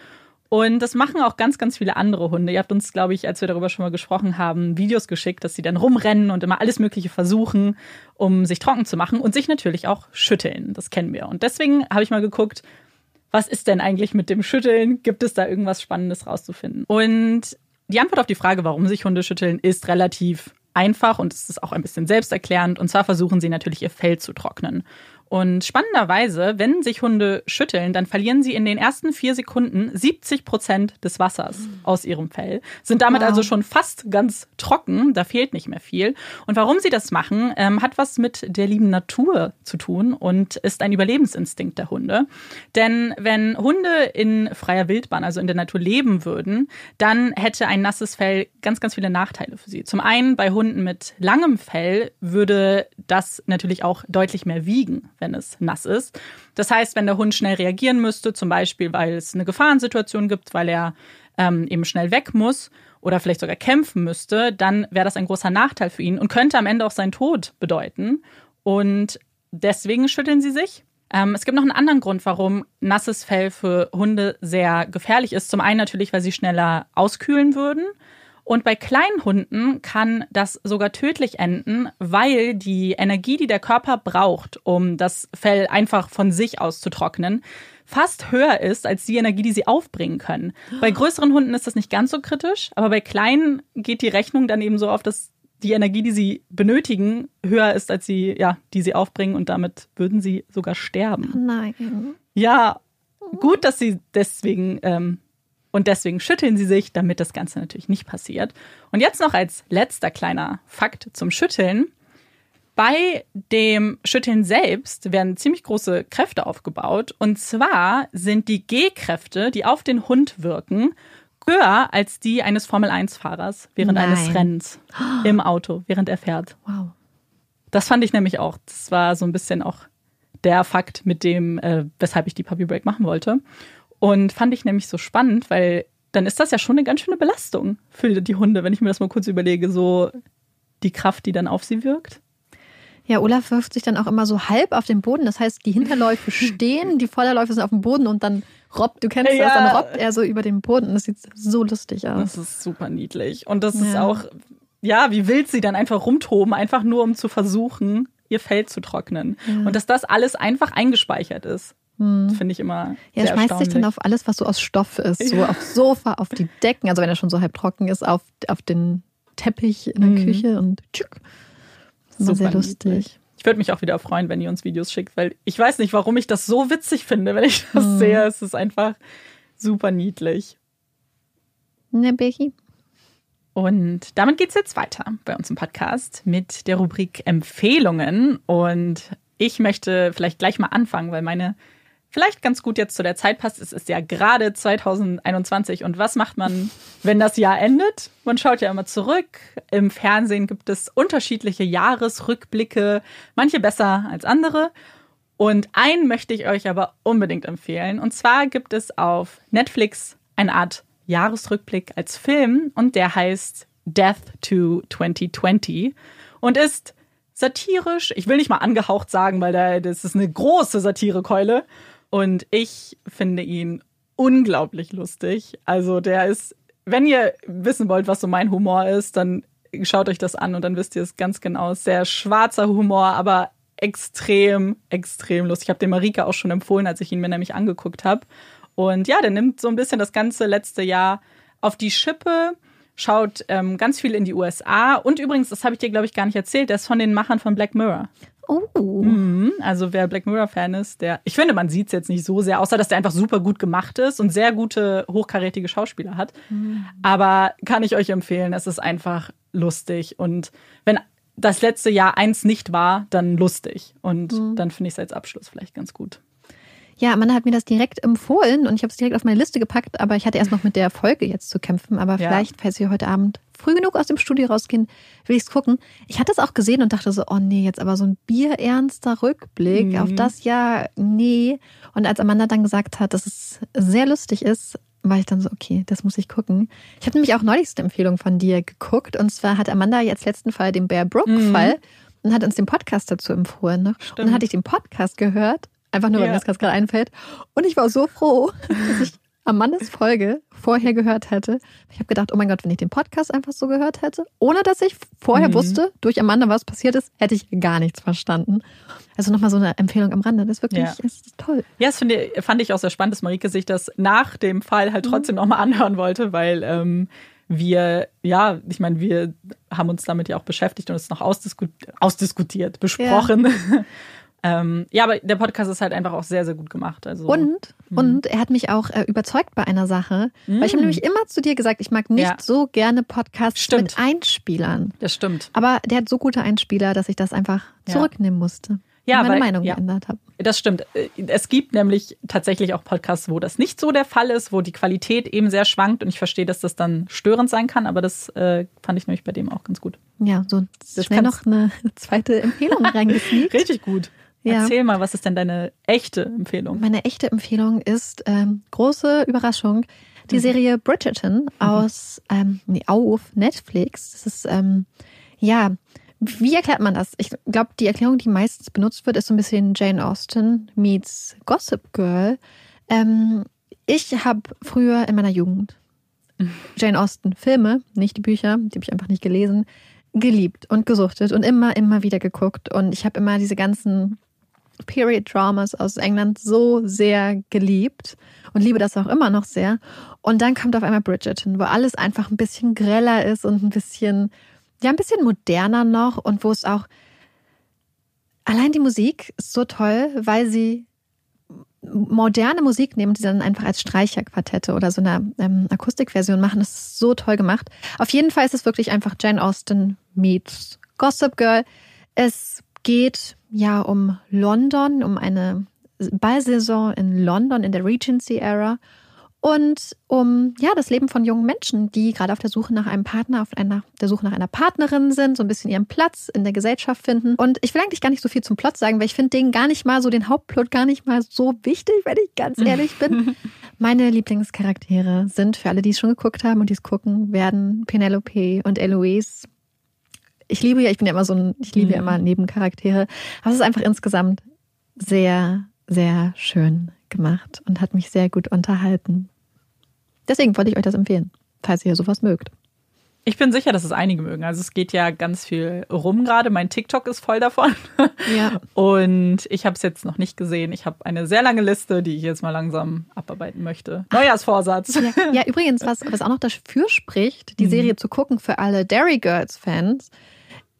[0.51, 2.53] Und das machen auch ganz, ganz viele andere Hunde.
[2.53, 5.55] Ihr habt uns, glaube ich, als wir darüber schon mal gesprochen haben, Videos geschickt, dass
[5.55, 7.77] sie dann rumrennen und immer alles Mögliche versuchen,
[8.15, 10.73] um sich trocken zu machen und sich natürlich auch schütteln.
[10.73, 11.29] Das kennen wir.
[11.29, 12.63] Und deswegen habe ich mal geguckt,
[13.31, 15.03] was ist denn eigentlich mit dem Schütteln?
[15.03, 16.85] Gibt es da irgendwas Spannendes rauszufinden?
[16.87, 17.57] Und
[17.89, 21.63] die Antwort auf die Frage, warum sich Hunde schütteln, ist relativ einfach und es ist
[21.63, 22.79] auch ein bisschen selbsterklärend.
[22.79, 24.85] Und zwar versuchen sie natürlich ihr Fell zu trocknen.
[25.29, 30.45] Und spannenderweise, wenn sich Hunde schütteln, dann verlieren sie in den ersten vier Sekunden 70
[30.45, 33.29] Prozent des Wassers aus ihrem Fell, sind damit Wow.
[33.29, 36.15] also schon fast ganz trocken, da fehlt nicht mehr viel.
[36.47, 40.57] Und warum sie das machen, ähm, hat was mit der lieben Natur zu tun und
[40.57, 42.27] ist ein Überlebensinstinkt der Hunde.
[42.75, 46.69] Denn wenn Hunde in freier Wildbahn, also in der Natur leben würden,
[46.99, 49.85] dann hätte ein nasses Fell ganz, ganz viele Nachteile für sie.
[49.85, 55.35] Zum einen bei Hunden mit langem Fell würde das natürlich auch deutlich mehr wiegen, wenn
[55.35, 56.21] es nass ist.
[56.55, 60.55] Das heißt, wenn der Hund schnell reagieren müsste, zum Beispiel, weil es eine Gefahrensituation gibt,
[60.55, 60.95] weil er
[61.37, 65.51] ähm, eben schnell weg muss oder vielleicht sogar kämpfen müsste, dann wäre das ein großer
[65.51, 68.23] Nachteil für ihn und könnte am Ende auch seinen Tod bedeuten.
[68.63, 69.19] Und
[69.51, 70.85] deswegen schütteln sie sich.
[71.13, 75.51] Ähm, es gibt noch einen anderen Grund, warum nasses Fell für Hunde sehr gefährlich ist.
[75.51, 77.87] Zum einen natürlich, weil sie schneller auskühlen würden.
[78.49, 83.99] Und bei kleinen Hunden kann das sogar tödlich enden, weil die Energie, die der Körper
[83.99, 87.45] braucht, um das Fell einfach von sich aus zu trocknen,
[87.85, 90.55] fast höher ist als die Energie, die sie aufbringen können.
[90.81, 94.49] Bei größeren Hunden ist das nicht ganz so kritisch, aber bei kleinen geht die Rechnung
[94.49, 95.31] dann eben so auf, dass
[95.63, 99.91] die Energie, die sie benötigen, höher ist als die, ja, die sie aufbringen und damit
[99.95, 101.35] würden sie sogar sterben.
[101.45, 101.75] Nein.
[102.33, 102.81] Ja,
[103.41, 105.19] gut, dass sie deswegen ähm,
[105.79, 108.53] und deswegen schütteln sie sich, damit das Ganze natürlich nicht passiert.
[108.91, 111.87] Und jetzt noch als letzter kleiner Fakt zum Schütteln.
[112.75, 117.15] Bei dem Schütteln selbst werden ziemlich große Kräfte aufgebaut.
[117.21, 120.95] Und zwar sind die G-Kräfte, die auf den Hund wirken,
[121.47, 124.09] höher als die eines Formel-1-Fahrers während Nein.
[124.11, 124.81] eines Rennens
[125.23, 126.57] im Auto, während er fährt.
[126.67, 126.89] Wow.
[127.71, 128.59] Das fand ich nämlich auch.
[128.67, 129.87] Das war so ein bisschen auch
[130.43, 133.39] der Fakt, mit dem, äh, weshalb ich die Puppy Break machen wollte.
[134.01, 137.17] Und fand ich nämlich so spannend, weil dann ist das ja schon eine ganz schöne
[137.17, 140.11] Belastung für die Hunde, wenn ich mir das mal kurz überlege, so
[140.83, 142.21] die Kraft, die dann auf sie wirkt.
[143.05, 145.25] Ja, Olaf wirft sich dann auch immer so halb auf den Boden.
[145.25, 148.43] Das heißt, die Hinterläufe stehen, die Vorderläufe sind auf dem Boden und dann
[148.79, 149.55] robbt, du kennst das, Ja.
[149.55, 150.93] dann robbt er so über den Boden.
[150.95, 152.35] Das sieht so lustig aus.
[152.35, 153.47] Das ist super niedlich.
[153.47, 154.07] Und das ist Ja.
[154.07, 154.25] auch,
[154.83, 158.81] ja, wie wild sie dann einfach rumtoben, einfach nur um zu versuchen, ihr Fell zu
[158.81, 159.37] trocknen.
[159.65, 161.75] Und dass das alles einfach eingespeichert ist.
[161.99, 165.01] Finde ich immer Ja, er sehr schmeißt sich dann auf alles, was so aus Stoff
[165.01, 165.29] ist.
[165.31, 168.23] So aufs Sofa, auf die Decken, also wenn er schon so halb trocken ist, auf,
[168.47, 169.03] auf den
[169.35, 170.25] Teppich in der Mhm.
[170.25, 171.17] Küche und tschück.
[172.21, 172.85] Immer sehr Super lustig.
[172.85, 173.21] niedlich.
[173.37, 175.93] Ich würde mich auch wieder freuen, wenn ihr uns Videos schickt, weil ich weiß nicht,
[175.93, 177.99] warum ich das so witzig finde, wenn ich das Mhm.
[177.99, 178.25] sehe.
[178.27, 178.95] Es ist einfach
[179.57, 180.57] super niedlich.
[181.91, 182.53] Ne, Becky?
[183.59, 188.39] Und damit geht's jetzt weiter bei uns im Podcast mit der Rubrik Empfehlungen.
[188.47, 191.57] Und ich möchte vielleicht gleich mal anfangen, weil meine
[192.09, 193.61] vielleicht ganz gut jetzt zu der Zeit passt.
[193.61, 195.83] Es ist ja gerade 2021.
[195.83, 196.71] Und was macht man,
[197.03, 198.11] wenn das Jahr endet?
[198.23, 199.41] Man schaut ja immer zurück.
[199.73, 203.03] Im Fernsehen gibt es unterschiedliche Jahresrückblicke,
[203.35, 204.71] manche besser als andere.
[205.37, 207.99] Und einen möchte ich euch aber unbedingt empfehlen.
[207.99, 214.17] Und zwar gibt es auf Netflix eine Art Jahresrückblick als Film und der heißt Death
[214.41, 215.95] to 2020
[216.41, 216.95] und ist
[217.33, 218.13] satirisch.
[218.17, 221.65] Ich will nicht mal angehaucht sagen, weil da, das ist eine große Satirekeule.
[222.11, 223.83] Und ich finde ihn
[224.17, 225.59] unglaublich lustig.
[225.65, 229.45] Also der ist, wenn ihr wissen wollt, was so mein Humor ist, dann
[229.83, 231.75] schaut euch das an und dann wisst ihr es ganz genau.
[231.75, 235.67] Sehr schwarzer Humor, aber extrem, extrem lustig.
[235.67, 238.27] Ich habe den Marika auch schon empfohlen, als ich ihn mir nämlich angeguckt habe.
[238.79, 241.21] Und ja, der nimmt so ein bisschen das ganze letzte Jahr
[241.61, 242.53] auf die Schippe,
[242.95, 244.95] schaut ähm, ganz viel in die USA.
[244.95, 247.13] Und übrigens, das habe ich dir, glaube ich, gar nicht erzählt, der ist von den
[247.13, 248.09] Machern von Black Mirror.
[248.47, 249.03] Oh.
[249.03, 249.53] Mhm.
[249.61, 252.61] Also wer Black Mirror-Fan ist, der, ich finde, man sieht es jetzt nicht so sehr,
[252.61, 256.33] außer dass der einfach super gut gemacht ist und sehr gute, hochkarätige Schauspieler hat.
[257.03, 260.21] Aber kann ich euch empfehlen, es ist einfach lustig.
[260.21, 260.53] Und
[260.85, 261.01] wenn
[261.37, 263.97] das letzte Jahr eins nicht war, dann lustig.
[264.03, 266.21] Und dann finde ich es als Abschluss vielleicht ganz gut.
[266.99, 269.61] Ja, Amanda hat mir das direkt empfohlen und ich habe es direkt auf meine Liste
[269.61, 271.99] gepackt, aber ich hatte erst noch mit der Folge jetzt zu kämpfen.
[271.99, 272.29] Aber Ja.
[272.29, 274.87] vielleicht, falls wir heute Abend früh genug aus dem Studio rausgehen,
[275.27, 275.79] will ich es gucken.
[276.07, 279.23] Ich hatte es auch gesehen und dachte so, oh nee, jetzt aber so ein bierernster
[279.23, 279.97] Rückblick Mhm.
[279.99, 281.59] auf das Jahr, nee.
[281.95, 285.49] Und als Amanda dann gesagt hat, dass es sehr lustig ist, war ich dann so,
[285.53, 286.69] okay, das muss ich gucken.
[287.01, 290.25] Ich habe nämlich auch neulich eine Empfehlung von dir geguckt und zwar hat Amanda jetzt
[290.25, 291.79] letzten Fall den Bear Brook-Fall
[292.23, 293.83] und hat uns den Podcast dazu empfohlen.
[293.85, 293.95] Ne?
[294.11, 296.33] Und dann hatte ich den Podcast gehört, einfach nur, weil Ja.
[296.35, 297.11] mir das gerade einfällt.
[297.55, 299.13] Und ich war so froh, dass ich
[299.45, 301.59] Amandas Folge vorher gehört hätte.
[301.91, 304.63] Ich habe gedacht, oh mein Gott, wenn ich den Podcast einfach so gehört hätte, ohne
[304.63, 305.55] dass ich vorher Mhm.
[305.55, 308.61] wusste, durch Amanda, was passiert ist, hätte ich gar nichts verstanden.
[309.17, 310.45] Also nochmal so eine Empfehlung am Rande.
[310.45, 310.95] Das ist wirklich Ja.
[311.03, 311.65] ist toll.
[311.79, 314.93] Ja, das finde, fand ich auch sehr spannend, dass Marike sich das nach dem Fall
[314.93, 317.09] halt trotzdem noch nochmal anhören wollte, weil ähm,
[317.51, 319.33] wir, ja, ich meine, wir
[319.73, 321.71] haben uns damit ja auch beschäftigt und es noch ausdiskut
[322.01, 323.47] ausdiskutiert, besprochen.
[323.47, 323.85] Ja.
[324.43, 327.07] ähm, ja, aber der Podcast ist halt einfach auch sehr, sehr gut gemacht.
[327.07, 330.31] Also, Und, und er hat mich auch äh, überzeugt bei einer Sache.
[330.47, 332.37] Weil ich habe nämlich immer zu dir gesagt, ich mag nicht Ja.
[332.41, 333.83] so gerne Podcasts Stimmt.
[333.83, 334.93] mit Einspielern.
[335.01, 335.51] das stimmt.
[335.55, 337.95] Aber der hat so gute Einspieler, dass ich das einfach Ja.
[337.95, 338.79] zurücknehmen musste.
[339.07, 339.75] Ja, meine weil- Meinung ja.
[339.75, 340.19] geändert habe.
[340.37, 340.85] Das stimmt.
[340.95, 344.61] Äh, Es gibt nämlich tatsächlich auch Podcasts, wo das nicht so der Fall ist, wo
[344.61, 348.03] die Qualität eben sehr schwankt und ich verstehe, dass das dann störend sein kann, aber
[348.03, 349.99] das äh, fand ich nämlich bei dem auch ganz gut.
[350.21, 350.63] Ja, so
[350.95, 353.55] Das schnell noch eine zweite Empfehlung reingesneakt.
[353.55, 354.11] Richtig gut.
[354.49, 354.63] Ja.
[354.63, 356.81] Erzähl mal, was ist denn deine echte Empfehlung?
[356.81, 359.85] Meine echte Empfehlung ist, ähm, große Überraschung,
[360.31, 360.41] die Mhm.
[360.41, 364.13] Serie Bridgerton aus, ähm, nee, auf Netflix.
[364.13, 364.87] Das ist, ähm,
[365.39, 365.73] ja,
[366.21, 367.13] wie erklärt man das?
[367.19, 371.37] Ich glaube, die Erklärung, die meistens benutzt wird, ist so ein bisschen Jane Austen meets
[371.47, 372.39] Gossip Girl.
[372.89, 373.45] Ähm,
[373.87, 375.77] ich habe früher in meiner Jugend
[376.77, 379.65] Jane Austen Filme, nicht die Bücher, die habe ich einfach nicht gelesen,
[380.13, 382.73] geliebt und gesuchtet und immer, immer wieder geguckt.
[382.75, 384.19] Und ich habe immer diese ganzen
[384.87, 388.17] Period Dramas aus England so sehr geliebt
[388.53, 389.79] und liebe das auch immer noch sehr.
[390.23, 393.71] Und dann kommt auf einmal Bridgerton, wo alles einfach ein bisschen greller ist und ein
[393.71, 394.31] bisschen,
[394.83, 396.87] ja, ein bisschen moderner noch und wo es auch
[398.45, 400.87] allein die Musik ist so toll, weil sie
[401.83, 406.59] moderne Musik nehmen, die dann einfach als Streicherquartette oder so eine ähm, Akustikversion machen.
[406.59, 407.71] Das ist so toll gemacht.
[407.99, 411.65] Auf jeden Fall ist es wirklich einfach Jane Austen meets Gossip Girl.
[412.15, 415.67] Es geht ja um London, um eine
[415.99, 418.79] Ballsaison in London in der Regency-Ära
[419.41, 423.05] und um ja das Leben von jungen Menschen, die gerade auf der Suche nach einem
[423.05, 426.43] Partner, auf einer der Suche nach einer Partnerin sind, so ein bisschen ihren Platz in
[426.43, 427.37] der Gesellschaft finden.
[427.37, 429.53] Und ich will eigentlich gar nicht so viel zum Plot sagen, weil ich finde den
[429.53, 432.99] gar nicht mal so den Hauptplot gar nicht mal so wichtig, wenn ich ganz ehrlich
[432.99, 433.37] bin.
[433.79, 437.85] Meine Lieblingscharaktere sind für alle, die es schon geguckt haben und die es gucken, werden
[437.87, 439.47] Penelope und Eloise.
[440.49, 443.07] Ich liebe ja, ich bin ja immer so ein, ich liebe ja immer Nebencharaktere,
[443.43, 444.43] aber es ist einfach insgesamt
[444.97, 449.29] sehr, sehr schön gemacht und hat mich sehr gut unterhalten.
[450.27, 451.31] Deswegen wollte ich euch das empfehlen,
[451.63, 452.51] falls ihr sowas mögt.
[453.25, 454.43] Ich bin sicher, dass es einige mögen.
[454.43, 456.49] Also es geht ja ganz viel rum gerade.
[456.49, 457.75] Mein TikTok ist voll davon.
[458.35, 458.61] Ja.
[458.75, 460.73] Und ich habe es jetzt noch nicht gesehen.
[460.73, 464.05] Ich habe eine sehr lange Liste, die ich jetzt mal langsam abarbeiten möchte.
[464.13, 464.95] Neujahrsvorsatz.
[464.95, 467.71] Ja, ja übrigens, was, was auch noch dafür spricht, die Mhm.
[467.71, 470.11] Serie zu gucken für alle Dairy Girls-Fans,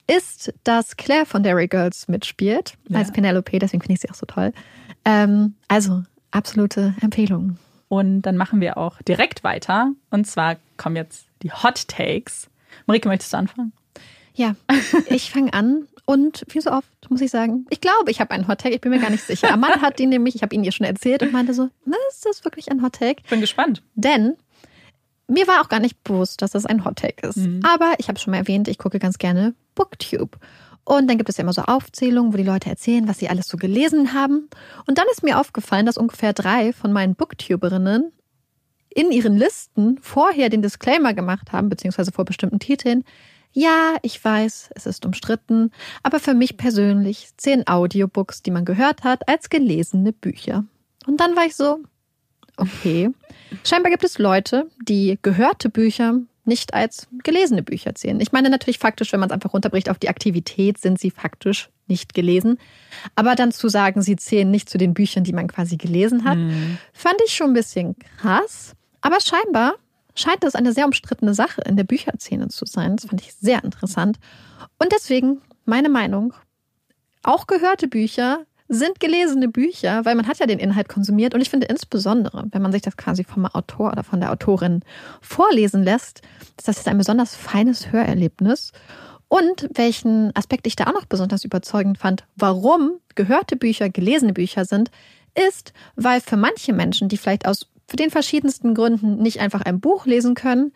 [0.09, 3.15] ist, dass Claire von Dairy Girls mitspielt, als Ja.
[3.15, 4.53] Penelope, deswegen finde ich sie auch so toll.
[5.05, 7.59] Ähm, also, absolute Empfehlung.
[7.89, 9.93] Und dann machen wir auch direkt weiter.
[10.11, 12.49] Und zwar kommen jetzt die Hot Takes.
[12.87, 13.73] Marike, möchtest du anfangen?
[14.35, 14.55] Ja,
[15.09, 18.47] ich fange an und wie so oft muss ich sagen, ich glaube, ich habe einen
[18.47, 19.53] Hottake, ich bin mir gar nicht sicher.
[19.53, 22.25] Amanda hat ihn nämlich, ich habe ihn ihr schon erzählt und meinte so, na, ist
[22.25, 23.21] das wirklich ein Hottake?
[23.25, 23.83] Ich bin gespannt.
[23.95, 24.37] Denn
[25.29, 27.37] mir war auch gar nicht bewusst, dass das ein Hottake ist.
[27.37, 27.61] Mhm.
[27.63, 30.39] Aber ich habe schon mal erwähnt, ich gucke ganz gerne Booktube.
[30.85, 33.47] Und dann gibt es ja immer so Aufzählungen, wo die Leute erzählen, was sie alles
[33.47, 34.49] so gelesen haben.
[34.87, 38.11] Und dann ist mir aufgefallen, dass ungefähr drei von meinen Booktuberinnen
[38.89, 43.05] in ihren Listen vorher den Disclaimer gemacht haben, beziehungsweise vor bestimmten Titeln.
[43.53, 45.73] Ja, ich weiß, es ist umstritten,
[46.03, 50.65] aber für mich persönlich zählen Audiobooks, die man gehört hat, als gelesene Bücher.
[51.07, 51.81] Und dann war ich so,
[52.59, 53.11] okay.
[53.65, 58.21] Scheinbar gibt es Leute, die gehörte Bücher nicht als gelesene Bücher zählen.
[58.21, 61.71] Ich meine natürlich faktisch, wenn man es einfach runterbricht auf die Aktivität, sind sie faktisch
[61.87, 62.59] nicht gelesen.
[63.15, 66.39] Aber dann zu sagen, sie zählen nicht zu den Büchern, die man quasi gelesen hat,
[66.93, 68.75] fand ich schon ein bisschen krass.
[69.01, 69.75] Aber scheinbar
[70.15, 72.97] scheint das eine sehr umstrittene Sache in der Bücherszene zu sein.
[72.97, 74.19] Das fand ich sehr interessant.
[74.79, 76.35] Und deswegen meine Meinung,
[77.23, 81.35] auch gehörte Bücher sind gelesene Bücher, weil man hat ja den Inhalt konsumiert.
[81.35, 84.83] Und ich finde insbesondere, wenn man sich das quasi vom Autor oder von der Autorin
[85.23, 86.23] vorlesen lässt,
[86.59, 88.73] ist das jetzt ein besonders feines Hörerlebnis.
[89.29, 94.65] Und welchen Aspekt ich da auch noch besonders überzeugend fand, warum gehörte Bücher gelesene Bücher
[94.65, 94.91] sind,
[95.35, 99.81] ist, weil für manche Menschen, die vielleicht aus für den verschiedensten Gründen nicht einfach ein
[99.81, 100.73] Buch lesen können,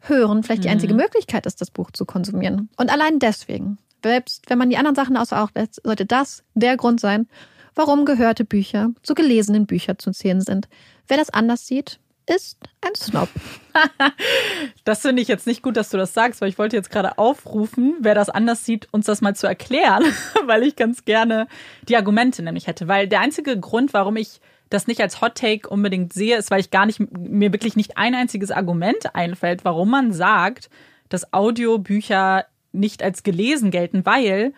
[0.00, 2.68] hören vielleicht die einzige Möglichkeit ist, das Buch zu konsumieren.
[2.76, 6.76] Und allein deswegen, selbst wenn man die anderen Sachen außer Acht lässt, sollte das der
[6.76, 7.28] Grund sein,
[7.74, 10.68] warum gehörte Bücher zu gelesenen Büchern zu zählen sind.
[11.08, 13.28] Wer das anders sieht, ist ein Snob.
[14.84, 17.16] Das finde ich jetzt nicht gut, dass du das sagst, weil ich wollte jetzt gerade
[17.16, 20.04] aufrufen, wer das anders sieht, uns das mal zu erklären,
[20.46, 21.46] weil ich ganz gerne
[21.88, 22.88] die Argumente nämlich hätte.
[22.88, 26.60] Weil der einzige Grund, warum ich das nicht als Hot Take unbedingt sehe, ist, weil
[26.60, 30.68] ich gar nicht, mir wirklich nicht ein einziges Argument einfällt, warum man sagt,
[31.08, 34.52] dass Audiobücher nicht als gelesen gelten, weil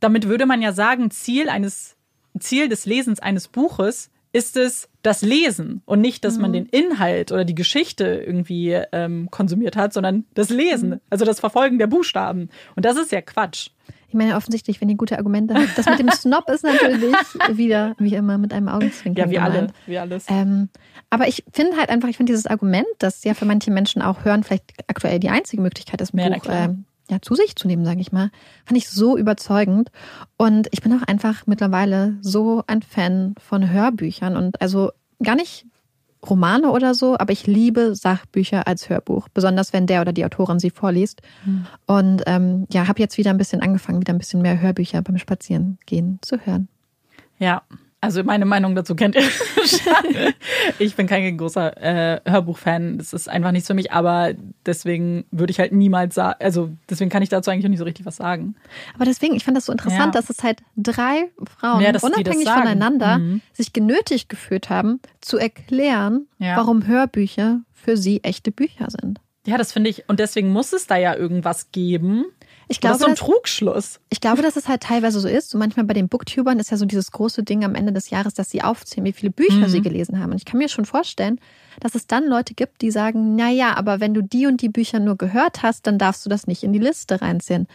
[0.00, 1.96] damit würde man ja sagen, Ziel eines,
[2.38, 7.32] Ziel des Lesens eines Buches ist es das Lesen und nicht, dass man den Inhalt
[7.32, 12.48] oder die Geschichte irgendwie ähm, konsumiert hat, sondern das Lesen, also das Verfolgen der Buchstaben.
[12.74, 13.68] Und das ist ja Quatsch.
[14.08, 15.76] Ich meine, offensichtlich, wenn ihr gute Argumente habt.
[15.76, 17.14] Das mit dem Snob ist natürlich
[17.52, 19.74] wieder, wie immer, mit einem Augenzwinkern Ja, wie alle, gemeint.
[19.86, 20.26] wie alles.
[20.28, 20.68] Ähm,
[21.10, 24.24] aber ich finde halt einfach, ich finde dieses Argument, dass ja für manche Menschen auch
[24.24, 26.74] hören vielleicht aktuell die einzige Möglichkeit ist, ein Ja, Buch klar.
[27.12, 28.30] Ja, zu sich zu nehmen, sage ich mal,
[28.64, 29.90] fand ich so überzeugend.
[30.38, 34.90] Und ich bin auch einfach mittlerweile so ein Fan von Hörbüchern und also
[35.22, 35.66] gar nicht
[36.28, 40.60] Romane oder so, aber ich liebe Sachbücher als Hörbuch, besonders wenn der oder die Autorin
[40.60, 41.20] sie vorliest.
[41.44, 41.66] Hm.
[41.86, 45.18] Und ähm, ja, habe jetzt wieder ein bisschen angefangen, wieder ein bisschen mehr Hörbücher beim
[45.18, 46.68] Spazierengehen zu hören.
[47.38, 47.62] Ja,
[48.02, 49.22] also meine Meinung dazu kennt ihr
[49.64, 50.34] schon.
[50.80, 52.98] Ich bin kein großer äh, Hörbuchfan.
[52.98, 54.32] Das ist einfach nichts für mich, aber
[54.66, 57.84] deswegen würde ich halt niemals sagen, also deswegen kann ich dazu eigentlich auch nicht so
[57.84, 58.56] richtig was sagen.
[58.94, 60.20] Aber deswegen, ich fand das so interessant, Ja.
[60.20, 63.40] dass es halt drei Frauen Ja, unabhängig voneinander Mhm.
[63.52, 66.56] sich genötigt gefühlt haben, zu erklären, Ja.
[66.56, 69.20] warum Hörbücher für sie echte Bücher sind.
[69.46, 72.24] Ja, das finde ich, und deswegen muss es da ja irgendwas geben.
[72.72, 74.00] Ich Das glaube, ist so ein Trugschluss.
[74.08, 75.50] ich glaube, dass es halt teilweise so ist.
[75.50, 78.32] So manchmal bei den Booktubern ist ja so dieses große Ding am Ende des Jahres,
[78.32, 79.68] dass sie aufzählen, wie viele Bücher Mhm.
[79.68, 80.30] sie gelesen haben.
[80.32, 81.38] Und ich kann mir schon vorstellen,
[81.80, 84.70] dass es dann Leute gibt, die sagen, na ja, aber wenn du die und die
[84.70, 87.68] Bücher nur gehört hast, dann darfst du das nicht in die Liste reinziehen.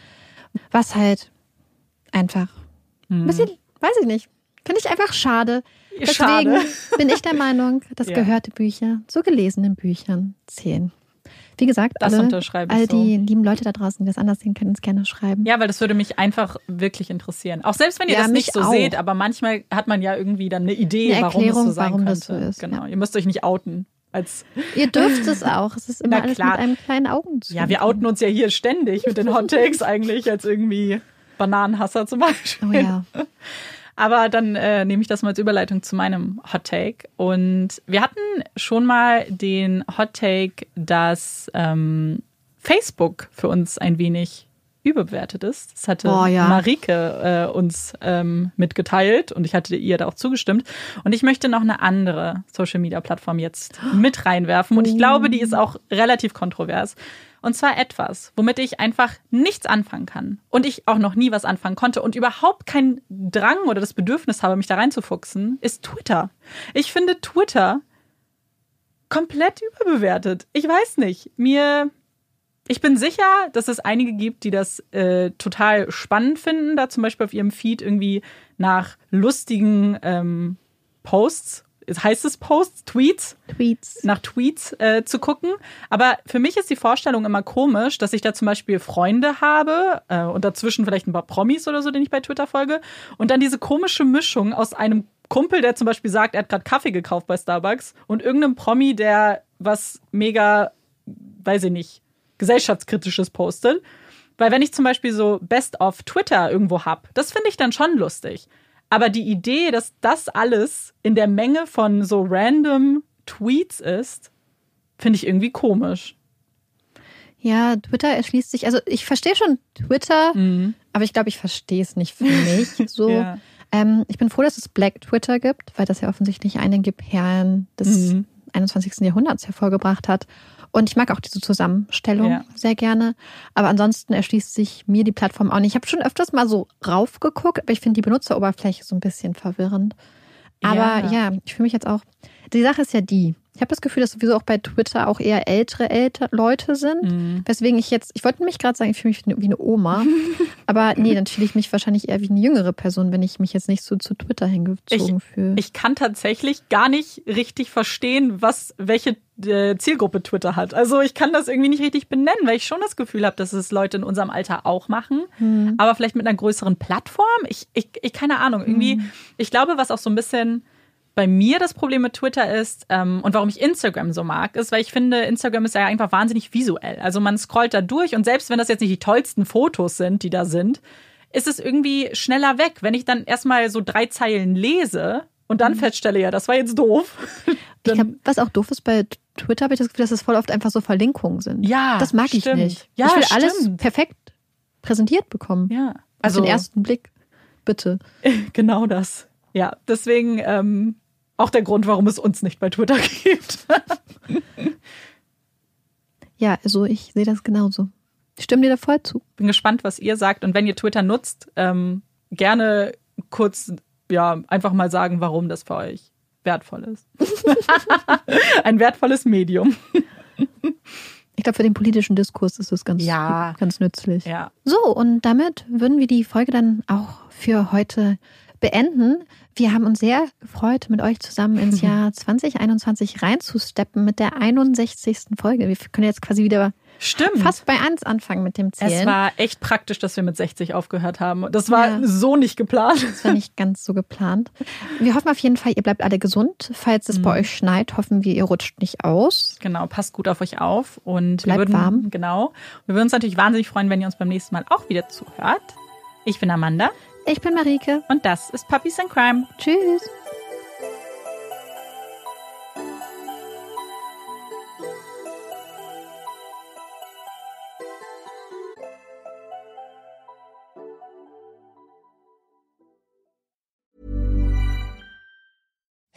[0.72, 1.30] Was halt
[2.10, 2.48] einfach
[3.08, 3.22] Mhm.
[3.22, 3.50] ein bisschen,
[3.80, 4.28] weiß ich nicht,
[4.66, 5.62] finde ich einfach schade.
[6.00, 6.60] Deswegen Schade.
[6.96, 8.14] bin ich der Meinung, dass Ja.
[8.14, 10.90] gehörte Bücher zu gelesenen Büchern zählen.
[11.58, 13.22] Wie gesagt, Das alle, unterschreibe ich all die so.
[13.24, 15.44] lieben Leute da draußen, die das anders sehen, können uns gerne schreiben.
[15.44, 17.64] Ja, weil das würde mich einfach wirklich interessieren.
[17.64, 18.70] Auch selbst wenn ihr Ja, das nicht so auch.
[18.70, 21.72] seht, aber manchmal hat man ja irgendwie dann eine Idee, Eine warum es Erklärung, so
[21.72, 22.18] sein warum könnte.
[22.18, 22.82] das so ist, Genau.
[22.82, 22.86] ja.
[22.88, 23.86] Ihr müsst euch nicht outen.
[24.10, 24.44] Als
[24.74, 25.76] Ihr dürft es auch.
[25.76, 26.52] Es ist immer alles klar.
[26.52, 27.64] mit einem kleinen Augenzwinkern.
[27.64, 31.00] ja, wir outen uns ja hier ständig mit den Hot Takes eigentlich als irgendwie
[31.36, 32.68] Bananenhasser zum Beispiel.
[32.68, 33.04] Oh ja.
[33.98, 37.08] Aber dann äh, nehme ich das mal als Überleitung zu meinem Hot Take.
[37.16, 42.22] Und wir hatten schon mal den Hot Take, dass ähm,
[42.58, 44.46] Facebook für uns ein wenig
[44.84, 45.72] überbewertet ist.
[45.72, 46.46] Das hatte Boah, ja.
[46.46, 50.62] Marike äh, uns ähm, mitgeteilt und ich hatte ihr da auch zugestimmt.
[51.02, 54.78] Und ich möchte noch eine andere Social Media Plattform jetzt mit reinwerfen.
[54.78, 56.94] Und ich glaube, die ist auch relativ kontrovers.
[57.40, 60.40] Und zwar etwas, womit ich einfach nichts anfangen kann.
[60.48, 64.42] Und ich auch noch nie was anfangen konnte und überhaupt keinen Drang oder das Bedürfnis
[64.42, 66.30] habe, mich da reinzufuchsen, ist Twitter.
[66.74, 67.80] Ich finde Twitter
[69.08, 70.46] komplett überbewertet.
[70.52, 71.30] Ich weiß nicht.
[71.36, 71.90] Mir.
[72.70, 77.02] Ich bin sicher, dass es einige gibt, die das äh, total spannend finden, da zum
[77.02, 78.20] Beispiel auf ihrem Feed irgendwie
[78.58, 80.58] nach lustigen ähm,
[81.02, 83.36] Posts heißt es Posts, Tweets?
[83.48, 84.04] Tweets.
[84.04, 85.50] Nach Tweets äh, zu gucken.
[85.90, 90.02] Aber für mich ist die Vorstellung immer komisch, dass ich da zum Beispiel Freunde habe
[90.08, 92.80] äh, und dazwischen vielleicht ein paar Promis oder so, den ich bei Twitter folge.
[93.16, 96.64] Und dann diese komische Mischung aus einem Kumpel, der zum Beispiel sagt, er hat gerade
[96.64, 100.72] Kaffee gekauft bei Starbucks und irgendeinem Promi, der was mega,
[101.06, 102.02] weiß ich nicht,
[102.38, 103.82] gesellschaftskritisches postet.
[104.38, 107.72] Weil wenn ich zum Beispiel so Best of Twitter irgendwo hab, das finde ich dann
[107.72, 108.48] schon lustig.
[108.90, 114.30] Aber die Idee, dass das alles in der Menge von so random Tweets ist,
[114.98, 116.16] finde ich irgendwie komisch.
[117.40, 118.66] Ja, Twitter erschließt sich.
[118.66, 120.74] Also ich verstehe schon Twitter, Mhm.
[120.92, 122.68] aber ich glaube, ich verstehe es nicht für mich.
[122.90, 123.08] So.
[123.10, 123.38] Ja.
[123.70, 127.68] ähm, ich bin froh, dass es Black Twitter gibt, weil das ja offensichtlich einige Perlen
[127.78, 128.24] des Mhm.
[128.54, 129.04] 21.
[129.06, 130.26] Jahrhunderts hervorgebracht hat.
[130.72, 132.44] Und ich mag auch diese Zusammenstellung Ja.
[132.54, 133.14] sehr gerne.
[133.54, 135.70] Aber ansonsten erschließt sich mir die Plattform auch nicht.
[135.70, 139.34] Ich habe schon öfters mal so raufgeguckt, aber ich finde die Benutzeroberfläche so ein bisschen
[139.34, 139.94] verwirrend.
[140.62, 141.10] Aber Ja.
[141.30, 142.00] ja, ich fühle mich jetzt auch.
[142.52, 143.34] Die Sache ist ja die.
[143.54, 147.02] Ich habe das Gefühl, dass sowieso auch bei Twitter auch eher ältere älter Leute sind.
[147.02, 147.42] Mhm.
[147.44, 150.04] Weswegen ich jetzt, ich wollte nämlich gerade sagen, ich fühle mich wie eine- eine Oma.
[150.66, 153.52] aber nee, dann fühle ich mich wahrscheinlich eher wie eine jüngere Person, wenn ich mich
[153.52, 155.54] jetzt nicht so zu Twitter hingezogen fühle.
[155.58, 160.74] Ich kann tatsächlich gar nicht richtig verstehen, was welche Zielgruppe Twitter hat.
[160.74, 163.52] Also ich kann das irgendwie nicht richtig benennen, weil ich schon das Gefühl habe, dass
[163.52, 165.24] es Leute in unserem Alter auch machen,
[165.78, 167.26] aber vielleicht mit einer größeren Plattform.
[167.48, 168.62] Ich, ich, ich keine Ahnung.
[168.62, 169.00] Irgendwie,
[169.36, 170.64] ich glaube, was auch so ein bisschen
[171.18, 174.70] bei mir das Problem mit Twitter ist ähm, und warum ich Instagram so mag, ist,
[174.70, 177.00] weil ich finde, Instagram ist ja einfach wahnsinnig visuell.
[177.00, 180.22] Also man scrollt da durch und selbst wenn das jetzt nicht die tollsten Fotos sind,
[180.22, 180.80] die da sind,
[181.32, 182.82] ist es irgendwie schneller weg.
[182.82, 186.78] Wenn ich dann erstmal so drei Zeilen lese und dann feststelle, ja, das war jetzt
[186.78, 187.16] doof.
[187.82, 189.04] Glaub, was auch doof ist bei
[189.38, 191.64] Twitter, habe ich das Gefühl, dass es voll oft einfach so Verlinkungen sind.
[191.66, 192.58] Ja, Das mag ich stimmt.
[192.62, 192.88] nicht.
[192.94, 193.80] Ja, ich will alles stimmt.
[193.80, 194.34] perfekt
[194.82, 195.68] präsentiert bekommen.
[195.72, 195.88] ja,
[196.20, 197.10] Also also den ersten Blick.
[197.64, 197.98] Bitte.
[198.52, 199.28] genau das.
[199.52, 200.96] Ja, deswegen ähm,
[201.36, 203.66] auch der Grund, warum es uns nicht bei Twitter gibt.
[206.36, 207.88] Ja, also ich sehe das genauso.
[208.36, 209.22] Ich stimme dir da voll zu.
[209.36, 212.92] Bin gespannt, was ihr sagt und wenn ihr Twitter nutzt, ähm, gerne
[213.30, 213.72] kurz
[214.10, 216.12] ja einfach mal sagen, warum das für euch
[216.44, 217.06] wertvoll ist.
[218.64, 219.76] Ein wertvolles Medium.
[221.36, 223.54] Ich glaube, für den politischen Diskurs ist das ganz, Ja.
[223.58, 224.24] ganz nützlich.
[224.24, 224.50] Ja.
[224.64, 228.18] So, und damit würden wir die Folge dann auch für heute
[228.60, 229.22] beenden.
[229.54, 235.18] Wir haben uns sehr gefreut, mit euch zusammen ins Jahr 2021 reinzusteppen mit der 61.
[235.40, 235.68] Folge.
[235.68, 237.38] Wir können jetzt quasi wieder Stimmt.
[237.38, 238.92] fast bei 1 anfangen mit dem Zählen.
[238.92, 241.46] Es war echt praktisch, dass wir mit 60 aufgehört haben.
[241.52, 242.00] Das war Ja.
[242.02, 243.02] so nicht geplant.
[243.02, 244.50] Das war nicht ganz so geplant.
[244.98, 246.70] Wir hoffen auf jeden Fall, ihr bleibt alle gesund.
[246.74, 247.22] Falls es Mhm.
[247.22, 249.56] bei euch schneit, hoffen wir, ihr rutscht nicht aus.
[249.60, 252.10] Genau, passt gut auf euch auf und Bleibt wir würden, warm.
[252.10, 252.52] Genau.
[252.86, 255.62] Wir würden uns natürlich wahnsinnig freuen, wenn ihr uns beim nächsten Mal auch wieder zuhört.
[256.24, 256.90] Ich bin Amanda
[257.26, 258.02] Ich bin Marike.
[258.08, 259.46] und das ist Puppies and Crime.
[259.58, 260.02] Tschüss.